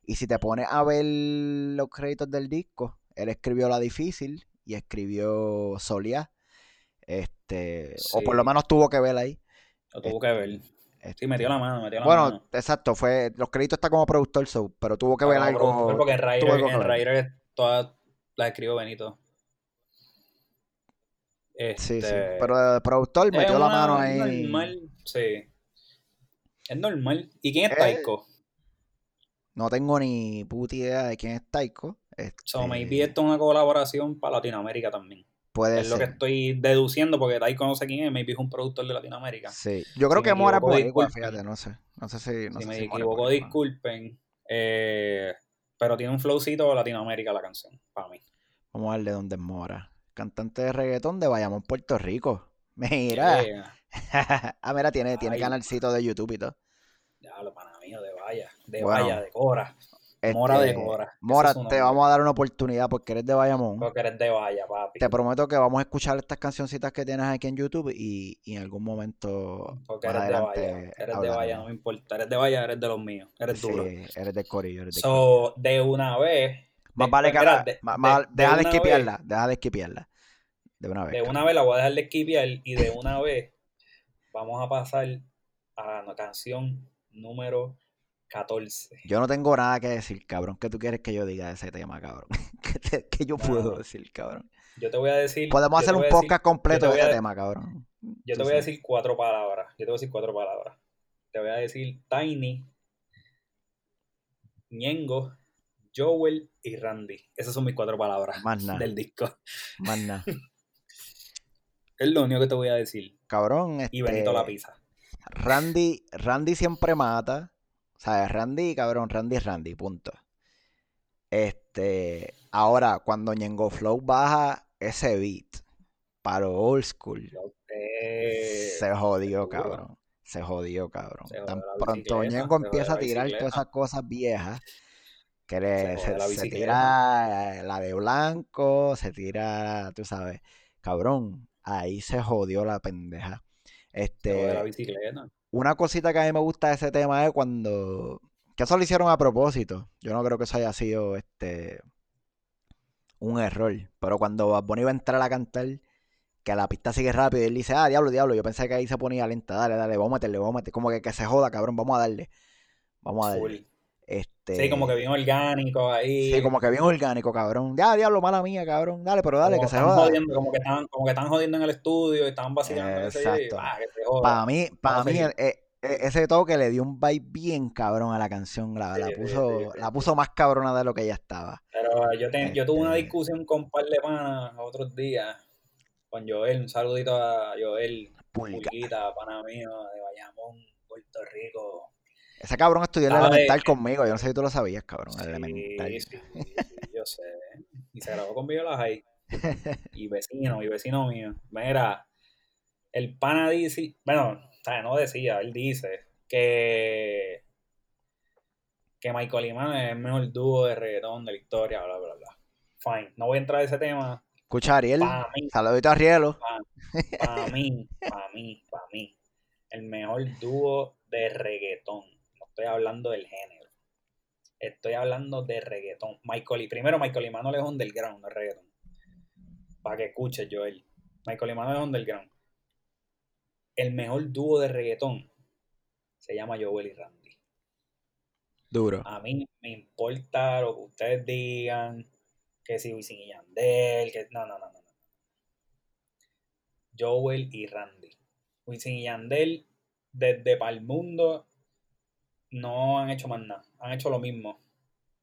Y 0.03 0.15
si 0.15 0.27
te 0.27 0.37
pones 0.39 0.67
a 0.69 0.83
ver 0.83 1.05
los 1.05 1.87
créditos 1.87 2.29
del 2.29 2.49
disco, 2.49 2.99
él 3.15 3.29
escribió 3.29 3.69
La 3.69 3.79
Difícil 3.79 4.45
y 4.65 4.73
escribió 4.73 5.75
Solia. 5.79 6.33
Este, 6.99 7.95
o 8.11 8.19
por 8.23 8.35
lo 8.35 8.43
menos 8.43 8.67
tuvo 8.67 8.89
que 8.89 8.99
ver 8.99 9.15
ahí. 9.15 9.39
Lo 9.93 10.01
tuvo 10.01 10.19
que 10.19 10.33
ver. 10.33 10.59
sí, 11.17 11.27
metió 11.27 11.47
la 11.47 11.59
mano, 11.59 11.83
metió 11.83 12.01
la 12.01 12.05
bueno, 12.05 12.23
mano. 12.23 12.43
exacto, 12.51 12.93
fue, 12.93 13.31
los 13.37 13.49
créditos 13.49 13.77
están 13.77 13.91
como 13.91 14.05
productor, 14.05 14.45
pero 14.79 14.97
tuvo 14.97 15.15
que 15.15 15.23
ver 15.23 15.37
algo. 15.37 15.95
Porque 15.95 16.11
en 16.11 16.19
Raider, 16.83 17.35
todas 17.53 17.89
las 18.35 18.49
escribió 18.49 18.75
Benito. 18.75 19.17
Sí, 21.57 21.73
sí. 21.77 21.97
Este, 21.97 22.37
pero 22.39 22.75
el 22.75 22.81
productor 22.81 23.31
metió 23.31 23.57
la 23.57 23.67
mano 23.67 23.97
ahí. 23.97 24.19
Es 24.19 24.43
normal, 24.43 24.81
sí. 25.03 25.49
Es 26.69 26.77
normal. 26.77 27.29
¿Y 27.41 27.51
quién 27.51 27.71
es 27.71 27.77
Taiko? 27.77 28.27
No 29.55 29.69
tengo 29.69 29.99
ni 29.99 30.45
puta 30.45 30.75
idea 30.75 31.03
de 31.07 31.17
quién 31.17 31.33
es 31.33 31.41
Taiko. 31.49 31.99
Este... 32.15 32.35
So, 32.43 32.67
maybe 32.67 33.01
esto 33.01 33.21
es 33.21 33.27
una 33.27 33.37
colaboración 33.39 34.19
para 34.19 34.35
Latinoamérica 34.35 34.91
también. 34.91 35.25
Puede 35.51 35.81
es 35.81 35.89
lo 35.89 35.97
que 35.97 36.03
estoy 36.03 36.53
deduciendo 36.59 37.17
porque 37.17 37.39
Taiko 37.39 37.65
no 37.65 37.73
sé 37.73 37.87
quién 37.87 38.05
es, 38.05 38.11
maybe 38.11 38.33
es 38.33 38.37
un 38.37 38.51
productor 38.51 38.87
de 38.87 38.93
Latinoamérica. 38.93 39.49
Sí, 39.49 39.83
yo 39.95 40.07
creo 40.09 40.21
que 40.21 40.35
Mora 40.35 40.59
por 40.59 40.79
igual, 40.79 41.11
fíjate, 41.11 41.43
no 41.43 41.55
sé. 41.55 41.75
No 41.99 42.07
sé 42.07 42.19
si. 42.19 42.53
No 42.53 42.59
si 42.59 42.67
me 42.67 42.83
equivoco, 42.83 43.27
disculpen. 43.29 44.19
Eh, 44.47 45.33
pero 45.79 45.97
tiene 45.97 46.13
un 46.13 46.19
flowcito 46.19 46.69
de 46.69 46.75
Latinoamérica 46.75 47.33
la 47.33 47.41
canción, 47.41 47.81
para 47.93 48.09
mí. 48.09 48.23
Vamos 48.71 48.89
a 48.89 48.91
darle 48.91 49.11
dónde 49.11 49.35
es 49.35 49.41
Mora 49.41 49.91
cantante 50.17 50.63
de 50.63 50.73
reggaetón 50.73 51.19
de 51.19 51.27
Bayamón, 51.27 51.61
Puerto 51.61 51.97
Rico. 51.99 52.49
Mira. 52.75 53.43
ah, 54.61 54.73
mira, 54.73 54.91
tiene, 54.91 55.17
tiene 55.17 55.39
canalcito 55.39 55.93
de 55.93 56.03
YouTube 56.03 56.31
y 56.31 56.37
todo. 56.39 56.57
Ya, 57.19 57.41
lo 57.43 57.53
pana 57.53 57.71
mío, 57.79 58.01
de 58.01 58.11
Vaya, 58.13 58.49
de 58.65 58.83
Vaya, 58.83 59.21
de 59.21 59.29
Cora. 59.29 59.75
Mora 60.33 60.59
de 60.59 60.69
este, 60.69 60.83
Cora. 60.83 61.13
Mora, 61.21 61.53
te 61.53 61.79
vamos 61.79 62.05
a 62.05 62.09
dar 62.09 62.21
una 62.21 62.31
oportunidad 62.31 62.89
porque 62.89 63.11
eres 63.11 63.25
de 63.27 63.35
Bayamón. 63.35 63.79
Porque 63.79 63.99
eres 63.99 64.17
de 64.17 64.31
Vaya, 64.31 64.65
papi. 64.67 64.99
Te 64.99 65.07
prometo 65.07 65.47
que 65.47 65.55
vamos 65.55 65.77
a 65.77 65.81
escuchar 65.83 66.17
estas 66.17 66.39
cancioncitas 66.39 66.91
que 66.91 67.05
tienes 67.05 67.27
aquí 67.27 67.47
en 67.47 67.55
YouTube 67.55 67.93
y, 67.95 68.39
y 68.43 68.55
en 68.55 68.63
algún 68.63 68.83
momento. 68.83 69.79
Porque 69.85 70.07
eres 70.07 70.23
de 70.23 70.33
Vaya. 70.33 70.91
Eres 70.97 71.21
de 71.21 71.29
Vaya, 71.29 71.57
no 71.57 71.65
me 71.65 71.71
importa. 71.71 72.15
Eres 72.15 72.29
de 72.29 72.35
Vaya, 72.35 72.63
eres 72.63 72.79
de 72.79 72.87
los 72.87 72.99
míos. 72.99 73.29
Eres 73.37 73.61
duro. 73.61 73.83
Sí, 73.83 74.03
eres 74.15 74.33
de 74.33 74.43
Corillo. 74.45 74.81
Eres 74.81 74.95
de 74.95 75.01
so, 75.01 75.53
de 75.57 75.79
una 75.79 76.17
vez 76.17 76.66
más 76.97 77.09
vale 77.11 77.31
que 77.31 77.37
deja 78.31 78.55
de 78.55 78.61
esquipearla, 78.63 79.19
deja 79.23 79.47
de 79.47 79.53
esquipearla. 79.53 80.09
De 80.79 80.89
una 80.89 81.05
vez. 81.05 81.13
De 81.13 81.21
una 81.21 81.43
vez 81.43 81.55
la 81.55 81.61
voy 81.61 81.73
a 81.73 81.77
dejar 81.77 81.93
de 81.93 82.01
esquiviar 82.01 82.47
y 82.63 82.75
de 82.75 82.91
una 82.91 83.21
vez 83.21 83.53
vamos 84.33 84.63
a 84.63 84.69
pasar 84.69 85.21
a 85.75 86.03
la 86.03 86.15
canción 86.15 86.87
número 87.11 87.77
14. 88.29 88.95
Yo 89.05 89.19
no 89.19 89.27
tengo 89.27 89.55
nada 89.55 89.79
que 89.79 89.87
decir, 89.87 90.25
cabrón. 90.25 90.57
¿Qué 90.59 90.69
tú 90.69 90.79
quieres 90.79 91.01
que 91.01 91.13
yo 91.13 91.25
diga 91.25 91.47
de 91.47 91.53
ese 91.53 91.71
tema, 91.71 92.01
cabrón? 92.01 92.27
¿Qué, 93.11 93.25
yo 93.25 93.37
puedo 93.37 93.77
decir, 93.77 94.11
cabrón? 94.11 94.49
Yo 94.79 94.89
te 94.89 94.97
voy 94.97 95.09
a 95.09 95.15
decir. 95.15 95.49
Podemos 95.49 95.79
hacer 95.79 95.95
un 95.95 96.05
podcast 96.09 96.43
completo 96.43 96.91
de 96.91 96.99
ese 96.99 97.09
tema, 97.09 97.35
cabrón. 97.35 97.87
Yo 98.25 98.35
te 98.35 98.43
voy 98.43 98.53
a 98.53 98.57
decir 98.57 98.79
cuatro 98.81 99.15
palabras. 99.15 99.67
Yo 99.77 99.85
te 99.85 99.91
voy 99.91 99.93
a 99.93 99.99
decir 99.99 100.09
cuatro 100.11 100.33
palabras. 100.33 100.77
Te 101.31 101.39
voy 101.39 101.49
a 101.49 101.55
decir 101.55 101.99
Tiny, 102.07 102.65
Ñengo, 104.69 105.37
Joel 105.97 106.51
y 106.61 106.75
Randy. 106.75 107.17
Esas 107.35 107.53
son 107.53 107.65
mis 107.65 107.73
cuatro 107.73 107.97
palabras 107.97 108.37
del 108.79 108.93
disco. 108.93 109.37
Más 109.79 109.99
nada. 109.99 110.23
es 111.97 112.07
lo 112.09 112.23
único 112.23 112.41
que 112.41 112.47
te 112.47 112.55
voy 112.55 112.67
a 112.67 112.75
decir. 112.75 113.17
Cabrón. 113.25 113.87
y 113.91 114.01
Benito 114.03 114.31
la 114.31 114.41
este, 114.41 114.51
pizza. 114.51 114.73
Randy, 115.25 116.05
Randy 116.11 116.55
siempre 116.55 116.93
mata. 116.95 117.51
O 117.95 117.99
sea, 117.99 118.27
Randy, 118.27 118.75
cabrón, 118.75 119.09
Randy 119.09 119.39
Randy, 119.39 119.73
punto. 119.73 120.11
Este, 121.31 122.33
ahora, 122.51 122.99
cuando 122.99 123.33
Ñengo 123.33 123.69
Flow 123.69 123.99
baja 123.99 124.67
ese 124.79 125.17
beat 125.17 125.63
para 126.21 126.47
old 126.47 126.83
school, 126.83 127.31
se 127.67 128.95
jodió, 128.95 129.49
cabrón. 129.49 129.97
Se 130.23 130.41
jodió, 130.41 130.89
cabrón. 130.89 131.27
Tan 131.45 131.61
pronto 131.79 132.23
Ñengo 132.23 132.57
empieza 132.57 132.93
a 132.93 132.99
tirar 132.99 133.29
todas 133.31 133.53
esas 133.53 133.67
cosas 133.67 134.07
viejas, 134.07 134.61
que 135.47 135.97
se, 135.97 136.49
tira 136.49 137.63
la 137.63 137.79
de 137.79 137.93
blanco, 137.93 138.95
se 138.95 139.11
tira, 139.11 139.91
tú 139.95 140.05
sabes, 140.05 140.41
cabrón, 140.81 141.47
ahí 141.63 142.01
se 142.01 142.21
jodió 142.21 142.65
la 142.65 142.79
pendeja. 142.79 143.43
Este, 143.91 144.53
la 144.53 144.63
bicicleta 144.63 145.29
una 145.51 145.75
cosita 145.75 146.13
que 146.13 146.19
a 146.19 146.25
mí 146.25 146.33
me 146.33 146.39
gusta 146.39 146.69
de 146.69 146.75
ese 146.75 146.91
tema 146.91 147.25
es 147.25 147.31
cuando. 147.31 148.21
Que 148.55 148.63
eso 148.63 148.77
lo 148.77 148.83
hicieron 148.83 149.09
a 149.09 149.17
propósito. 149.17 149.89
Yo 150.01 150.13
no 150.13 150.23
creo 150.23 150.37
que 150.37 150.45
eso 150.45 150.57
haya 150.57 150.73
sido 150.73 151.15
este 151.15 151.81
un 153.19 153.39
error. 153.39 153.73
Pero 153.99 154.17
cuando 154.17 154.49
Bad 154.49 154.77
iba 154.77 154.89
a 154.89 154.93
entrar 154.93 155.21
a 155.21 155.29
cantar, 155.29 155.67
que 156.43 156.55
la 156.55 156.67
pista 156.67 156.93
sigue 156.93 157.11
rápido 157.11 157.43
y 157.43 157.47
él 157.47 157.53
dice, 157.53 157.73
ah, 157.73 157.87
diablo, 157.87 158.11
diablo. 158.11 158.35
Yo 158.35 158.43
pensé 158.43 158.67
que 158.67 158.73
ahí 158.73 158.87
se 158.87 158.97
ponía 158.97 159.27
lenta. 159.27 159.55
Dale, 159.55 159.75
dale, 159.75 159.97
vamos 159.97 160.13
a 160.13 160.15
meterle, 160.15 160.37
vamos 160.37 160.55
a 160.55 160.57
meterle. 160.57 160.71
Como 160.71 160.89
que, 160.89 161.01
que 161.01 161.13
se 161.13 161.25
joda, 161.25 161.51
cabrón, 161.51 161.75
vamos 161.75 161.97
a 161.97 162.01
darle. 162.01 162.29
Vamos 163.01 163.27
a 163.27 163.29
darle. 163.31 163.65
Este... 164.07 164.55
Sí, 164.55 164.69
como 164.69 164.87
que 164.87 164.95
bien 164.95 165.11
orgánico 165.11 165.91
ahí. 165.91 166.31
Sí, 166.31 166.41
como 166.41 166.61
que 166.61 166.69
bien 166.69 166.81
orgánico, 166.81 167.33
cabrón. 167.33 167.75
Ya, 167.75 167.93
diablo, 167.97 168.21
mala 168.21 168.41
mía, 168.41 168.65
cabrón. 168.65 169.03
Dale, 169.03 169.21
pero 169.21 169.37
dale, 169.37 169.59
que 169.59 169.67
se 169.67 169.77
joda. 169.77 170.09
como, 170.33 170.49
que 170.49 170.59
están, 170.59 170.87
como 170.87 171.05
que 171.05 171.11
están 171.11 171.27
jodiendo 171.27 171.57
en 171.57 171.63
el 171.63 171.69
estudio 171.71 172.23
y 172.23 172.29
estaban 172.29 172.55
vacilando. 172.55 173.01
Exacto. 173.01 173.57
Ah, 173.59 173.77
para 174.23 174.45
mí, 174.45 174.69
para 174.79 175.03
mí 175.03 175.19
e, 175.19 175.33
e, 175.37 175.59
ese 175.81 176.25
toque 176.25 176.57
le 176.57 176.69
dio 176.69 176.83
un 176.83 176.97
vibe 176.97 177.25
bien 177.27 177.69
cabrón 177.69 178.13
a 178.13 178.17
la 178.17 178.29
canción. 178.29 178.73
La, 178.75 178.97
la 178.97 179.09
puso, 179.09 179.73
la 179.75 179.91
puso 179.91 180.15
más 180.15 180.29
cabrona 180.29 180.73
de 180.73 180.85
lo 180.85 180.93
que 180.93 181.05
ya 181.05 181.15
estaba. 181.15 181.61
Pero 181.69 182.13
yo, 182.13 182.29
yo 182.53 182.65
tuve 182.65 182.79
una 182.79 182.91
este 182.91 183.03
discusión 183.03 183.43
con 183.43 183.63
un 183.63 183.69
par 183.69 183.83
de 183.83 183.99
panas 184.01 184.53
otros 184.57 184.95
días 184.95 185.35
con 186.07 186.25
Joel. 186.25 186.61
Un 186.61 186.69
saludito 186.69 187.13
a 187.13 187.55
Joel. 187.61 188.13
Pulquita, 188.31 189.13
pana 189.15 189.43
mío 189.43 189.69
de 189.69 190.01
Bayamón, 190.01 190.63
Puerto 190.87 191.19
Rico 191.33 191.96
ese 192.39 192.57
cabrón 192.57 192.83
estudió 192.83 193.07
el 193.07 193.15
elemental 193.15 193.63
conmigo, 193.63 194.05
yo 194.05 194.11
no 194.11 194.17
sé 194.17 194.27
si 194.27 194.33
tú 194.33 194.41
lo 194.41 194.49
sabías, 194.49 194.83
cabrón, 194.83 195.15
el 195.21 195.29
elemental. 195.29 195.89
Sí, 195.89 195.99
sí, 195.99 196.17
yo 196.95 197.05
sé. 197.05 197.23
Y 197.93 198.01
se 198.01 198.11
grabó 198.11 198.33
conmigo 198.33 198.63
las 198.63 198.79
ahí. 198.79 199.03
Y 199.93 200.07
vecino, 200.07 200.61
y 200.61 200.67
vecino 200.67 201.07
mío. 201.07 201.35
Mira, 201.51 202.07
el 202.91 203.17
pana 203.17 203.49
dice, 203.49 203.95
bueno, 204.05 204.39
no 204.83 204.95
decía, 204.95 205.39
él 205.39 205.53
dice 205.53 206.07
que 206.27 207.43
que 208.99 209.13
Michael 209.13 209.45
Iman 209.45 209.77
es 209.77 209.91
el 209.91 209.99
mejor 209.99 210.31
dúo 210.31 210.65
de 210.65 210.75
reggaetón 210.75 211.25
de 211.25 211.33
la 211.33 211.37
historia, 211.37 211.83
bla, 211.83 211.97
bla, 211.97 212.15
bla. 212.15 212.37
Fine, 212.79 213.13
no 213.15 213.27
voy 213.27 213.37
a 213.37 213.41
entrar 213.41 213.61
en 213.61 213.67
ese 213.67 213.77
tema. 213.77 214.23
Escucha, 214.35 214.77
Ariel. 214.77 215.01
Saludito 215.51 215.89
a 215.89 215.91
Arielo. 215.91 216.39
Para 217.19 217.47
mí, 217.47 217.87
para 217.99 218.29
mí, 218.33 218.63
para 218.69 218.85
mí. 218.91 219.15
El 219.69 219.83
mejor 219.83 220.23
dúo 220.39 220.97
de 221.09 221.29
reggaetón 221.29 222.16
estoy 222.57 222.73
hablando 222.73 223.11
del 223.11 223.27
género. 223.27 223.69
Estoy 224.59 224.93
hablando 224.93 225.43
de 225.43 225.61
reggaetón. 225.61 226.19
Michael 226.23 226.63
y 226.63 226.67
primero 226.67 226.97
Michael 226.97 227.27
Imanol 227.27 227.53
es 227.53 227.61
underground, 227.61 228.19
no 228.19 228.27
es 228.27 228.33
reggaetón. 228.33 228.65
Para 229.83 229.97
que 229.97 230.05
escuches, 230.05 230.47
Joel. 230.51 230.83
Michael 231.27 231.51
Imanol 231.51 231.75
es 231.75 231.83
underground. 231.83 232.31
El 233.75 233.93
mejor 233.93 234.31
dúo 234.31 234.59
de 234.59 234.69
reggaetón 234.69 235.31
se 236.17 236.33
llama 236.33 236.57
Joel 236.59 236.87
y 236.87 236.93
Randy. 236.93 237.37
Duro. 238.71 239.03
A 239.05 239.19
mí 239.19 239.47
me 239.61 239.69
importa 239.69 240.59
lo 240.61 240.73
que 240.73 240.81
ustedes 240.81 241.25
digan, 241.27 242.09
que 242.63 242.79
si 242.79 242.91
Wisin 242.91 243.19
y 243.19 243.27
Yandel, 243.27 244.11
que 244.11 244.27
no, 244.31 244.47
no, 244.47 244.57
no, 244.57 244.71
no. 244.71 244.79
Joel 246.97 247.53
y 247.53 247.67
Randy. 247.67 248.17
Wisin 248.65 248.95
y 248.95 249.03
Yandel 249.03 249.67
desde 250.11 250.57
para 250.57 250.71
el 250.71 250.81
mundo 250.81 251.46
no 252.51 252.99
han 252.99 253.09
hecho 253.09 253.27
más 253.27 253.41
nada, 253.41 253.61
han 253.79 253.93
hecho 253.93 254.09
lo 254.09 254.19
mismo. 254.19 254.59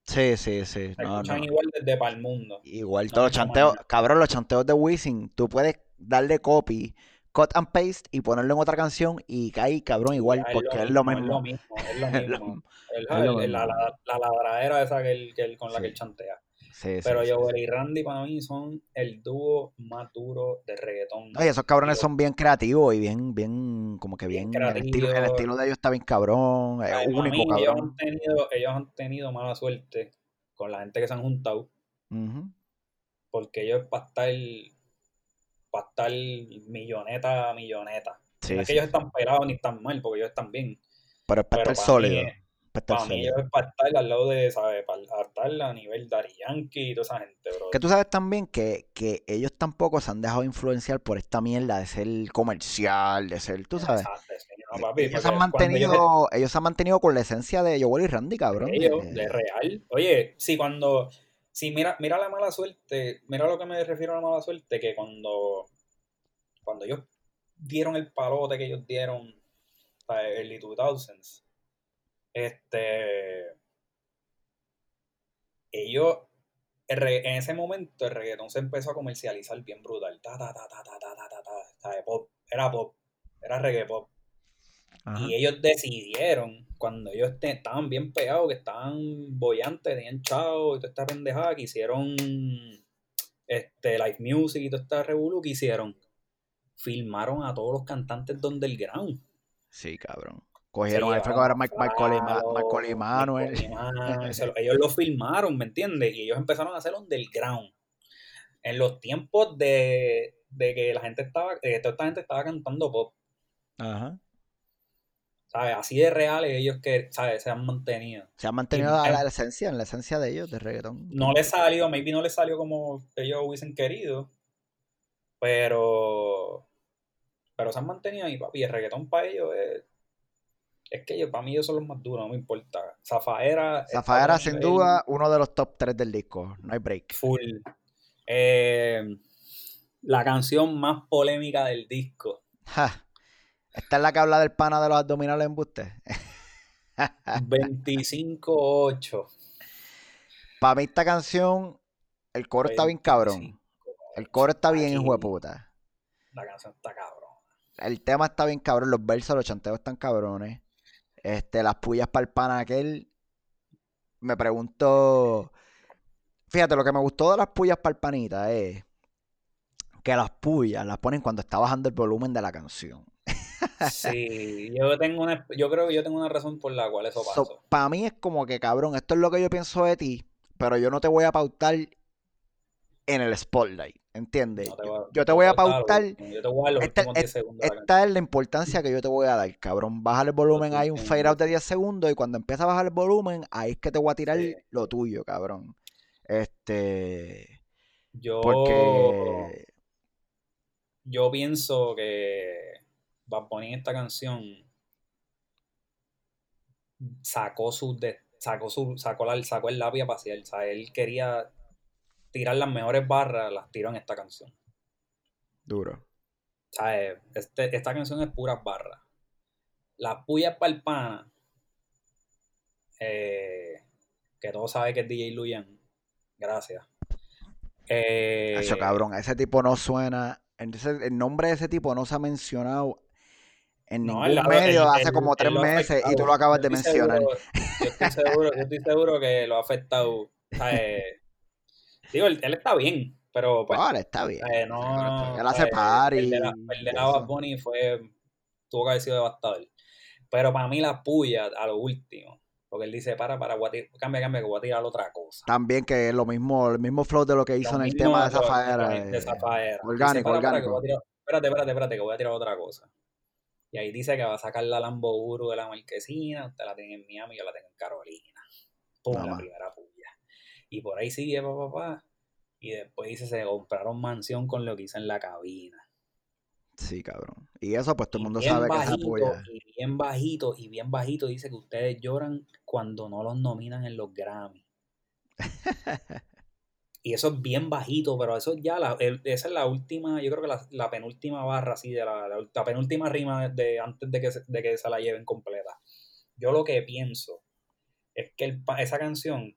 Sí, 0.07 0.37
sí, 0.37 0.66
sí. 0.66 0.95
Se 0.95 1.03
escuchan 1.03 1.45
igual 1.45 1.66
desde 1.72 1.97
para 1.97 2.14
el 2.14 2.20
mundo. 2.20 2.61
Igual 2.64 3.11
todos 3.11 3.27
los 3.29 3.33
chanteos, 3.33 3.75
cabrón, 3.87 4.18
los 4.18 4.29
chanteos 4.29 4.66
de 4.66 4.75
Wisin, 4.75 5.31
tú 5.31 5.49
puedes 5.49 5.79
darle 5.97 6.41
copy, 6.41 6.95
cut 7.33 7.57
and 7.57 7.68
paste 7.72 8.09
y 8.11 8.20
ponerlo 8.20 8.55
en 8.55 8.61
otra 8.61 8.77
canción 8.77 9.16
y 9.27 9.51
cae 9.51 9.83
cabrón 9.83 10.14
igual, 10.14 10.45
porque 10.53 10.83
es 10.83 10.91
lo, 10.91 11.05
mismo, 11.05 11.43
es 11.87 11.99
lo 12.01 12.11
mismo. 12.11 12.62
Es 12.97 13.05
lo 13.09 13.18
mismo. 13.18 13.41
la, 13.49 13.66
la, 13.66 14.18
ladradera 14.18 14.83
esa 14.83 15.03
que 15.03 15.12
él, 15.12 15.57
con 15.59 15.72
la 15.72 15.81
que 15.81 15.89
él 15.89 15.95
chantea. 15.95 16.41
Pero 16.83 17.22
Joel 17.27 17.59
y 17.59 17.66
Randy 17.66 18.03
para 18.03 18.25
mí 18.25 18.41
son 18.41 18.83
el 18.95 19.22
dúo 19.22 19.75
más 19.79 20.12
duro 20.12 20.62
de 20.66 20.77
reggaetón. 20.77 21.33
Oye, 21.39 21.49
esos 21.49 21.64
cabrones 21.64 21.99
son 21.99 22.16
bien 22.16 22.33
creativos 22.33 22.95
y 22.95 23.01
bien, 23.01 23.35
bien, 23.35 23.97
como 23.99 24.16
que 24.16 24.27
bien, 24.27 24.51
el, 24.55 24.77
estilo, 24.77 25.12
el, 25.12 25.25
estilo, 25.25 25.57
de 25.57 25.66
ellos 25.66 25.75
está 25.75 25.91
bien 25.91 26.03
cabrón, 26.03 26.83
es 26.83 27.07
único 27.07 27.47
cabrón. 27.47 27.59
Ellos 27.59 27.77
han, 27.81 27.97
tenido, 27.97 28.49
ellos 28.51 28.72
han 28.72 28.95
tenido 28.95 29.33
mala 29.33 29.55
suerte 29.55 30.12
con 30.55 30.72
la 30.72 30.81
gente 30.81 31.01
que 31.01 31.09
se 31.09 31.14
han 31.14 31.22
juntado. 31.22 31.70
Porque 33.31 33.62
ellos 33.62 33.87
para 33.89 34.07
estar, 34.07 34.31
para 35.70 35.89
estar 35.89 36.11
milloneta 36.11 37.51
a 37.51 37.55
milloneta. 37.55 38.20
no 38.51 38.61
es 38.61 38.66
que 38.66 38.72
ellos 38.72 38.87
están 38.87 39.11
pelados 39.12 39.47
ni 39.47 39.55
están 39.55 39.83
mal, 39.83 40.01
porque 40.03 40.20
ellos 40.20 40.31
están 40.31 40.51
bien. 40.51 40.81
Pero 41.27 41.41
es 41.41 41.47
para 41.47 41.62
estar 41.62 41.77
sólido 41.77 42.22
para 42.83 43.05
mí 43.07 43.27
es 43.27 43.33
para 43.53 43.68
estar 43.68 43.97
al 43.97 44.09
lado 44.09 44.29
de, 44.29 44.51
¿sabes? 44.51 44.85
Para 44.85 45.03
estar 45.03 45.62
a 45.62 45.72
nivel 45.72 46.09
Dari 46.09 46.35
Yankee 46.35 46.91
y 46.91 46.95
toda 46.95 47.03
esa 47.03 47.18
gente, 47.20 47.51
bro. 47.57 47.70
Que 47.70 47.79
tú 47.79 47.89
sabes 47.89 48.11
también 48.11 48.47
que, 48.47 48.89
que, 48.93 49.22
ellos 49.29 49.53
tampoco 49.57 50.01
se 50.01 50.11
han 50.11 50.20
dejado 50.20 50.43
influenciar 50.43 51.01
por 51.01 51.16
esta 51.16 51.41
mierda 51.41 51.79
de 51.79 51.87
ser 51.87 52.09
comercial, 52.33 53.29
de 53.29 53.39
ser, 53.39 53.66
tú 53.68 53.79
sabes. 53.79 54.05
ellos, 54.97 55.22
se 55.22 55.29
han 55.29 55.39
mantenido, 55.39 56.29
ellos 56.33 56.51
se 56.51 56.59
han 56.59 56.64
mantenido 56.64 56.99
con 56.99 57.14
la 57.14 57.20
esencia 57.20 57.62
de 57.62 57.81
Joel 57.81 58.05
y 58.05 58.07
Randy, 58.09 58.37
cabrón. 58.37 58.70
de, 58.72 59.29
real. 59.29 59.85
Oye, 59.91 60.35
sí, 60.39 60.57
cuando. 60.57 61.11
Sí, 61.53 61.70
mira, 61.70 61.97
mira 62.01 62.18
la 62.18 62.29
mala 62.29 62.51
suerte, 62.51 63.22
mira 63.29 63.47
lo 63.47 63.57
que 63.57 63.66
me 63.66 63.85
refiero 63.85 64.14
a 64.14 64.16
la 64.16 64.22
mala 64.22 64.43
suerte, 64.43 64.81
que 64.81 64.97
cuando. 64.97 65.66
Cuando 66.64 66.87
ellos 66.87 67.01
dieron 67.57 67.95
el 67.95 68.11
palote 68.11 68.59
que 68.59 68.64
ellos 68.64 68.85
dieron 68.85 69.33
para 70.07 70.29
el 70.29 70.61
2000s 70.61 71.43
este. 72.35 73.57
Ellos. 75.72 76.18
En 76.87 77.37
ese 77.37 77.55
momento 77.55 78.05
el 78.07 78.11
reggaetón 78.11 78.51
se 78.51 78.59
empezó 78.59 78.91
a 78.91 78.95
comercializar 78.95 79.59
bien 79.62 79.82
brutal. 79.82 80.20
Ta, 80.22 80.37
ta, 80.37 80.53
ta, 80.53 80.68
ta, 80.68 80.82
ta, 80.85 80.99
ta, 81.01 81.28
ta, 81.28 81.41
ta, 81.80 82.05
pop. 82.05 82.28
Era 82.51 82.70
pop. 82.70 82.95
Era 83.41 83.59
reggae 83.59 83.87
pop. 83.87 84.11
Y 85.18 85.35
ellos 85.35 85.61
decidieron, 85.61 86.66
cuando 86.78 87.11
ellos 87.11 87.32
estaban 87.41 87.91
bien 87.91 88.12
pegados, 88.12 88.49
que 88.49 88.55
estaban 88.55 88.99
bollantes, 89.39 89.95
tenían 89.95 90.22
chao 90.22 90.76
y 90.76 90.78
toda 90.78 90.89
esta 90.89 91.07
pendejada, 91.07 91.55
que 91.55 91.62
hicieron 91.62 92.16
este, 93.47 93.99
live 93.99 94.16
music 94.20 94.62
y 94.62 94.70
toda 94.70 94.82
esta 94.82 95.03
revolución 95.03 95.43
que 95.43 95.51
hicieron, 95.51 95.99
filmaron 96.74 97.45
a 97.45 97.53
todos 97.53 97.72
los 97.74 97.85
cantantes 97.85 98.41
de 98.41 98.49
underground. 98.49 99.20
Sí, 99.68 99.99
cabrón. 99.99 100.43
Cogieron 100.75 101.14
a 101.14 101.18
ahora 101.18 101.55
Michael, 101.55 102.91
y 102.91 102.95
Manuel. 102.97 103.55
ellos 104.57 104.77
lo 104.77 104.91
filmaron, 104.91 105.57
¿me 105.57 105.66
entiendes? 105.66 106.12
Y 106.16 106.22
ellos 106.22 106.37
empezaron 106.37 106.75
a 106.75 106.79
hacer 106.79 106.95
underground. 106.95 107.72
En 108.61 108.79
los 108.79 108.99
tiempos 108.99 109.57
de, 109.57 110.35
que 110.59 110.93
la 110.93 111.01
gente 111.01 111.22
estaba, 111.22 111.61
que 111.61 111.79
toda 111.79 111.93
esta 111.93 112.05
gente 112.07 112.20
estaba 112.22 112.43
cantando 112.43 112.91
pop. 112.91 113.14
Ajá. 113.79 114.18
¿Sabes? 115.47 115.77
Así 115.77 115.97
de 115.97 116.11
reales 116.11 116.51
ellos 116.51 116.81
que, 116.83 117.07
¿sabes? 117.12 117.45
Se 117.45 117.51
han 117.51 117.64
mantenido. 117.64 118.27
Se 118.37 118.49
han 118.49 118.57
mantenido 118.57 118.97
a 118.97 119.09
la, 119.09 119.29
esencia, 119.29 119.68
en 119.68 119.79
la 119.79 119.85
esencia 119.85 120.18
de 120.18 120.33
ellos, 120.33 120.51
de 120.51 120.59
reggaetón. 120.59 121.09
No 121.09 121.33
les 121.33 121.51
salió, 121.51 121.89
maybe 121.89 122.11
no 122.11 122.20
les 122.20 122.35
salió 122.35 122.57
como 122.57 123.01
ellos 123.14 123.43
hubiesen 123.45 123.77
querido. 123.77 124.29
Pero. 125.39 126.66
Pero 127.55 127.72
se 127.72 127.79
han 127.79 127.87
mantenido 127.87 128.27
ahí, 128.27 128.39
papi. 128.39 128.59
Y 128.59 128.62
el 128.64 128.70
reggaetón 128.70 129.09
para 129.09 129.29
ellos 129.29 129.55
es. 129.55 129.85
Es 130.91 131.07
que 131.07 131.26
para 131.28 131.43
mí 131.43 131.53
ellos 131.53 131.66
son 131.66 131.76
los 131.76 131.87
más 131.87 132.03
duros, 132.03 132.24
no 132.24 132.32
me 132.32 132.37
importa. 132.37 132.80
Zafaera. 133.05 133.87
Zafaera, 133.91 134.39
sin 134.39 134.61
duda, 134.61 135.03
uno 135.07 135.30
de 135.30 135.39
los 135.39 135.55
top 135.55 135.76
3 135.78 135.97
del 135.97 136.12
disco. 136.12 136.57
No 136.61 136.72
hay 136.72 136.78
break. 136.78 137.14
Full. 137.14 137.62
Eh, 138.26 139.03
la 140.03 140.24
canción 140.24 140.78
más 140.78 141.03
polémica 141.09 141.64
del 141.64 141.89
disco. 141.89 142.43
Esta 143.72 143.97
es 143.97 144.03
la 144.03 144.12
que 144.12 144.18
habla 144.20 144.39
del 144.39 144.53
pana 144.53 144.80
de 144.80 144.89
los 144.89 144.99
abdominales 144.99 145.47
en 145.47 145.55
buste. 145.55 145.95
25-8. 146.97 149.26
Para 150.61 150.74
mí 150.76 150.85
esta 150.85 151.05
canción, 151.05 151.78
el 152.32 152.49
coro 152.49 152.70
está 152.70 152.87
bien 152.87 152.99
cabrón. 152.99 153.61
El 154.16 154.30
coro 154.30 154.53
está 154.53 154.70
bien, 154.70 154.93
hijo 154.93 155.12
de 155.12 155.18
puta. 155.18 155.72
La 156.32 156.47
canción 156.47 156.72
está 156.72 156.95
cabrón. 156.95 157.30
El 157.78 158.01
tema 158.03 158.26
está 158.26 158.47
bien 158.47 158.61
cabrón, 158.61 158.91
los 158.91 159.05
versos, 159.05 159.35
los 159.35 159.45
chanteos 159.45 159.78
están 159.78 159.97
cabrones. 159.97 160.61
Este, 161.25 161.62
las 161.62 161.77
pullas 161.77 162.07
para 162.07 162.25
el 162.25 162.29
pana 162.29 162.59
aquel. 162.61 163.09
Me 164.20 164.37
pregunto. 164.37 165.51
Fíjate, 166.49 166.77
lo 166.77 166.85
que 166.85 166.93
me 166.93 167.01
gustó 167.01 167.33
de 167.33 167.39
las 167.39 167.49
pullas 167.49 167.79
para 167.79 167.95
el 167.95 167.99
panita 167.99 168.53
es 168.53 168.85
que 170.03 170.14
las 170.14 170.31
pullas 170.31 170.87
las 170.87 170.99
ponen 170.99 171.22
cuando 171.22 171.41
está 171.41 171.59
bajando 171.59 171.89
el 171.89 171.95
volumen 171.95 172.35
de 172.35 172.43
la 172.43 172.53
canción. 172.53 173.07
Sí, 173.91 174.70
yo 174.79 174.99
tengo 174.99 175.22
una, 175.22 175.47
yo 175.57 175.70
creo 175.70 175.89
que 175.89 175.95
yo 175.95 176.03
tengo 176.05 176.18
una 176.18 176.29
razón 176.29 176.59
por 176.61 176.72
la 176.72 176.91
cual 176.91 177.07
eso 177.07 177.25
pasa. 177.25 177.43
para 177.70 177.89
mí 177.89 178.05
es 178.05 178.12
como 178.12 178.45
que, 178.45 178.61
cabrón, 178.61 178.95
esto 178.95 179.14
es 179.14 179.20
lo 179.20 179.31
que 179.31 179.41
yo 179.41 179.49
pienso 179.49 179.85
de 179.85 179.97
ti, 179.97 180.27
pero 180.59 180.77
yo 180.77 180.91
no 180.91 181.01
te 181.01 181.09
voy 181.09 181.25
a 181.25 181.33
pautar 181.33 181.75
en 183.07 183.20
el 183.22 183.37
spotlight, 183.37 183.97
¿entiendes? 184.15 184.71
yo, 185.12 185.25
te 185.25 185.33
voy 185.33 185.47
a 185.47 185.55
pautar. 185.55 186.03
Yo 186.17 186.41
te 186.41 186.49
voy 186.49 186.71
a 186.71 186.75
dar 186.75 186.83
esta, 186.83 187.05
esta 187.61 188.05
es 188.05 188.11
la 188.11 188.19
importancia 188.19 188.83
que 188.83 188.91
yo 188.91 189.03
te 189.03 189.09
voy 189.09 189.27
a 189.27 189.37
dar, 189.37 189.59
cabrón. 189.59 190.03
Baja 190.03 190.23
el 190.23 190.33
volumen, 190.33 190.75
hay 190.75 190.91
un 190.91 190.97
fade 190.97 191.27
out 191.27 191.39
de 191.39 191.47
10 191.47 191.62
segundos 191.62 192.11
y 192.11 192.15
cuando 192.15 192.39
empieza 192.39 192.62
a 192.62 192.67
bajar 192.67 192.87
el 192.87 192.93
volumen, 192.93 193.45
ahí 193.51 193.73
es 193.73 193.79
que 193.79 193.91
te 193.91 193.99
voy 193.99 194.12
a 194.12 194.15
tirar 194.15 194.39
lo 194.71 194.87
tuyo, 194.87 195.25
cabrón. 195.25 195.77
Este. 196.25 197.61
Yo. 198.12 198.41
Porque. 198.41 199.67
Yo 201.07 201.31
pienso 201.31 201.95
que 201.95 202.81
Bad 203.27 203.49
Bunny 203.51 203.75
esta 203.75 203.93
canción 203.93 204.43
sacó 207.21 207.73
su 207.73 207.99
sacó 208.39 208.71
su 208.71 208.97
sacó, 208.97 209.27
la, 209.27 209.43
sacó 209.43 209.69
el 209.69 209.79
lápiz 209.79 210.03
a 210.03 210.07
pasear, 210.07 210.39
o 210.39 210.47
sea, 210.47 210.67
él 210.67 210.93
quería 210.95 211.51
tirar 212.35 212.57
las 212.57 212.68
mejores 212.68 213.07
barras, 213.07 213.53
las 213.53 213.70
tiró 213.70 213.91
en 213.91 213.95
esta 213.95 214.16
canción. 214.16 214.53
Duro. 215.62 216.05
Sea, 216.68 217.01
eh, 217.01 217.22
este, 217.32 217.74
esta 217.74 217.95
canción 217.95 218.20
es 218.22 218.28
puras 218.30 218.62
barras. 218.64 219.01
La 219.99 220.26
puya 220.26 220.59
para 220.59 220.72
el 220.72 220.82
pana, 220.82 221.30
eh, 222.99 223.85
que 224.41 224.51
todos 224.51 224.72
saben 224.72 224.93
que 224.93 225.01
es 225.01 225.09
DJ 225.09 225.30
Luyan. 225.30 225.80
Gracias. 226.37 226.85
Eh, 227.89 228.57
Eso 228.59 228.76
cabrón, 228.78 229.14
ese 229.14 229.37
tipo 229.37 229.62
no 229.62 229.76
suena. 229.76 230.43
el 230.59 231.16
nombre 231.16 231.49
de 231.49 231.55
ese 231.55 231.68
tipo 231.68 231.95
no 231.95 232.05
se 232.05 232.16
ha 232.16 232.18
mencionado 232.18 233.01
en 233.87 234.07
ningún 234.07 234.49
medio 234.49 234.91
hace 234.91 235.12
como 235.12 235.37
tres 235.37 235.53
meses 235.53 236.03
y 236.11 236.16
tú 236.16 236.26
lo 236.26 236.32
acabas 236.32 236.61
de 236.61 236.70
mencionar. 236.70 237.20
yo, 237.20 237.28
estoy 237.87 238.11
seguro, 238.11 238.51
yo 238.53 238.62
estoy 238.62 238.80
seguro 238.80 239.20
que 239.20 239.47
lo 239.47 239.57
ha 239.57 239.61
afectado. 239.61 240.32
Eh, 240.51 241.20
digo, 242.19 242.27
él, 242.27 242.55
está 242.55 242.75
bien, 242.75 243.19
pero 243.33 243.67
pues. 243.67 243.79
está 243.95 244.27
bien. 244.27 244.43
Eh, 244.53 244.67
no, 244.67 245.39
él 245.39 245.47
hace 245.47 245.67
par 245.67 246.15
y. 246.15 246.19
El 246.19 246.31
de 246.31 246.41
la, 246.93 247.05
Bad 247.07 247.27
Bunny 247.27 247.59
fue. 247.59 248.01
tuvo 248.69 248.85
que 248.85 248.91
haber 248.91 249.03
sido 249.03 249.17
devastador. 249.17 249.67
Pero 250.31 250.53
para 250.53 250.69
mí 250.69 250.81
la 250.81 251.03
puya 251.03 251.47
a 251.57 251.67
lo 251.67 251.77
último. 251.77 252.41
Porque 252.69 252.87
él 252.87 252.93
dice, 252.93 253.15
para, 253.15 253.39
para, 253.39 253.57
cambia, 254.01 254.21
cambia, 254.21 254.41
que 254.41 254.47
voy 254.49 254.59
a 254.59 254.61
tirar 254.61 254.85
otra 254.85 255.12
cosa. 255.12 255.45
También 255.47 255.85
que 255.85 256.09
es 256.09 256.15
lo 256.15 256.27
mismo, 256.27 256.73
el 256.73 256.81
mismo 256.81 257.05
flow 257.05 257.25
de 257.25 257.37
lo 257.37 257.45
que 257.45 257.57
hizo 257.57 257.77
en 257.77 257.83
el 257.83 257.95
tema 257.95 258.25
de 258.25 258.33
Zafaera. 258.33 258.89
De 258.89 259.21
Zafaera. 259.21 259.79
Orgánico, 259.85 260.31
orgánico. 260.31 260.83
espérate, 260.83 261.47
espérate, 261.47 261.71
espérate, 261.71 261.95
que 261.95 262.01
voy 262.01 262.15
a 262.15 262.17
tirar 262.17 262.33
otra 262.33 262.57
cosa. 262.57 262.91
Y 263.71 263.79
ahí 263.79 263.93
dice 263.93 264.17
que 264.17 264.25
va 264.25 264.35
a 264.35 264.39
sacar 264.39 264.65
la 264.65 264.81
Lambo 264.81 265.17
Uru 265.25 265.51
de 265.51 265.57
la 265.57 265.69
marquesina. 265.69 266.47
Usted 266.47 266.65
la 266.65 266.75
tiene 266.75 266.95
en 266.95 267.07
Miami, 267.07 267.37
yo 267.37 267.45
la 267.45 267.53
tengo 267.53 267.69
en 267.69 267.77
Carolina. 267.77 268.41
Pum, 269.05 269.15
la 269.25 269.37
primera 269.37 269.73
puya. 269.75 269.93
Y 270.75 270.81
por 270.81 270.99
ahí 270.99 271.11
sigue, 271.11 271.41
papá, 271.41 271.72
papá. 271.72 272.05
Y 272.59 272.70
después 272.70 273.09
dice, 273.09 273.27
se 273.27 273.45
compraron 273.45 274.01
mansión 274.01 274.47
con 274.47 274.64
lo 274.64 274.75
que 274.75 274.85
hice 274.85 274.99
en 274.99 275.07
la 275.07 275.20
cabina. 275.20 275.79
Sí, 276.77 277.03
cabrón. 277.03 277.49
Y 277.61 277.75
eso, 277.75 277.97
pues 277.97 278.11
todo 278.11 278.20
el 278.20 278.25
mundo 278.25 278.43
sabe 278.43 278.68
que 278.68 278.95
es 278.95 279.05
puya. 279.05 279.43
Y 279.53 279.61
bien 279.77 279.97
bajito, 279.97 280.55
y 280.59 280.68
bien 280.68 280.91
bajito 280.91 281.29
dice 281.29 281.49
que 281.49 281.55
ustedes 281.55 282.01
lloran 282.01 282.47
cuando 282.64 283.09
no 283.09 283.22
los 283.22 283.39
nominan 283.39 283.85
en 283.85 283.97
los 283.97 284.12
Grammy. 284.12 284.64
Y 287.07 287.12
eso 287.12 287.29
es 287.29 287.43
bien 287.43 287.68
bajito, 287.68 288.16
pero 288.18 288.35
eso 288.35 288.55
ya, 288.57 288.79
la, 288.79 288.97
esa 288.99 289.49
es 289.49 289.53
la 289.53 289.66
última, 289.66 290.22
yo 290.22 290.31
creo 290.31 290.43
que 290.43 290.75
la, 290.75 290.91
penúltima 290.91 291.45
barra, 291.45 291.75
así, 291.75 291.93
de 291.93 292.03
la, 292.03 292.29
la, 292.29 292.64
penúltima 292.64 293.11
rima 293.11 293.51
de, 293.51 293.79
antes 293.79 294.11
de 294.11 294.20
que, 294.22 294.33
se, 294.33 294.43
de 294.47 294.62
que 294.62 294.79
se 294.79 294.89
la 294.89 295.01
lleven 295.01 295.27
completa. 295.27 295.79
Yo 296.35 296.51
lo 296.51 296.64
que 296.64 296.81
pienso 296.81 297.43
es 298.14 298.33
que 298.35 298.59
esa 298.79 298.99
canción 298.99 299.55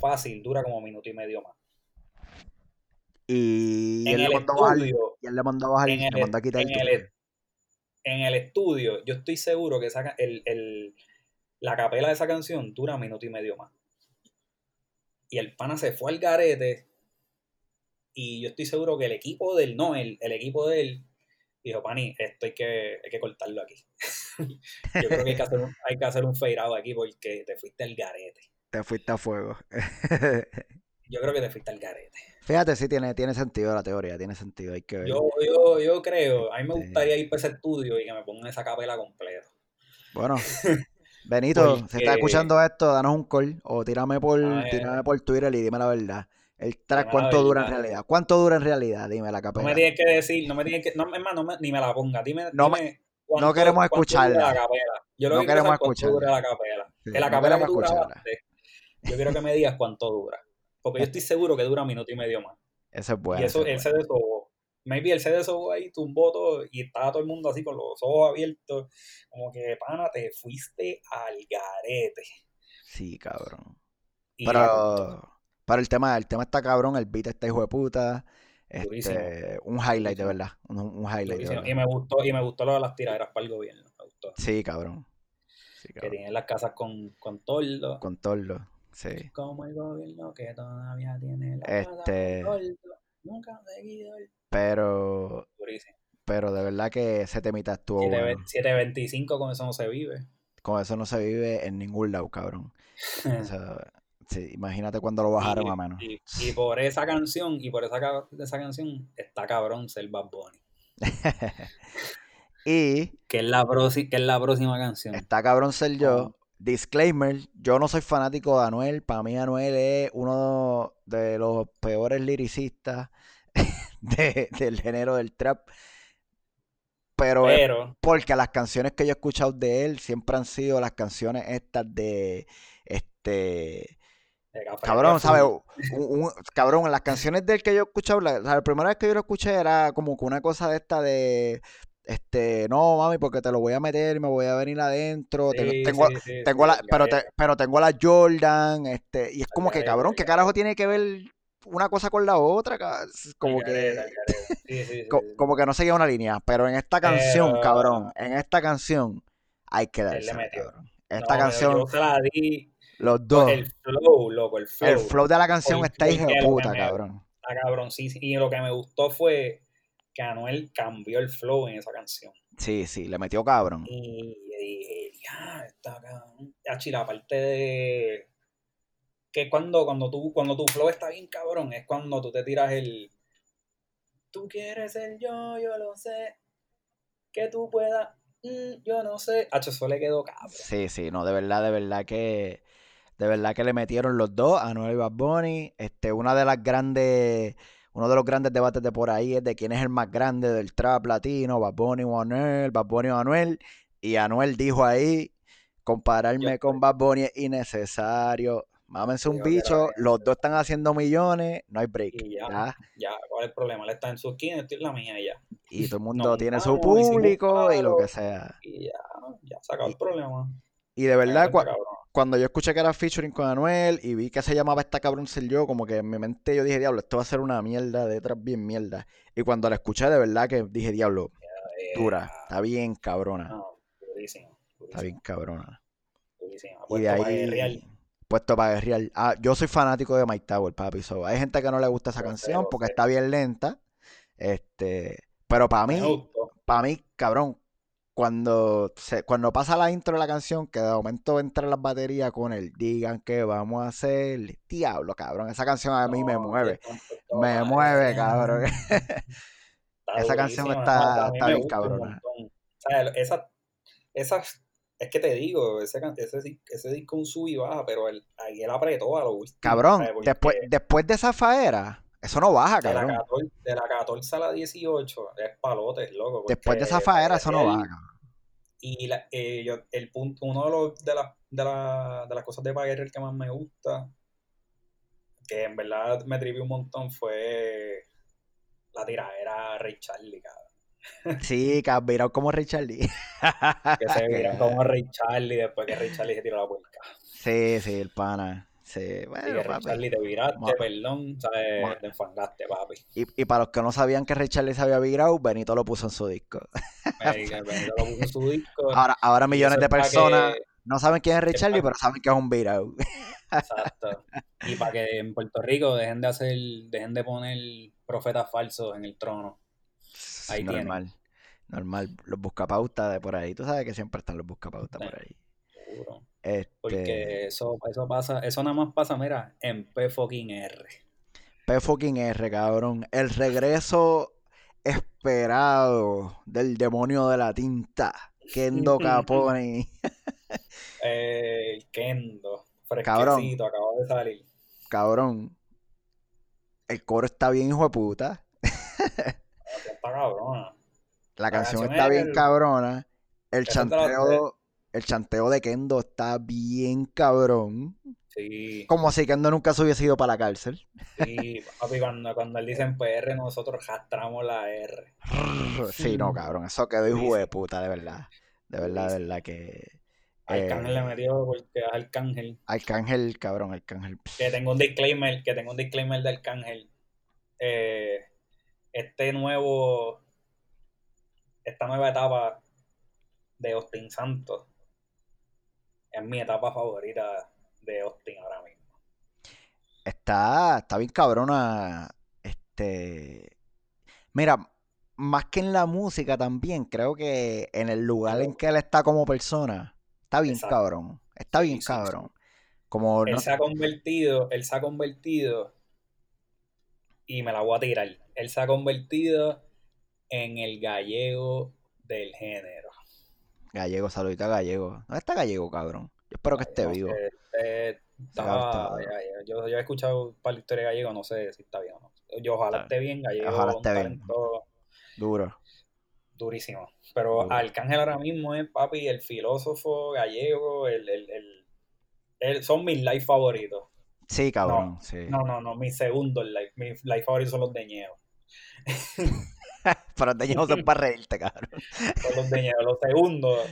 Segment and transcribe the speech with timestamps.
[0.00, 1.54] fácil dura como minuto y medio más.
[3.26, 6.40] Y, en él, el le estudio, y él le mandó a bajar en el, a
[6.42, 7.10] quitar en el,
[8.04, 10.94] en el estudio, yo estoy seguro que esa, el, el,
[11.60, 13.72] la capela de esa canción dura minuto y medio más.
[15.30, 16.86] Y el pana se fue al garete.
[18.12, 21.04] Y yo estoy seguro que el equipo del, no, el, el equipo de él,
[21.64, 23.74] dijo, Pani, esto hay que, hay que cortarlo aquí.
[25.02, 27.56] yo creo que hay que hacer un, hay que hacer un fade aquí porque te
[27.56, 28.53] fuiste al garete.
[28.74, 29.56] Te fuiste a fuego.
[31.08, 32.18] yo creo que te fuiste al garete.
[32.42, 35.06] Fíjate, sí tiene, tiene sentido la teoría, tiene sentido, hay que ver.
[35.06, 38.24] Yo, yo, yo creo, a mí me gustaría ir para ese estudio y que me
[38.24, 39.46] pongan esa capela completa.
[40.12, 40.34] Bueno,
[41.28, 45.62] Benito, si estás escuchando esto, danos un call o tírame por, tírame por Twitter y
[45.62, 46.26] dime la verdad.
[46.58, 48.04] El track, ¿cuánto dura en realidad?
[48.04, 49.08] ¿Cuánto dura en realidad?
[49.08, 49.62] Dime la capela.
[49.62, 51.70] No me tienes que decir, no me tienes que, no, es más, no me, ni
[51.70, 52.24] me la ponga.
[52.24, 54.48] Dime, no, dime cuánto, no queremos escucharla.
[54.48, 55.04] La capela.
[55.16, 56.12] Yo lo no que queremos escucharla.
[56.12, 56.92] dura la capela.
[57.04, 58.22] Sí, la capela que dura
[59.04, 60.38] Yo quiero que me digas cuánto dura.
[60.82, 62.56] Porque yo estoy seguro que dura un minuto y medio más.
[62.90, 63.42] Eso es bueno.
[63.42, 64.44] Y eso, ese de eso
[64.84, 67.98] maybe el CD eso ahí tumbó todo y estaba todo el mundo así con los
[68.02, 68.86] ojos abiertos,
[69.28, 72.22] como que, pana, te fuiste al garete.
[72.84, 73.78] Sí, cabrón.
[74.36, 75.22] pero,
[75.64, 78.24] para el tema, el tema está cabrón, el beat está hijo de puta.
[78.68, 80.48] Este, un highlight de verdad.
[80.68, 83.84] Un, highlight Y me gustó, y me gustó lo de las tiraderas para el gobierno.
[83.98, 84.32] Me gustó.
[84.36, 85.06] Sí, cabrón.
[85.82, 88.00] Que tienen las casas con, con tordo.
[88.00, 89.30] Con tordo, sí.
[89.30, 92.42] Como el gobierno que todavía tiene la este...
[92.42, 92.94] casa con tordo.
[93.24, 95.48] Nunca he seguido el pero.
[96.24, 100.26] Pero de verdad que ese temita estuvo 725 con eso no se vive.
[100.62, 102.72] Con eso no se vive en ningún lado, cabrón.
[104.52, 106.00] imagínate cuando lo bajaron a menos.
[106.02, 110.58] Y, por esa canción, y por esa, esa canción, está cabrón ser Bad Bunny.
[112.64, 113.18] y.
[113.26, 115.14] Que es, la que es la próxima canción.
[115.14, 116.36] Está cabrón ser yo.
[116.64, 119.02] Disclaimer, yo no soy fanático de Anuel.
[119.02, 123.10] Para mí Anuel es uno de los peores liricistas
[124.00, 125.68] del género del trap.
[127.16, 131.44] Pero, porque las canciones que yo he escuchado de él siempre han sido las canciones
[131.48, 132.46] estas de
[132.86, 133.98] este
[134.82, 135.44] cabrón, ¿sabes?
[136.54, 139.20] cabrón, las canciones de él que yo he escuchado, la, primera vez que yo lo
[139.20, 141.62] escuché era como una cosa de esta de
[142.04, 145.50] este, no, mami, porque te lo voy a meter me voy a venir adentro.
[145.52, 146.08] tengo,
[146.44, 150.52] tengo, la, pero, pero tengo la Jordan, este, y es como que, cabrón, ¿qué carajo
[150.52, 151.22] tiene que ver
[151.66, 152.78] una cosa con la otra?
[153.38, 153.96] Como que,
[155.36, 159.22] como que no seguía una línea, pero en esta canción, cabrón, en esta canción
[159.66, 160.32] hay que darse.
[161.08, 161.84] Esta canción,
[162.98, 163.50] los dos.
[163.50, 164.90] El flow, loco, el flow.
[164.90, 167.22] El flow de la canción está hijo de puta, cabrón.
[167.36, 169.63] Está cabrón, sí, y lo que me gustó fue
[170.14, 172.32] que Anuel cambió el flow en esa canción.
[172.56, 173.84] Sí, sí, le metió cabrón.
[173.88, 174.34] Y
[175.22, 176.54] ya, está cabrón.
[176.64, 178.28] Ya, la parte de.
[179.32, 182.72] Que cuando, cuando, tú, cuando tu flow está bien cabrón, es cuando tú te tiras
[182.72, 183.10] el.
[184.30, 186.36] Tú quieres ser yo, yo lo sé.
[187.32, 188.10] Que tú puedas.
[188.44, 189.48] Mm, yo no sé.
[189.50, 190.52] H, eso le quedó cabrón.
[190.52, 192.62] Sí, sí, no, de verdad, de verdad que.
[193.18, 195.74] De verdad que le metieron los dos a Anuel y Bad Bunny.
[195.78, 197.56] Este, una de las grandes
[197.94, 200.52] uno de los grandes debates de por ahí es de quién es el más grande
[200.52, 203.58] del trap latino, Bad Bunny o Anuel, Bad Bunny o Anuel.
[204.00, 205.32] Y Anuel dijo ahí,
[205.84, 208.66] compararme con Bad Bunny es innecesario.
[208.88, 212.14] Mámense un bicho, los dos están haciendo millones, no hay break.
[212.28, 213.84] ya, ya, ¿cuál es el problema?
[213.84, 215.40] Él está en su esquina, estoy en la mía ya.
[215.70, 218.56] Y todo el mundo tiene su público y, lo que sea.
[218.62, 218.98] Y ya,
[219.42, 220.50] ya se acabó el problema.
[220.96, 221.76] Y de verdad, cuando
[222.14, 225.48] yo escuché que era featuring con Anuel y vi que se llamaba esta cabrón ser
[225.48, 228.06] yo, como que en mi mente yo dije, diablo, esto va a ser una mierda
[228.06, 229.06] de detrás bien mierda.
[229.34, 231.32] Y cuando la escuché, de verdad que dije, diablo,
[231.96, 233.60] dura, está bien cabrona.
[234.80, 235.82] Está bien cabrona.
[236.88, 237.84] Y de ahí,
[238.28, 239.10] puesto para guerrear.
[239.14, 241.00] Ah, yo soy fanático de Mike Tower, papi.
[241.26, 243.80] hay gente que no le gusta esa canción porque está bien lenta.
[244.36, 246.30] Este, pero para mí,
[246.64, 247.58] para mí, cabrón,
[248.14, 252.30] cuando, se, cuando pasa la intro de la canción, que de momento entra las baterías
[252.30, 256.78] con el digan que vamos a hacer, diablo, cabrón, esa canción a mí me mueve,
[257.40, 258.64] me mueve, cabrón.
[260.16, 262.20] esa canción está, está bien cabrona.
[263.16, 263.50] esa,
[264.14, 264.42] esa,
[264.98, 268.62] es que te digo, ese, ese, ese disco un sub y baja, pero él, ahí
[268.62, 269.58] él apretó a lo último.
[269.60, 273.18] Cabrón, después, después de esa faera, eso no baja, cabrón.
[273.62, 276.44] De la 14, a la 18 es palote, loco.
[276.48, 277.98] Después de esa faera, eso no baja,
[278.80, 282.64] Y eh, yo, el punto, uno de, los, de, la, de, la, de las cosas
[282.64, 284.08] de el que más me gusta,
[285.46, 288.04] que en verdad me trivió un montón, fue
[288.94, 291.40] la tiradera Ray Charlie, cabrón.
[291.42, 293.00] Sí, que virado como Ray Charlie.
[293.98, 296.88] que se viró como Ray Charlie después que Ray Charlie se tiró la puerta.
[297.22, 298.70] Sí, sí, el pana.
[298.94, 299.86] Sí, bueno, papi.
[299.86, 301.98] Charlie te viraste, perdón, ¿sabes?
[302.00, 302.94] Te enfangaste, papi.
[303.16, 306.06] Y, y, para los que no sabían que Richard se había virado, Benito lo puso
[306.06, 306.60] en su disco.
[307.24, 308.90] Benito lo puso en su disco.
[308.94, 312.48] Ahora, ahora millones de personas no saben quién es Richard, pero saben que es un
[312.48, 312.94] virado.
[313.50, 314.24] Exacto.
[314.64, 316.56] Y para que en Puerto Rico dejen de hacer,
[316.88, 317.58] dejen de poner
[318.06, 319.58] profetas falsos en el trono.
[320.50, 321.10] Ahí normal,
[321.66, 322.16] normal.
[322.26, 323.56] Los buscapautas de por ahí.
[323.56, 325.36] Tú sabes que siempre están los buscapautas por ahí.
[325.94, 326.22] Seguro.
[326.80, 330.86] Porque este eso, eso pasa, eso nada más pasa, mira, en P fucking R.
[331.66, 333.06] P fucking R, cabrón.
[333.10, 334.34] El regreso
[334.82, 338.12] esperado del demonio de la tinta.
[338.52, 339.88] Kendo Capone.
[341.04, 342.64] eh, Kendo.
[342.86, 344.44] Fresquecito, acabó de salir.
[344.90, 345.56] Cabrón.
[346.86, 348.44] El coro está bien, hijo de puta.
[348.62, 349.40] está
[350.02, 350.74] cabrona.
[351.36, 353.06] La, canción, está bien cabrona.
[353.50, 354.58] El chanteo
[354.94, 357.98] el chanteo de Kendo está bien cabrón.
[358.28, 358.86] Sí.
[358.86, 360.86] Como si Kendo nunca se hubiese ido para la cárcel.
[361.18, 365.14] Sí, papi, cuando, cuando él dice en PR, nosotros jastramos la R.
[365.92, 368.28] Sí, no, cabrón, eso quedó hijo de puta, de verdad.
[368.68, 370.00] De verdad, de verdad que.
[370.46, 372.60] Arcángel eh, le metió porque es Arcángel.
[372.66, 374.20] Arcángel, cabrón, Arcángel.
[374.38, 376.88] Que tengo un disclaimer, que tengo un disclaimer de Arcángel.
[377.58, 378.20] Eh,
[378.92, 380.20] este nuevo,
[381.64, 382.62] esta nueva etapa
[383.58, 384.68] de Austin Santos
[386.14, 387.48] es mi etapa favorita
[387.82, 388.84] de Austin ahora mismo.
[390.04, 392.08] Está, está bien cabrona.
[392.42, 393.56] Este.
[394.32, 394.70] Mira,
[395.16, 399.02] más que en la música también, creo que en el lugar en que él está
[399.02, 401.20] como persona, está bien cabrón.
[401.34, 402.30] Está bien cabrón.
[402.88, 405.74] Como él se ha convertido, él se ha convertido,
[407.26, 409.64] y me la voy a tirar, él se ha convertido
[410.28, 411.72] en el gallego
[412.04, 412.83] del género.
[413.74, 415.02] Gallego, saludita Gallego.
[415.08, 416.10] ¿Dónde está Gallego, cabrón?
[416.30, 417.10] Yo espero que esté vivo.
[419.44, 422.12] yo, he escuchado para la historia de Gallego, no sé si está bien o no.
[422.40, 424.20] yo ojalá esté bien, Gallego, ojalá esté bien.
[425.16, 425.56] Duro.
[426.36, 426.88] Durísimo.
[427.14, 431.26] Pero Arcángel ahora mismo es, papi, el filósofo gallego, el, el,
[432.40, 433.84] el, son mis live favoritos.
[434.28, 435.26] Sí, cabrón, no, sí.
[435.28, 438.18] No, no, no, mis segundos live, mis live favoritos son los de Ñeo.
[440.16, 441.70] Pero los son para reírte, cabrón.
[442.36, 443.66] Los de Ñeo, los segundos.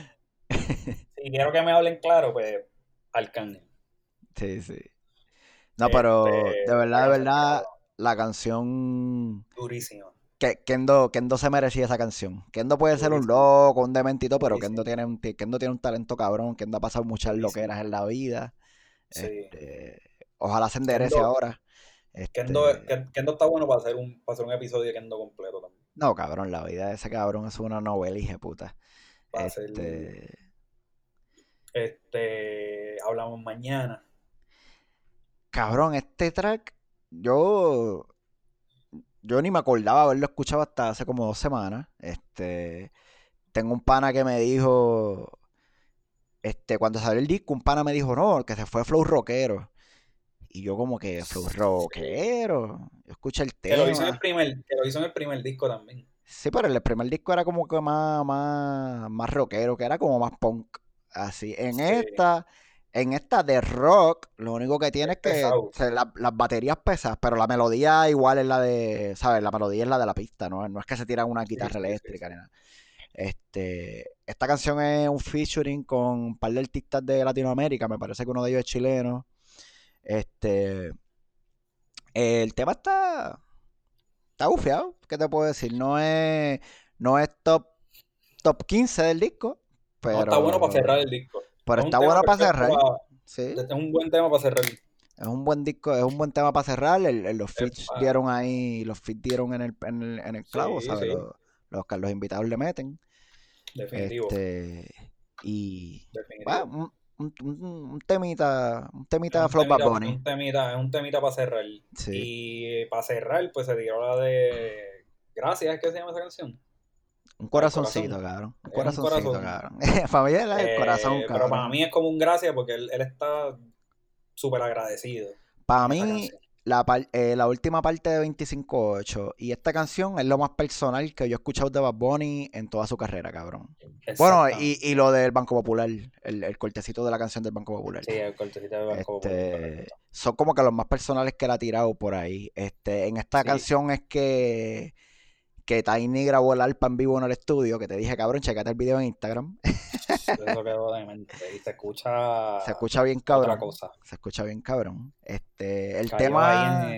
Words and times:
si 0.49 1.31
quiero 1.31 1.51
que 1.51 1.61
me 1.61 1.71
hablen 1.71 1.99
claro, 2.01 2.33
pues 2.33 2.65
Arcángel. 3.13 3.67
Sí, 4.35 4.61
sí. 4.61 4.79
No, 5.77 5.89
pero 5.89 6.27
este, 6.27 6.71
de 6.71 6.75
verdad, 6.75 7.03
de 7.03 7.09
verdad, 7.09 7.63
la 7.97 8.15
canción. 8.15 9.45
Durísima. 9.55 10.11
Que, 10.37 10.61
Kendo, 10.65 11.11
Kendo 11.11 11.37
se 11.37 11.49
merecía 11.49 11.85
esa 11.85 11.97
canción. 11.97 12.43
Kendo 12.51 12.77
puede 12.77 12.97
ser 12.97 13.13
un 13.13 13.25
loco, 13.25 13.81
un 13.81 13.93
dementito, 13.93 14.39
pero 14.39 14.57
Kendo 14.57 14.83
tiene, 14.83 15.05
un, 15.05 15.19
Kendo 15.19 15.57
tiene 15.57 15.71
un 15.71 15.79
talento 15.79 16.17
cabrón. 16.17 16.55
Kendo 16.55 16.77
ha 16.77 16.81
pasado 16.81 17.05
muchas 17.05 17.37
loqueras 17.37 17.79
en 17.79 17.91
la 17.91 18.05
vida. 18.05 18.53
Este, 19.09 20.01
ojalá 20.37 20.69
se 20.69 20.79
enderece 20.79 21.17
ahora. 21.17 21.61
Kendo, 22.31 22.69
este 22.69 23.07
Kendo, 23.13 23.33
está 23.33 23.45
bueno 23.45 23.67
para 23.67 23.81
hacer, 23.81 23.95
un, 23.95 24.23
para 24.23 24.33
hacer 24.33 24.45
un 24.45 24.51
episodio 24.51 24.85
de 24.85 24.93
Kendo 24.93 25.17
completo 25.17 25.61
también. 25.61 25.82
No, 25.95 26.15
cabrón, 26.15 26.51
la 26.51 26.63
vida 26.63 26.87
de 26.87 26.95
ese 26.95 27.09
cabrón 27.09 27.47
es 27.47 27.59
una 27.59 27.81
novela, 27.81 28.17
hija 28.17 28.37
puta. 28.37 28.75
Este... 29.33 30.37
este, 31.73 32.97
hablamos 33.07 33.41
mañana. 33.41 34.05
Cabrón, 35.49 35.95
este 35.95 36.31
track, 36.31 36.73
yo 37.09 38.07
yo 39.23 39.41
ni 39.41 39.51
me 39.51 39.59
acordaba 39.59 40.03
haberlo 40.03 40.25
escuchado 40.25 40.61
hasta 40.61 40.89
hace 40.89 41.05
como 41.05 41.25
dos 41.25 41.37
semanas. 41.37 41.87
Este, 41.99 42.91
tengo 43.51 43.73
un 43.73 43.81
pana 43.81 44.13
que 44.13 44.23
me 44.23 44.39
dijo, 44.39 45.39
este, 46.43 46.77
cuando 46.77 46.99
salió 46.99 47.19
el 47.19 47.27
disco, 47.27 47.53
un 47.53 47.61
pana 47.61 47.83
me 47.83 47.93
dijo, 47.93 48.15
no, 48.15 48.45
que 48.45 48.55
se 48.55 48.65
fue 48.65 48.83
Flow 48.83 49.03
Rockero. 49.03 49.71
Y 50.53 50.61
yo 50.61 50.77
como 50.77 50.99
que, 50.99 51.25
Flow 51.25 51.49
Rockero, 51.49 52.89
yo 53.05 53.11
escuché 53.11 53.43
el 53.43 53.55
tema. 53.55 53.75
Que 53.75 53.81
lo 53.81 53.89
hizo 53.89 54.03
en 54.03 54.09
el 54.09 54.19
primer, 54.19 54.63
que 54.63 54.75
lo 54.75 54.87
hizo 54.87 54.99
en 54.99 55.05
el 55.05 55.13
primer 55.13 55.41
disco 55.41 55.67
también. 55.67 56.07
Sí, 56.23 56.51
pero 56.51 56.67
el 56.67 56.81
primer 56.81 57.09
disco 57.09 57.33
era 57.33 57.43
como 57.43 57.67
que 57.67 57.81
más, 57.81 58.23
más, 58.23 59.09
más 59.09 59.29
rockero, 59.29 59.75
que 59.75 59.83
era 59.83 59.97
como 59.97 60.19
más 60.19 60.31
punk. 60.39 60.77
Así, 61.11 61.53
en 61.57 61.79
esta 61.79 62.45
en 62.93 63.13
esta 63.13 63.41
de 63.41 63.59
rock, 63.59 64.27
lo 64.37 64.53
único 64.53 64.77
que 64.77 64.91
tiene 64.91 65.13
es, 65.13 65.19
que 65.19 65.41
las 65.91 66.37
baterías 66.37 66.77
pesas, 66.77 67.17
pero 67.19 67.35
la 67.35 67.47
melodía 67.47 68.07
igual 68.07 68.37
es 68.37 68.45
la 68.45 68.61
de, 68.61 69.15
¿sabes? 69.15 69.41
La 69.41 69.49
melodía 69.49 69.83
es 69.83 69.89
la 69.89 69.97
de 69.97 70.05
la 70.05 70.13
pista, 70.13 70.47
¿no? 70.47 70.67
No 70.69 70.79
es 70.79 70.85
que 70.85 70.95
se 70.95 71.07
tira 71.07 71.25
una 71.25 71.43
guitarra 71.43 71.79
eléctrica 71.79 72.29
ni 72.29 72.35
nada. 72.35 72.51
Este, 73.13 74.11
esta 74.25 74.47
canción 74.47 74.79
es 74.79 75.09
un 75.09 75.19
featuring 75.19 75.83
con 75.83 76.19
un 76.19 76.37
par 76.37 76.51
de 76.51 76.59
artistas 76.59 77.03
de 77.03 77.25
Latinoamérica, 77.25 77.87
me 77.87 77.97
parece 77.97 78.23
que 78.25 78.31
uno 78.31 78.43
de 78.43 78.51
ellos 78.51 78.59
es 78.59 78.65
chileno. 78.65 79.25
Este, 80.03 80.91
el 82.13 82.53
tema 82.53 82.73
está, 82.73 83.39
está 84.31 84.47
bufeado, 84.47 84.95
¿qué 85.07 85.17
te 85.17 85.29
puedo 85.29 85.47
decir? 85.47 85.73
No 85.73 85.97
es, 85.97 86.59
no 86.97 87.17
es 87.17 87.29
top, 87.41 87.67
top 88.43 88.65
15 88.65 89.03
del 89.03 89.19
disco, 89.19 89.61
pero... 89.99 90.19
está 90.19 90.37
bueno 90.37 90.59
para 90.59 90.73
cerrar 90.73 90.99
el 90.99 91.09
disco. 91.09 91.41
Pero 91.65 91.83
está 91.83 91.99
bueno 91.99 92.21
para 92.23 92.45
cerrar. 92.45 92.71
Sí. 93.23 93.53
Es 93.57 93.71
un 93.71 93.91
buen 93.91 94.11
tema 94.11 94.29
para 94.29 94.41
cerrar. 94.41 94.65
Es 94.65 95.27
un 95.27 95.45
buen 95.45 95.63
disco, 95.63 95.95
es 95.95 96.03
un 96.03 96.17
buen 96.17 96.31
tema 96.31 96.51
para 96.51 96.65
cerrar. 96.65 96.99
los 96.99 97.51
fits 97.51 97.87
dieron 97.99 98.29
ahí, 98.29 98.83
los 98.83 98.99
fits 98.99 99.21
dieron 99.21 99.53
en 99.53 99.61
el, 99.61 99.75
en 99.85 100.01
el, 100.01 100.19
en 100.19 100.35
el 100.35 100.45
clavo, 100.45 100.81
¿sabes? 100.81 101.13
Los, 101.13 101.35
los, 101.69 101.99
los, 101.99 102.11
invitados 102.11 102.47
le 102.47 102.57
meten. 102.57 102.99
Definitivo. 103.73 104.27
Este, 104.29 104.93
y 105.43 106.09
un, 107.17 107.33
un, 107.41 107.63
un, 107.63 107.99
temita, 107.99 108.89
un 108.93 109.05
temita 109.05 109.47
Flow 109.49 109.67
Bad 109.67 109.87
Bunny. 109.87 110.07
Un 110.07 110.23
temita, 110.23 110.77
un 110.77 110.91
temita 110.91 111.21
para 111.21 111.33
cerrar. 111.33 111.65
Y 112.07 112.85
para 112.85 113.03
cerrar, 113.03 113.51
pues 113.53 113.67
se 113.67 113.75
dio 113.75 113.99
la 114.01 114.17
de 114.17 114.93
Gracias, 115.35 115.79
¿qué 115.79 115.91
se 115.91 115.97
llama 115.97 116.11
esa 116.11 116.21
canción? 116.21 116.59
Un 117.39 117.47
corazoncito, 117.47 118.21
cabrón. 118.21 118.55
Un 118.63 118.71
corazoncito, 118.71 119.31
un 119.31 119.41
cabrón. 119.41 119.79
Familia 120.07 120.43
es 120.43 120.63
el 120.63 120.69
eh, 120.69 120.75
corazón, 120.77 121.21
cabrón. 121.21 121.37
Pero 121.39 121.49
para 121.49 121.69
mí 121.69 121.83
es 121.83 121.89
como 121.89 122.09
un 122.09 122.19
gracias 122.19 122.53
porque 122.53 122.75
él, 122.75 122.89
está 122.91 123.57
súper 124.35 124.61
agradecido. 124.61 125.29
Para 125.65 125.87
mí, 125.87 126.29
la, 126.65 126.85
eh, 127.11 127.35
la, 127.35 127.47
última 127.47 127.81
parte 127.81 128.09
de 128.09 128.25
25-8 128.25 129.33
y 129.37 129.51
esta 129.51 129.73
canción 129.73 130.17
es 130.17 130.25
lo 130.25 130.37
más 130.37 130.51
personal 130.51 131.13
que 131.13 131.27
yo 131.27 131.35
he 131.35 131.39
escuchado 131.39 131.69
de 131.69 131.79
Bad 131.79 131.93
Bunny 131.93 132.49
en 132.53 132.69
toda 132.69 132.87
su 132.87 132.95
carrera, 132.95 133.31
cabrón. 133.31 133.75
Bueno, 134.17 134.49
y, 134.49 134.79
y, 134.81 134.95
lo 134.95 135.11
del 135.11 135.31
Banco 135.31 135.55
Popular, 135.55 135.89
el, 135.89 136.43
el, 136.43 136.57
cortecito 136.57 137.03
de 137.03 137.11
la 137.11 137.19
canción 137.19 137.43
del 137.43 137.53
Banco 137.53 137.75
Popular. 137.75 138.03
Sí, 138.05 138.13
el 138.13 138.35
cortecito 138.35 138.77
del 138.77 138.87
Banco 138.87 139.19
este, 139.21 139.51
Popular. 139.51 139.87
Son 140.11 140.35
como 140.35 140.53
que 140.53 140.63
los 140.63 140.73
más 140.73 140.87
personales 140.87 141.33
que 141.37 141.45
él 141.45 141.51
ha 141.51 141.59
tirado 141.59 141.93
por 141.95 142.15
ahí. 142.15 142.49
Este, 142.55 143.07
en 143.07 143.17
esta 143.17 143.43
canción 143.43 143.91
es 143.91 144.01
que 144.01 144.93
que 145.65 145.83
Tiny 145.83 146.25
grabó 146.25 146.53
el 146.53 146.61
alpa 146.61 146.87
en 146.87 146.97
vivo 146.97 147.17
en 147.17 147.25
el 147.25 147.31
estudio, 147.31 147.79
que 147.79 147.87
te 147.87 147.95
dije, 147.95 148.17
cabrón, 148.17 148.41
checate 148.41 148.69
el 148.69 148.75
video 148.75 148.99
en 148.99 149.05
Instagram. 149.05 149.57
Eso 149.63 150.63
quedó 150.63 150.93
de 150.93 151.05
mente. 151.05 151.35
Y 151.55 151.59
se 151.59 151.71
escucha. 151.71 152.59
Se 152.61 152.71
escucha 152.71 153.03
bien 153.03 153.19
cabrón. 153.19 153.51
Otra 153.51 153.59
cosa. 153.59 153.91
Se 154.03 154.15
escucha 154.15 154.43
bien 154.43 154.61
cabrón. 154.61 155.13
Este, 155.21 155.99
el 155.99 156.11
tema. 156.11 156.91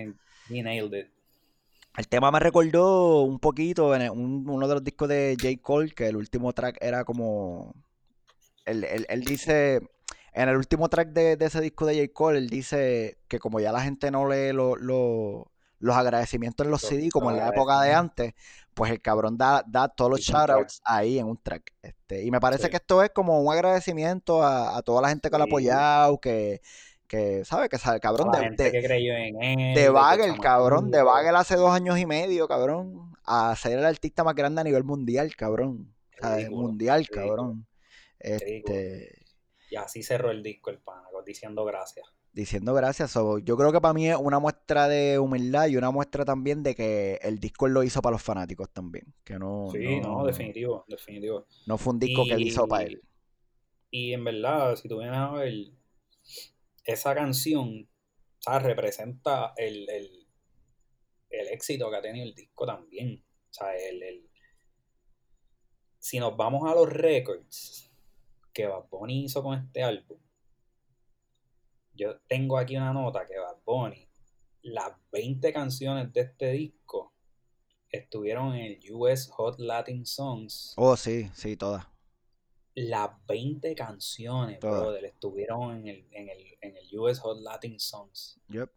El 1.96 2.08
tema 2.08 2.30
me 2.30 2.40
recordó 2.40 3.22
un 3.22 3.38
poquito 3.38 3.94
en 3.94 4.10
uno 4.10 4.68
de 4.68 4.74
los 4.74 4.84
discos 4.84 5.08
de 5.08 5.36
J. 5.40 5.62
Cole, 5.62 5.92
que 5.92 6.08
el 6.08 6.16
último 6.16 6.52
track 6.52 6.78
era 6.80 7.04
como. 7.04 7.74
Él, 8.64 8.84
él, 8.84 9.24
dice. 9.24 9.80
En 10.32 10.50
el 10.50 10.56
último 10.56 10.90
track 10.90 11.10
de, 11.10 11.38
ese 11.40 11.60
disco 11.60 11.86
de 11.86 11.94
J. 11.94 12.12
Cole, 12.12 12.38
él 12.38 12.50
dice 12.50 13.18
que 13.28 13.38
como 13.38 13.60
ya 13.60 13.72
la 13.72 13.80
gente 13.80 14.10
no 14.10 14.28
lee 14.28 14.52
lo, 14.52 14.76
lo 14.76 15.50
los 15.78 15.96
agradecimientos 15.96 16.64
en 16.64 16.70
los, 16.70 16.80
CD, 16.80 17.08
como 17.10 17.30
en 17.30 17.38
la 17.38 17.48
época 17.48 17.80
de 17.82 17.92
antes, 17.92 18.34
pues 18.74 18.90
el 18.90 19.00
cabrón 19.00 19.36
da, 19.36 19.64
da 19.66 19.88
todos 19.88 20.10
los 20.10 20.20
shoutouts 20.20 20.80
ahí 20.84 21.18
en 21.18 21.26
un 21.26 21.36
track. 21.38 21.74
Este, 21.82 22.24
y 22.24 22.30
me 22.30 22.40
parece 22.40 22.70
que 22.70 22.76
esto 22.76 23.02
es 23.02 23.10
como 23.10 23.40
un 23.40 23.52
agradecimiento 23.52 24.42
a, 24.42 24.80
toda 24.82 25.02
la 25.02 25.08
gente 25.08 25.30
que 25.30 25.36
lo 25.36 25.44
ha 25.44 25.46
apoyado, 25.46 26.18
que, 26.18 26.60
que 27.06 27.44
¿sabe? 27.44 27.68
Que 27.68 27.78
sabe, 27.78 28.00
cabrón, 28.00 28.30
de, 28.30 28.64
de, 28.64 28.72
que 28.72 28.82
creyó 28.82 29.14
en 29.14 29.42
él, 29.42 29.74
de 29.74 29.88
Bagel, 29.88 30.38
cabrón, 30.38 30.90
de 30.90 31.02
Bagel 31.02 31.36
hace 31.36 31.56
dos 31.56 31.70
años 31.70 31.98
y 31.98 32.06
medio, 32.06 32.48
cabrón, 32.48 33.14
a 33.24 33.54
ser 33.56 33.78
el 33.78 33.84
artista 33.84 34.24
más 34.24 34.34
grande 34.34 34.60
a 34.60 34.64
nivel 34.64 34.84
mundial, 34.84 35.34
cabrón. 35.36 35.94
mundial, 36.50 37.08
cabrón. 37.08 37.66
Este... 38.18 39.22
Y 39.68 39.76
así 39.76 40.02
cerró 40.02 40.30
el 40.30 40.42
disco 40.42 40.70
el 40.70 40.78
pana, 40.78 41.02
diciendo 41.24 41.64
gracias 41.64 42.06
diciendo 42.36 42.74
gracias. 42.74 43.14
yo 43.14 43.56
creo 43.56 43.72
que 43.72 43.80
para 43.80 43.94
mí 43.94 44.10
es 44.10 44.16
una 44.16 44.38
muestra 44.38 44.88
de 44.88 45.18
humildad 45.18 45.68
y 45.68 45.76
una 45.78 45.90
muestra 45.90 46.22
también 46.26 46.62
de 46.62 46.74
que 46.74 47.18
el 47.22 47.38
disco 47.38 47.66
lo 47.66 47.82
hizo 47.82 48.02
para 48.02 48.12
los 48.12 48.22
fanáticos 48.22 48.68
también. 48.70 49.14
Que 49.24 49.38
no, 49.38 49.70
sí, 49.72 50.00
no, 50.00 50.22
definitivo, 50.26 50.84
definitivo. 50.86 51.46
No 51.66 51.78
fue 51.78 51.94
un 51.94 51.98
disco 51.98 52.24
que 52.24 52.34
él 52.34 52.42
hizo 52.42 52.68
para 52.68 52.84
él. 52.84 53.00
Y 53.90 54.12
en 54.12 54.22
verdad, 54.22 54.76
si 54.76 54.86
tú 54.86 54.98
vienes 54.98 55.16
a 55.16 55.32
ver, 55.32 55.54
esa 56.84 57.14
canción 57.14 57.88
o 58.46 58.58
representa 58.58 59.54
el, 59.56 59.88
el, 59.88 60.26
éxito 61.30 61.90
que 61.90 61.96
ha 61.96 62.02
tenido 62.02 62.26
el 62.26 62.34
disco 62.34 62.66
también. 62.66 63.24
O 63.50 63.52
sea, 63.52 63.74
el, 63.74 64.02
el, 64.02 64.30
si 65.98 66.18
nos 66.18 66.36
vamos 66.36 66.70
a 66.70 66.74
los 66.74 66.92
records 66.92 67.90
que 68.52 68.66
Bad 68.66 68.88
Bunny 68.90 69.24
hizo 69.24 69.42
con 69.42 69.58
este 69.58 69.82
álbum, 69.82 70.18
yo 71.96 72.18
tengo 72.28 72.58
aquí 72.58 72.76
una 72.76 72.92
nota 72.92 73.26
que 73.26 73.38
Bad 73.38 73.58
Bunny, 73.64 74.08
las 74.62 74.92
20 75.12 75.52
canciones 75.52 76.12
de 76.12 76.22
este 76.22 76.52
disco 76.52 77.14
estuvieron 77.90 78.54
en 78.54 78.72
el 78.72 78.92
US 78.92 79.30
Hot 79.30 79.58
Latin 79.58 80.04
Songs. 80.04 80.74
Oh, 80.76 80.96
sí, 80.96 81.30
sí, 81.34 81.56
todas. 81.56 81.86
Las 82.74 83.10
20 83.26 83.74
canciones, 83.74 84.60
brother, 84.60 85.04
estuvieron 85.04 85.78
en 85.78 85.88
el, 85.88 86.06
en, 86.10 86.28
el, 86.28 86.58
en 86.60 86.76
el 86.76 86.98
US 86.98 87.18
Hot 87.20 87.38
Latin 87.40 87.80
Songs. 87.80 88.38
Yep. 88.48 88.70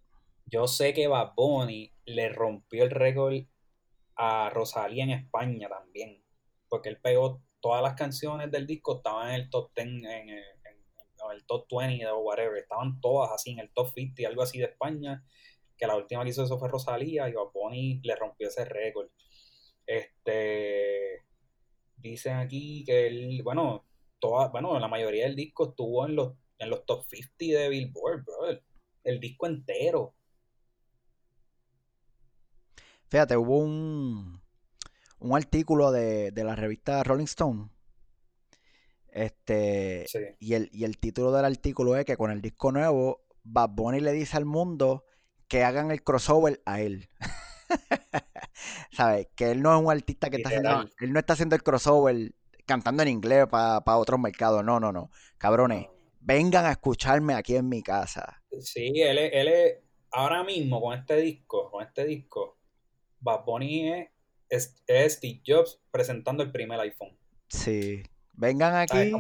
Yo 0.45 0.67
sé 0.67 0.93
que 0.93 1.07
Bad 1.07 1.34
Bunny 1.36 1.91
le 2.05 2.30
rompió 2.30 2.84
el 2.84 2.91
récord 2.91 3.43
a 4.15 4.49
Rosalía 4.49 5.03
en 5.03 5.11
España 5.11 5.70
también. 5.70 6.24
Porque 6.67 6.89
él 6.89 6.99
pegó 7.01 7.41
todas 7.59 7.82
las 7.82 7.95
canciones 7.95 8.51
del 8.51 8.67
disco, 8.67 8.97
estaban 8.97 9.30
en 9.30 9.36
el 9.36 9.49
top 9.49 9.72
10 9.76 9.88
en 9.88 10.30
el, 10.30 10.43
el 11.34 11.45
top 11.45 11.67
20 11.72 12.05
o 12.07 12.20
whatever, 12.20 12.57
estaban 12.57 12.99
todas 13.01 13.32
así 13.32 13.51
en 13.51 13.59
el 13.59 13.72
top 13.72 13.91
50, 13.93 14.28
algo 14.28 14.41
así 14.41 14.59
de 14.59 14.65
España, 14.65 15.24
que 15.78 15.88
la 15.88 15.95
última 15.95 16.24
que 16.24 16.30
hizo 16.30 16.43
eso 16.43 16.59
fue 16.59 16.70
Rosalía 16.70 17.30
y 17.30 17.34
Bad 17.34 17.51
le 18.03 18.15
rompió 18.15 18.47
ese 18.47 18.65
récord. 18.65 19.09
Este, 19.86 21.24
dicen 21.97 22.38
aquí 22.38 22.84
que 22.86 23.07
él, 23.07 23.41
bueno, 23.43 23.86
toda, 24.20 24.49
bueno, 24.49 24.78
la 24.80 24.88
mayoría 24.88 25.24
del 25.24 25.36
disco 25.36 25.70
estuvo 25.70 26.05
en 26.05 26.15
los, 26.15 26.34
en 26.57 26.70
los 26.70 26.86
top 26.86 27.05
50 27.05 27.59
de 27.59 27.70
Billboard. 27.70 28.26
El, 29.03 29.20
disco 29.20 29.47
entero. 29.47 30.13
Fíjate, 33.07 33.38
hubo 33.38 33.57
un, 33.57 34.41
un 35.20 35.36
artículo 35.36 35.91
de, 35.91 36.32
de 36.32 36.43
la 36.43 36.55
revista 36.55 37.03
Rolling 37.03 37.26
Stone. 37.26 37.70
Este, 39.12 40.05
y, 40.39 40.53
el, 40.53 40.70
y 40.72 40.84
el 40.84 40.97
título 40.97 41.32
del 41.32 41.45
artículo 41.45 41.95
es 41.95 42.05
que 42.05 42.18
con 42.18 42.32
el 42.32 42.41
disco 42.41 42.72
nuevo, 42.72 43.26
Bad 43.43 43.70
Bunny 43.72 43.99
le 43.99 44.12
dice 44.12 44.38
al 44.38 44.45
mundo 44.45 45.05
que 45.47 45.64
hagan 45.64 45.91
el 45.91 46.03
crossover 46.03 46.62
a 46.66 46.82
él. 46.82 47.10
¿Sabes? 48.91 49.28
Que 49.36 49.51
él 49.51 49.62
no 49.62 49.76
es 49.76 49.84
un 49.84 49.91
artista 49.91 50.30
que 50.30 50.38
está 50.38 50.49
haciendo. 50.49 50.86
Él 50.99 51.14
no 51.14 51.20
está 51.20 51.34
haciendo 51.34 51.55
el 51.55 51.64
crossover 51.64 52.34
cantando 52.66 53.01
en 53.01 53.10
inglés 53.10 53.47
para 53.49 53.97
otros 53.97 54.20
mercados. 54.20 54.64
No, 54.64 54.80
no, 54.80 54.91
no. 54.91 55.10
Cabrones, 55.38 55.88
vengan 56.20 56.66
a 56.66 56.72
escucharme 56.72 57.34
aquí 57.34 57.55
en 57.55 57.68
mi 57.68 57.82
casa. 57.82 58.43
Sí, 58.60 58.91
él 59.01 59.18
es, 59.18 59.32
él 59.34 59.47
es. 59.47 59.78
Ahora 60.12 60.43
mismo 60.43 60.82
con 60.82 60.97
este 60.97 61.18
disco, 61.18 61.70
con 61.70 61.86
este 61.86 62.03
disco, 62.03 62.57
Bad 63.20 63.45
Bunny 63.45 64.07
es, 64.49 64.76
Steve 64.88 65.41
Jobs 65.45 65.80
presentando 65.91 66.41
el 66.41 66.51
primer 66.51 66.80
iPhone. 66.80 67.18
Sí. 67.47 68.03
Vengan 68.39 68.73
aquí, 68.73 69.11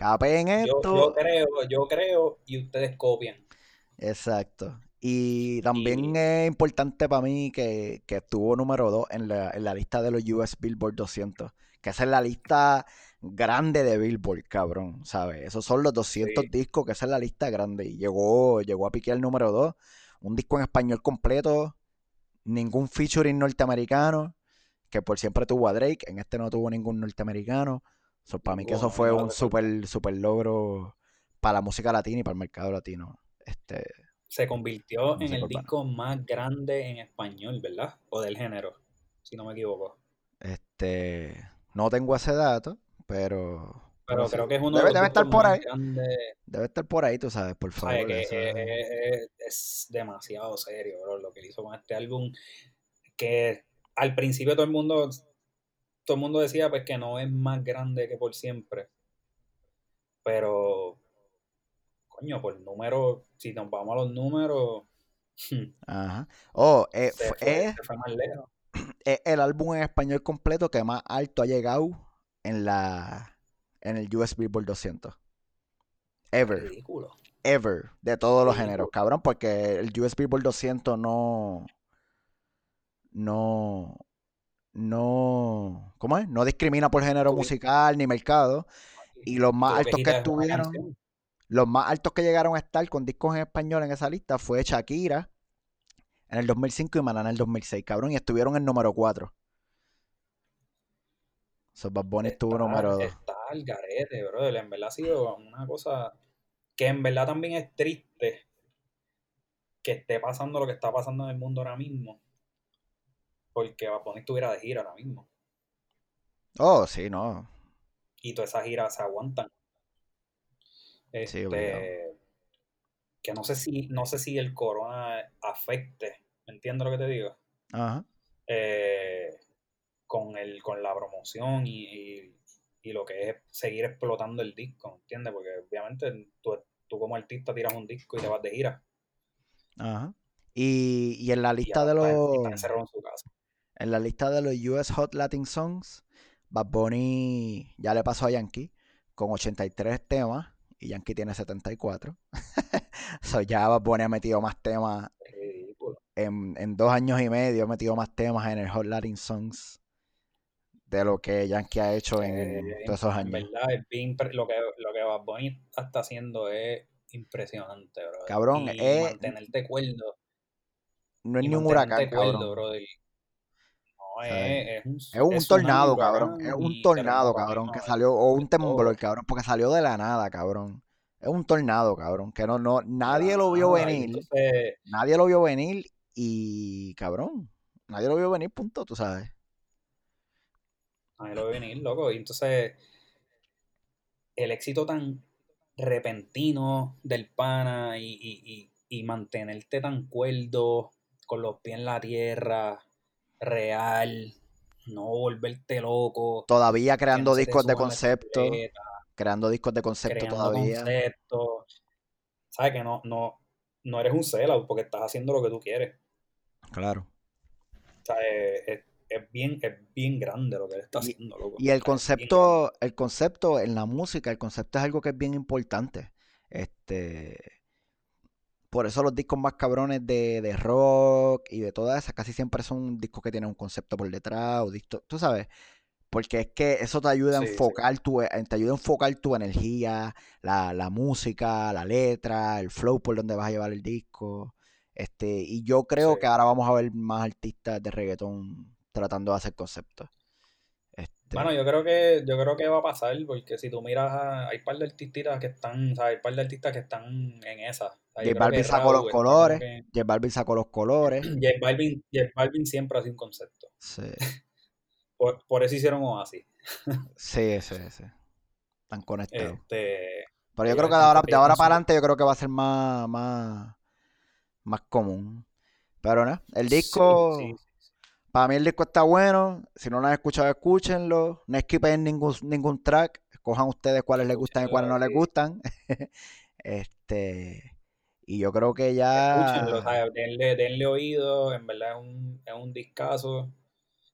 capen 0.00 0.48
esto. 0.48 0.82
Yo, 0.82 1.14
creo, 1.14 1.46
yo 1.70 1.86
creo 1.86 2.38
y 2.44 2.58
ustedes 2.58 2.96
copian. 2.96 3.36
Exacto. 3.98 4.80
Y 5.00 5.62
también 5.62 6.16
es 6.16 6.48
importante 6.48 7.08
para 7.08 7.22
mí 7.22 7.52
que, 7.52 8.02
que 8.04 8.16
estuvo 8.16 8.56
número 8.56 8.90
2 8.90 9.06
en 9.10 9.28
la, 9.28 9.52
en 9.52 9.62
la, 9.62 9.74
lista 9.74 10.02
de 10.02 10.10
los 10.10 10.24
US 10.24 10.56
Billboard 10.58 10.96
200. 10.96 11.52
Que 11.80 11.90
esa 11.90 12.02
es 12.02 12.10
la 12.10 12.20
lista 12.20 12.84
grande 13.20 13.84
de 13.84 13.96
Billboard, 13.96 14.42
cabrón, 14.48 15.04
¿sabes? 15.04 15.46
Esos 15.46 15.64
son 15.64 15.84
los 15.84 15.92
200 15.92 16.46
discos, 16.50 16.84
que 16.84 16.92
esa 16.92 17.06
es 17.06 17.12
la 17.12 17.20
lista 17.20 17.50
grande. 17.50 17.86
Y 17.86 17.96
llegó, 17.96 18.60
llegó 18.62 18.88
a 18.88 18.90
piquear 18.90 19.18
el 19.18 19.20
número 19.20 19.52
2. 19.52 19.74
Un 20.22 20.34
disco 20.34 20.56
en 20.56 20.62
español 20.62 21.00
completo, 21.00 21.76
ningún 22.42 22.88
featuring 22.88 23.38
norteamericano, 23.38 24.34
que 24.90 25.00
por 25.00 25.20
siempre 25.20 25.46
tuvo 25.46 25.68
a 25.68 25.72
Drake. 25.72 26.06
En 26.08 26.18
este 26.18 26.38
no 26.38 26.50
tuvo 26.50 26.68
ningún 26.70 26.98
norteamericano. 26.98 27.84
Para 28.42 28.56
mí 28.56 28.66
que 28.66 28.74
eso 28.74 28.90
fue 28.90 29.12
un 29.12 29.30
super, 29.30 29.86
super 29.86 30.14
logro 30.14 30.96
para 31.40 31.54
la 31.54 31.62
música 31.62 31.92
latina 31.92 32.20
y 32.20 32.22
para 32.22 32.32
el 32.32 32.38
mercado 32.38 32.70
latino. 32.70 33.18
Este, 33.46 33.84
se 34.28 34.46
convirtió 34.46 35.18
en 35.20 35.32
el 35.32 35.48
disco 35.48 35.84
más 35.84 36.24
grande 36.26 36.90
en 36.90 36.98
español, 36.98 37.60
¿verdad? 37.62 37.94
O 38.10 38.20
del 38.20 38.36
género, 38.36 38.74
si 39.22 39.36
no 39.36 39.46
me 39.46 39.52
equivoco. 39.52 39.98
Este, 40.38 41.48
no 41.74 41.88
tengo 41.88 42.14
ese 42.14 42.34
dato, 42.34 42.76
pero 43.06 43.88
pero 44.08 44.26
creo 44.26 44.48
que 44.48 44.54
es 44.54 44.62
uno 44.62 44.78
debe, 44.78 44.88
de 44.88 44.94
los 44.94 44.94
debe 44.94 45.06
estar 45.08 45.28
por 45.28 45.44
ahí. 45.44 45.60
Debe 46.46 46.64
estar 46.64 46.86
por 46.86 47.04
ahí, 47.04 47.18
tú 47.18 47.28
sabes, 47.30 47.54
por 47.56 47.72
favor. 47.72 48.10
es, 48.10 49.86
demasiado 49.90 50.56
serio, 50.56 50.96
bro, 51.02 51.18
lo 51.18 51.30
que 51.30 51.46
hizo 51.46 51.62
con 51.62 51.74
este 51.74 51.94
álbum. 51.94 52.32
Que 53.16 53.66
al 53.96 54.14
principio 54.14 54.54
todo 54.54 54.64
el 54.64 54.72
mundo 54.72 55.10
todo 56.08 56.14
el 56.14 56.22
mundo 56.22 56.40
decía 56.40 56.70
pues 56.70 56.84
que 56.84 56.96
no 56.96 57.18
es 57.18 57.30
más 57.30 57.62
grande 57.62 58.08
que 58.08 58.16
por 58.16 58.34
siempre. 58.34 58.88
Pero 60.24 60.98
coño, 62.08 62.40
por 62.40 62.58
número, 62.60 63.26
si 63.36 63.52
nos 63.52 63.68
vamos 63.68 63.92
a 63.92 63.96
los 63.96 64.12
números. 64.12 64.84
Ajá. 65.86 66.26
Oh, 66.54 66.86
eh, 66.94 67.12
fue, 67.12 67.74
más 67.94 68.16
lejos. 68.16 68.48
Es 69.04 69.20
el 69.26 69.40
álbum 69.40 69.74
en 69.74 69.82
español 69.82 70.22
completo 70.22 70.70
que 70.70 70.82
más 70.82 71.02
alto 71.04 71.42
ha 71.42 71.46
llegado 71.46 71.90
en 72.42 72.64
la 72.64 73.36
en 73.82 73.98
el 73.98 74.16
US 74.16 74.34
Billboard 74.34 74.64
200. 74.64 75.14
Ever. 76.32 76.70
Ridículo. 76.70 77.10
Ever. 77.42 77.90
De 78.00 78.16
todos 78.16 78.46
los 78.46 78.56
géneros, 78.56 78.88
cabrón, 78.90 79.20
porque 79.20 79.78
el 79.78 79.92
US 80.00 80.16
Billboard 80.16 80.42
200 80.42 80.98
no. 80.98 81.66
No. 83.10 84.07
No. 84.78 85.92
¿Cómo 85.98 86.18
es? 86.18 86.28
No 86.28 86.44
discrimina 86.44 86.88
por 86.88 87.02
género 87.02 87.32
musical 87.32 87.98
ni 87.98 88.06
mercado. 88.06 88.66
Y 89.24 89.38
los 89.38 89.52
más 89.52 89.80
altos 89.80 90.00
que 90.04 90.10
estuvieron. 90.10 90.96
Los 91.48 91.66
más 91.66 91.90
altos 91.90 92.12
que 92.12 92.22
llegaron 92.22 92.54
a 92.54 92.58
estar 92.58 92.88
con 92.88 93.04
discos 93.04 93.34
en 93.34 93.40
español 93.40 93.82
en 93.82 93.90
esa 93.90 94.08
lista 94.08 94.38
fue 94.38 94.62
Shakira 94.62 95.30
en 96.28 96.38
el 96.38 96.46
2005 96.46 96.98
y 96.98 97.02
Maná 97.02 97.22
en 97.22 97.28
el 97.28 97.36
2006, 97.36 97.84
cabrón, 97.84 98.12
y 98.12 98.16
estuvieron 98.16 98.54
en 98.56 98.64
número 98.64 98.92
4. 98.92 99.32
So, 101.72 101.90
Bad 101.90 102.04
Bunny 102.04 102.28
estuvo 102.28 102.56
número 102.58 102.92
2. 102.92 103.02
Está 103.02 103.34
el 103.50 103.64
garete, 103.64 104.28
brother. 104.28 104.56
En 104.56 104.70
verdad 104.70 104.88
ha 104.88 104.92
sido 104.92 105.36
una 105.36 105.66
cosa 105.66 106.12
que 106.76 106.86
en 106.86 107.02
verdad 107.02 107.26
también 107.26 107.54
es 107.54 107.74
triste 107.74 108.46
que 109.82 109.92
esté 109.92 110.20
pasando 110.20 110.60
lo 110.60 110.66
que 110.66 110.72
está 110.72 110.92
pasando 110.92 111.24
en 111.24 111.30
el 111.30 111.38
mundo 111.38 111.62
ahora 111.62 111.76
mismo. 111.76 112.20
Porque 113.58 113.88
Bad 113.88 114.04
Bunny 114.04 114.20
estuviera 114.20 114.52
de 114.52 114.60
gira 114.60 114.82
ahora 114.82 114.94
mismo. 114.94 115.28
Oh, 116.60 116.86
sí, 116.86 117.10
no. 117.10 117.50
Y 118.22 118.32
todas 118.32 118.50
esas 118.50 118.64
giras 118.64 118.94
se 118.94 119.02
aguantan. 119.02 119.50
Este, 121.10 122.14
que 123.20 123.32
no 123.32 123.42
sé 123.42 123.56
si, 123.56 123.88
no 123.88 124.06
sé 124.06 124.20
si 124.20 124.38
el 124.38 124.54
corona 124.54 125.28
afecte, 125.42 126.22
¿entiendes 126.46 126.84
lo 126.84 126.92
que 126.92 126.98
te 126.98 127.08
digo? 127.08 127.36
Ajá. 127.72 128.04
Eh, 128.46 129.40
con 130.06 130.36
el, 130.36 130.62
con 130.62 130.80
la 130.80 130.94
promoción 130.94 131.66
y, 131.66 132.36
lo 132.84 133.04
que 133.04 133.28
es 133.28 133.36
seguir 133.50 133.84
explotando 133.86 134.40
el 134.40 134.54
disco, 134.54 135.00
¿entiendes? 135.02 135.32
Porque 135.32 135.48
obviamente 135.68 136.28
tú, 136.40 136.62
como 136.88 137.16
artista 137.16 137.52
tiras 137.52 137.74
un 137.74 137.88
disco 137.88 138.16
y 138.16 138.20
te 138.20 138.28
vas 138.28 138.40
de 138.40 138.50
gira. 138.50 138.82
Ajá. 139.78 140.14
Y, 140.54 141.30
en 141.30 141.42
la 141.42 141.52
lista 141.52 141.86
de 141.86 141.94
los. 141.94 142.06
En, 142.06 142.58
en 143.78 143.90
la 143.90 143.98
lista 144.00 144.30
de 144.30 144.42
los 144.42 144.54
US 144.54 144.90
Hot 144.92 145.14
Latin 145.14 145.46
Songs, 145.46 146.04
Bad 146.50 146.66
Bunny 146.66 147.74
ya 147.76 147.94
le 147.94 148.02
pasó 148.02 148.26
a 148.26 148.30
Yankee 148.30 148.72
con 149.14 149.30
83 149.30 150.00
temas 150.06 150.48
y 150.78 150.88
Yankee 150.88 151.14
tiene 151.14 151.34
74. 151.34 152.16
so 153.22 153.40
ya 153.42 153.68
Bad 153.68 154.00
ha 154.00 154.08
metido 154.08 154.40
más 154.40 154.60
temas. 154.60 155.10
En, 156.14 156.56
en, 156.58 156.76
dos 156.76 156.90
años 156.90 157.20
y 157.20 157.30
medio 157.30 157.62
ha 157.62 157.66
metido 157.68 157.94
más 157.94 158.12
temas 158.12 158.50
en 158.50 158.58
el 158.58 158.68
Hot 158.70 158.84
Latin 158.86 159.16
Songs 159.16 159.80
de 160.86 161.04
lo 161.04 161.18
que 161.18 161.46
Yankee 161.46 161.78
ha 161.78 161.94
hecho 161.94 162.22
en 162.24 162.38
eh, 162.38 162.76
todos 162.86 162.98
esos 162.98 163.14
años. 163.14 163.32
Verdad, 163.32 163.68
lo 164.32 164.46
que, 164.46 164.54
lo 164.78 164.92
que 164.92 165.02
Bad 165.02 165.20
Bunny 165.24 165.62
está 165.76 166.00
haciendo 166.00 166.48
es 166.50 166.86
impresionante, 167.12 168.00
bro. 168.00 168.18
Cabrón, 168.26 168.68
es... 168.68 169.02
Mantenerte 169.02 169.66
cuerdo. 169.66 170.18
No 171.22 171.38
es 171.38 171.48
ni 171.48 171.54
un 171.54 171.66
huracán, 171.66 172.08
cabrón. 172.08 172.50
Bro, 172.50 172.72
es, 174.24 174.84
un, 175.14 175.44
tornado, 175.46 175.96
cabrón. 175.96 176.40
Es 176.40 176.52
un 176.54 176.82
tornado, 176.82 177.34
cabrón, 177.34 177.70
que 177.72 177.80
salió, 177.80 178.12
o 178.12 178.32
un 178.32 178.48
temblor, 178.48 178.96
cabrón, 178.96 179.24
porque 179.26 179.44
salió 179.44 179.70
de 179.70 179.82
la 179.82 179.96
nada, 179.96 180.28
cabrón. 180.30 180.82
Es 181.20 181.28
un 181.28 181.44
tornado, 181.44 181.96
cabrón, 181.96 182.32
que 182.32 182.46
no, 182.46 182.58
no, 182.58 182.80
nadie 182.82 183.36
lo 183.36 183.52
vio 183.52 183.72
venir. 183.72 184.18
Nadie 184.84 185.16
lo 185.16 185.26
vio 185.26 185.42
venir 185.42 185.84
y, 186.14 186.94
cabrón, 186.94 187.50
nadie 187.88 188.08
lo 188.08 188.16
vio 188.16 188.30
venir, 188.30 188.50
punto, 188.50 188.84
tú 188.84 188.94
sabes. 188.94 189.30
Nadie 191.18 191.34
lo 191.34 191.48
vio 191.48 191.60
venir, 191.60 191.78
loco. 191.78 192.12
Y 192.12 192.16
entonces, 192.16 192.74
el 194.36 194.50
éxito 194.52 194.86
tan 194.86 195.22
repentino 195.76 196.98
del 197.02 197.28
pana 197.28 197.98
y, 197.98 198.18
y, 198.20 198.72
y 198.88 199.02
mantenerte 199.02 199.80
tan 199.80 200.06
cuerdo, 200.06 200.90
con 201.26 201.42
los 201.42 201.60
pies 201.60 201.78
en 201.78 201.84
la 201.84 202.00
tierra, 202.00 202.80
real, 203.40 204.32
no 204.86 205.04
volverte 205.04 205.80
loco. 205.80 206.44
Todavía 206.46 206.96
creando 206.96 207.34
discos 207.34 207.66
de 207.66 207.74
concepto. 207.74 208.50
Creando 209.14 209.50
discos 209.50 209.74
de 209.74 209.82
concepto 209.82 210.26
todavía. 210.26 210.84
Sabes 212.50 212.72
que 212.72 212.82
no, 212.82 213.00
no, 213.04 213.40
no 213.84 214.00
eres 214.00 214.12
un 214.12 214.24
sellout 214.24 214.66
porque 214.66 214.82
estás 214.82 215.02
haciendo 215.02 215.32
lo 215.32 215.42
que 215.42 215.50
tú 215.50 215.60
quieres. 215.60 215.96
Claro. 216.72 217.06
O 217.72 218.04
sea, 218.04 218.16
es, 218.66 219.30
bien, 219.30 219.58
es 219.62 219.74
bien 219.94 220.18
grande 220.18 220.58
lo 220.58 220.68
que 220.68 220.76
él 220.76 220.82
está 220.82 220.98
haciendo, 220.98 221.54
Y 221.58 221.70
el 221.70 221.82
concepto, 221.82 222.72
el 222.80 222.94
concepto 222.94 223.60
en 223.60 223.74
la 223.74 223.86
música, 223.86 224.30
el 224.30 224.38
concepto 224.38 224.78
es 224.78 224.84
algo 224.84 225.00
que 225.00 225.10
es 225.10 225.18
bien 225.18 225.34
importante. 225.34 226.12
Este 226.50 227.57
por 228.70 228.86
eso 228.86 229.02
los 229.02 229.14
discos 229.14 229.38
más 229.38 229.54
cabrones 229.54 230.06
de, 230.06 230.54
rock 230.58 231.46
y 231.50 231.60
de 231.60 231.72
todas 231.72 232.04
esas 232.04 232.14
casi 232.14 232.32
siempre 232.32 232.62
son 232.62 232.98
discos 232.98 233.22
que 233.22 233.30
tienen 233.30 233.48
un 233.48 233.54
concepto 233.54 233.96
por 233.96 234.10
detrás 234.10 234.62
o 234.62 234.70
tú 235.06 235.18
sabes, 235.18 235.48
porque 236.10 236.40
es 236.40 236.46
que 236.54 236.74
eso 236.80 237.00
te 237.00 237.08
ayuda 237.08 237.38
a 237.38 237.44
enfocar 237.44 237.98
tu 237.98 238.22
eh, 238.22 238.28
te 238.48 238.56
ayuda 238.56 238.72
a 238.72 238.76
enfocar 238.76 239.14
tu 239.16 239.34
energía, 239.36 240.14
la, 240.42 240.90
música, 240.90 241.72
la 241.72 241.84
letra, 241.84 242.60
el 242.60 242.70
flow 242.70 243.00
por 243.00 243.16
donde 243.16 243.36
vas 243.36 243.48
a 243.48 243.50
llevar 243.50 243.72
el 243.72 243.82
disco. 243.82 244.54
Este, 244.94 245.26
y 245.42 245.62
yo 245.62 245.84
creo 245.84 246.18
que 246.18 246.26
ahora 246.26 246.44
vamos 246.44 246.68
a 246.68 246.72
ver 246.72 246.92
más 246.92 247.22
artistas 247.22 247.82
de 247.82 247.90
reggaetón 247.90 248.74
tratando 248.92 249.32
de 249.32 249.36
hacer 249.36 249.54
conceptos. 249.54 250.08
Bueno, 251.32 251.52
yo 251.52 251.64
creo 251.64 251.84
que 251.84 252.24
yo 252.26 252.38
creo 252.38 252.56
que 252.56 252.68
va 252.68 252.78
a 252.78 252.82
pasar 252.82 253.16
porque 253.26 253.58
si 253.58 253.70
tú 253.70 253.82
miras 253.82 254.48
hay 254.48 254.58
un 254.58 254.64
par 254.64 254.78
de 254.78 254.86
artistas 254.86 255.38
que 255.38 255.48
están, 255.48 255.94
hay 256.00 256.16
un 256.16 256.20
par 256.22 256.34
de 256.34 256.42
artistas 256.42 256.72
que 256.72 256.78
están 256.80 257.04
en 257.44 257.60
esa. 257.60 257.90
J 258.14 258.30
Balvin 258.38 258.64
sacó 258.64 258.92
los 258.92 259.08
colores, 259.10 259.60
J 259.94 260.04
Balvin 260.04 260.30
sacó 260.30 260.54
los 260.54 260.66
colores. 260.68 261.26
J 261.26 261.48
Balvin, 261.60 262.04
Balvin 262.34 262.66
siempre 262.66 262.98
ha 262.98 263.02
sido 263.02 263.12
un 263.12 263.18
concepto. 263.18 263.68
Sí. 263.78 264.02
Por, 265.16 265.44
por 265.48 265.64
eso 265.64 265.74
hicieron 265.74 266.00
Oasis. 266.04 266.46
sí, 267.16 267.60
sí, 267.60 267.74
sí. 267.90 268.04
Están 268.84 269.02
conectados. 269.02 269.54
Este, 269.54 270.24
Pero 270.54 270.68
yo 270.68 270.76
creo 270.76 270.88
que 270.88 270.94
de 270.94 271.02
ahora, 271.02 271.22
de 271.26 271.34
ahora 271.34 271.56
para 271.56 271.74
adelante 271.74 271.92
yo 271.92 272.00
creo 272.00 272.16
que 272.16 272.22
va 272.22 272.32
a 272.32 272.36
ser 272.36 272.48
más, 272.48 273.08
más, 273.08 273.74
más 274.62 274.80
común. 274.88 275.44
Pero 276.00 276.24
no, 276.24 276.40
el 276.54 276.68
disco, 276.68 277.38
para 278.38 278.46
mí 278.46 278.54
el 278.54 278.64
disco 278.64 278.84
está 278.84 279.02
bueno. 279.02 279.64
Si 279.74 279.90
no 279.90 279.98
lo 279.98 280.06
han 280.06 280.12
escuchado, 280.12 280.48
escúchenlo. 280.48 281.42
No 281.48 281.58
esquipen 281.58 282.04
ningún, 282.04 282.32
ningún 282.42 282.80
track. 282.84 283.20
Escojan 283.32 283.66
ustedes 283.66 284.04
cuáles 284.04 284.28
les 284.28 284.36
gustan 284.36 284.64
y 284.64 284.70
cuáles 284.70 284.88
no 284.88 284.96
les 284.96 285.08
gustan. 285.12 285.60
este 286.58 287.76
y 288.26 288.38
yo 288.38 288.52
creo 288.52 288.74
que 288.74 288.94
ya. 288.94 289.56
Escúchenlo, 289.56 289.82
denle, 290.12 290.54
denle, 290.54 290.86
oído. 290.86 291.52
En 291.52 291.66
verdad 291.66 291.96
es 291.96 291.96
un, 291.96 292.40
es 292.46 292.54
un 292.54 292.72
discazo. 292.72 293.50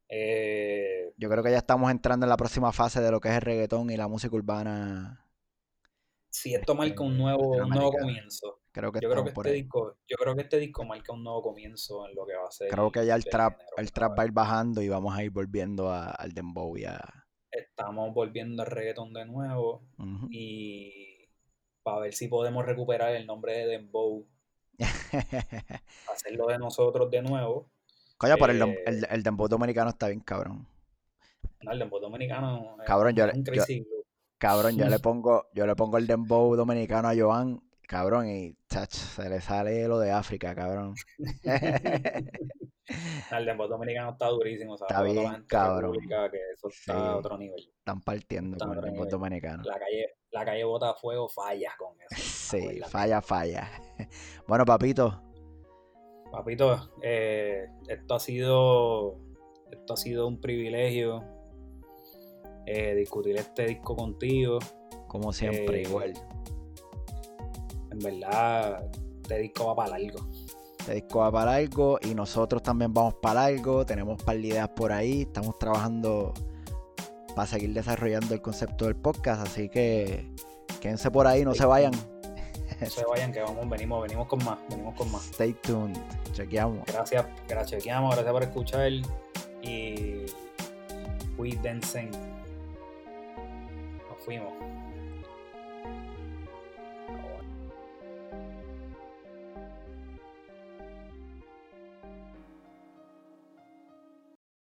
Eh, 0.08 1.12
yo 1.18 1.28
creo 1.28 1.44
que 1.44 1.50
ya 1.50 1.58
estamos 1.58 1.90
entrando 1.90 2.24
en 2.24 2.30
la 2.30 2.38
próxima 2.38 2.72
fase 2.72 3.02
de 3.02 3.10
lo 3.10 3.20
que 3.20 3.28
es 3.28 3.34
el 3.34 3.42
reggaetón 3.42 3.90
y 3.90 3.98
la 3.98 4.08
música 4.08 4.34
urbana. 4.34 5.26
Sí, 6.30 6.54
esto 6.54 6.74
marca 6.74 7.02
un 7.02 7.18
nuevo, 7.18 7.62
nuevo 7.66 7.92
comienzo. 7.92 8.58
Creo 8.74 8.90
que 8.90 8.98
yo, 9.00 9.08
creo 9.08 9.22
que 9.22 9.30
este 9.30 9.52
disco, 9.52 9.96
yo 10.08 10.16
creo 10.16 10.34
que 10.34 10.42
este 10.42 10.58
disco 10.58 10.84
marca 10.84 11.12
un 11.12 11.22
nuevo 11.22 11.42
comienzo 11.42 12.08
en 12.08 12.16
lo 12.16 12.26
que 12.26 12.34
va 12.34 12.48
a 12.48 12.50
ser. 12.50 12.70
Creo 12.70 12.90
que 12.90 13.06
ya 13.06 13.14
el 13.14 13.24
trap, 13.24 13.60
el 13.76 13.92
trap 13.92 14.18
va 14.18 14.24
a 14.24 14.26
ir 14.26 14.32
bajando 14.32 14.82
y 14.82 14.88
vamos 14.88 15.16
a 15.16 15.22
ir 15.22 15.30
volviendo 15.30 15.92
al 15.92 16.32
dembow 16.32 16.76
ya. 16.76 17.00
Estamos 17.52 18.12
volviendo 18.12 18.64
al 18.64 18.68
reggaetón 18.68 19.12
de 19.12 19.26
nuevo 19.26 19.84
y 20.28 21.28
para 21.84 22.00
ver 22.00 22.14
si 22.14 22.26
podemos 22.26 22.66
recuperar 22.66 23.14
el 23.14 23.28
nombre 23.28 23.58
de 23.58 23.66
dembow. 23.66 24.26
hacerlo 26.12 26.48
de 26.48 26.58
nosotros 26.58 27.08
de 27.08 27.22
nuevo 27.22 27.70
Coño, 28.16 28.34
pero 28.40 28.52
el, 28.52 28.62
el, 28.86 29.04
eh, 29.04 29.08
el 29.08 29.22
dembow 29.22 29.46
dominicano 29.46 29.90
está 29.90 30.08
bien 30.08 30.18
cabrón. 30.18 30.66
No, 31.62 31.70
el 31.70 31.78
dembow 31.78 32.00
dominicano 32.00 32.76
cabrón, 32.84 33.14
yo, 33.14 33.26
Cabrón, 34.38 34.76
yo 34.76 34.88
le 34.88 34.98
pongo, 34.98 35.46
yo 35.54 35.64
le 35.64 35.76
pongo 35.76 35.96
el 35.98 36.08
dembow 36.08 36.56
dominicano 36.56 37.08
a 37.08 37.14
Joan, 37.16 37.62
cabrón, 37.86 38.28
y 38.28 38.56
chach, 38.68 38.90
se 38.90 39.28
le 39.28 39.40
sale 39.40 39.86
lo 39.88 39.98
de 39.98 40.10
África, 40.10 40.54
cabrón. 40.54 40.94
el 43.30 43.46
dembow 43.46 43.68
dominicano 43.68 44.10
está 44.12 44.28
durísimo, 44.28 44.76
¿sabes? 44.76 44.90
Está 44.90 45.02
bien, 45.02 45.44
cabrón. 45.46 45.96
Que 46.08 46.38
eso 46.54 46.68
está 46.68 47.10
a 47.12 47.16
otro 47.16 47.38
nivel. 47.38 47.60
Están 47.78 48.00
partiendo 48.00 48.56
con 48.58 48.76
el 48.76 48.84
dembow 48.84 49.06
dominicano. 49.06 49.62
La 49.64 49.78
calle, 49.78 50.16
la 50.30 50.44
calle 50.44 50.64
bota 50.64 50.94
fuego, 50.94 51.28
falla 51.28 51.72
con 51.78 51.96
eso. 52.00 52.22
Sí, 52.44 52.80
falla, 52.88 53.20
falla. 53.22 53.68
Bueno, 54.46 54.64
papito, 54.64 55.22
Papito, 56.34 56.90
eh, 57.00 57.68
esto 57.88 58.14
ha 58.14 58.18
sido 58.18 59.20
esto 59.70 59.94
ha 59.94 59.96
sido 59.96 60.26
un 60.26 60.40
privilegio 60.40 61.22
eh, 62.66 62.94
discutir 62.94 63.36
este 63.36 63.66
disco 63.66 63.94
contigo. 63.94 64.58
Como 65.06 65.32
siempre, 65.32 65.78
eh, 65.78 65.82
igual. 65.82 66.12
En 67.94 68.00
verdad, 68.00 68.84
este 69.22 69.38
disco 69.38 69.66
va 69.66 69.76
para 69.76 69.98
largo. 69.98 70.18
Este 70.80 70.94
disco 70.94 71.20
va 71.20 71.30
para 71.30 71.52
largo 71.52 71.98
y 72.02 72.14
nosotros 72.14 72.62
también 72.62 72.92
vamos 72.92 73.14
para 73.22 73.48
largo. 73.48 73.86
Tenemos 73.86 74.18
un 74.18 74.24
par 74.24 74.36
de 74.36 74.48
ideas 74.48 74.68
por 74.70 74.92
ahí. 74.92 75.22
Estamos 75.22 75.58
trabajando 75.58 76.34
para 77.36 77.46
seguir 77.46 77.72
desarrollando 77.72 78.34
el 78.34 78.42
concepto 78.42 78.86
del 78.86 78.96
podcast. 78.96 79.46
Así 79.46 79.68
que 79.68 80.28
quédense 80.80 81.10
por 81.10 81.26
ahí, 81.26 81.44
no 81.44 81.54
se 81.54 81.64
vayan. 81.64 81.92
No 82.80 82.90
se 82.90 83.04
vayan, 83.04 83.32
que 83.32 83.40
vamos, 83.40 83.68
venimos, 83.68 84.02
venimos 84.02 84.26
con 84.26 84.44
más, 84.44 84.58
venimos 84.68 84.94
con 84.94 85.10
más. 85.12 85.30
Stay 85.30 85.52
tuned, 85.62 85.96
chequeamos. 86.32 86.84
Gracias, 86.86 87.24
gracias, 87.48 87.80
chequeamos, 87.80 88.14
gracias 88.14 88.32
por 88.32 88.42
escuchar 88.42 88.90
y 89.62 90.26
cuídense. 91.36 92.10
Nos 94.10 94.20
fuimos. 94.24 94.52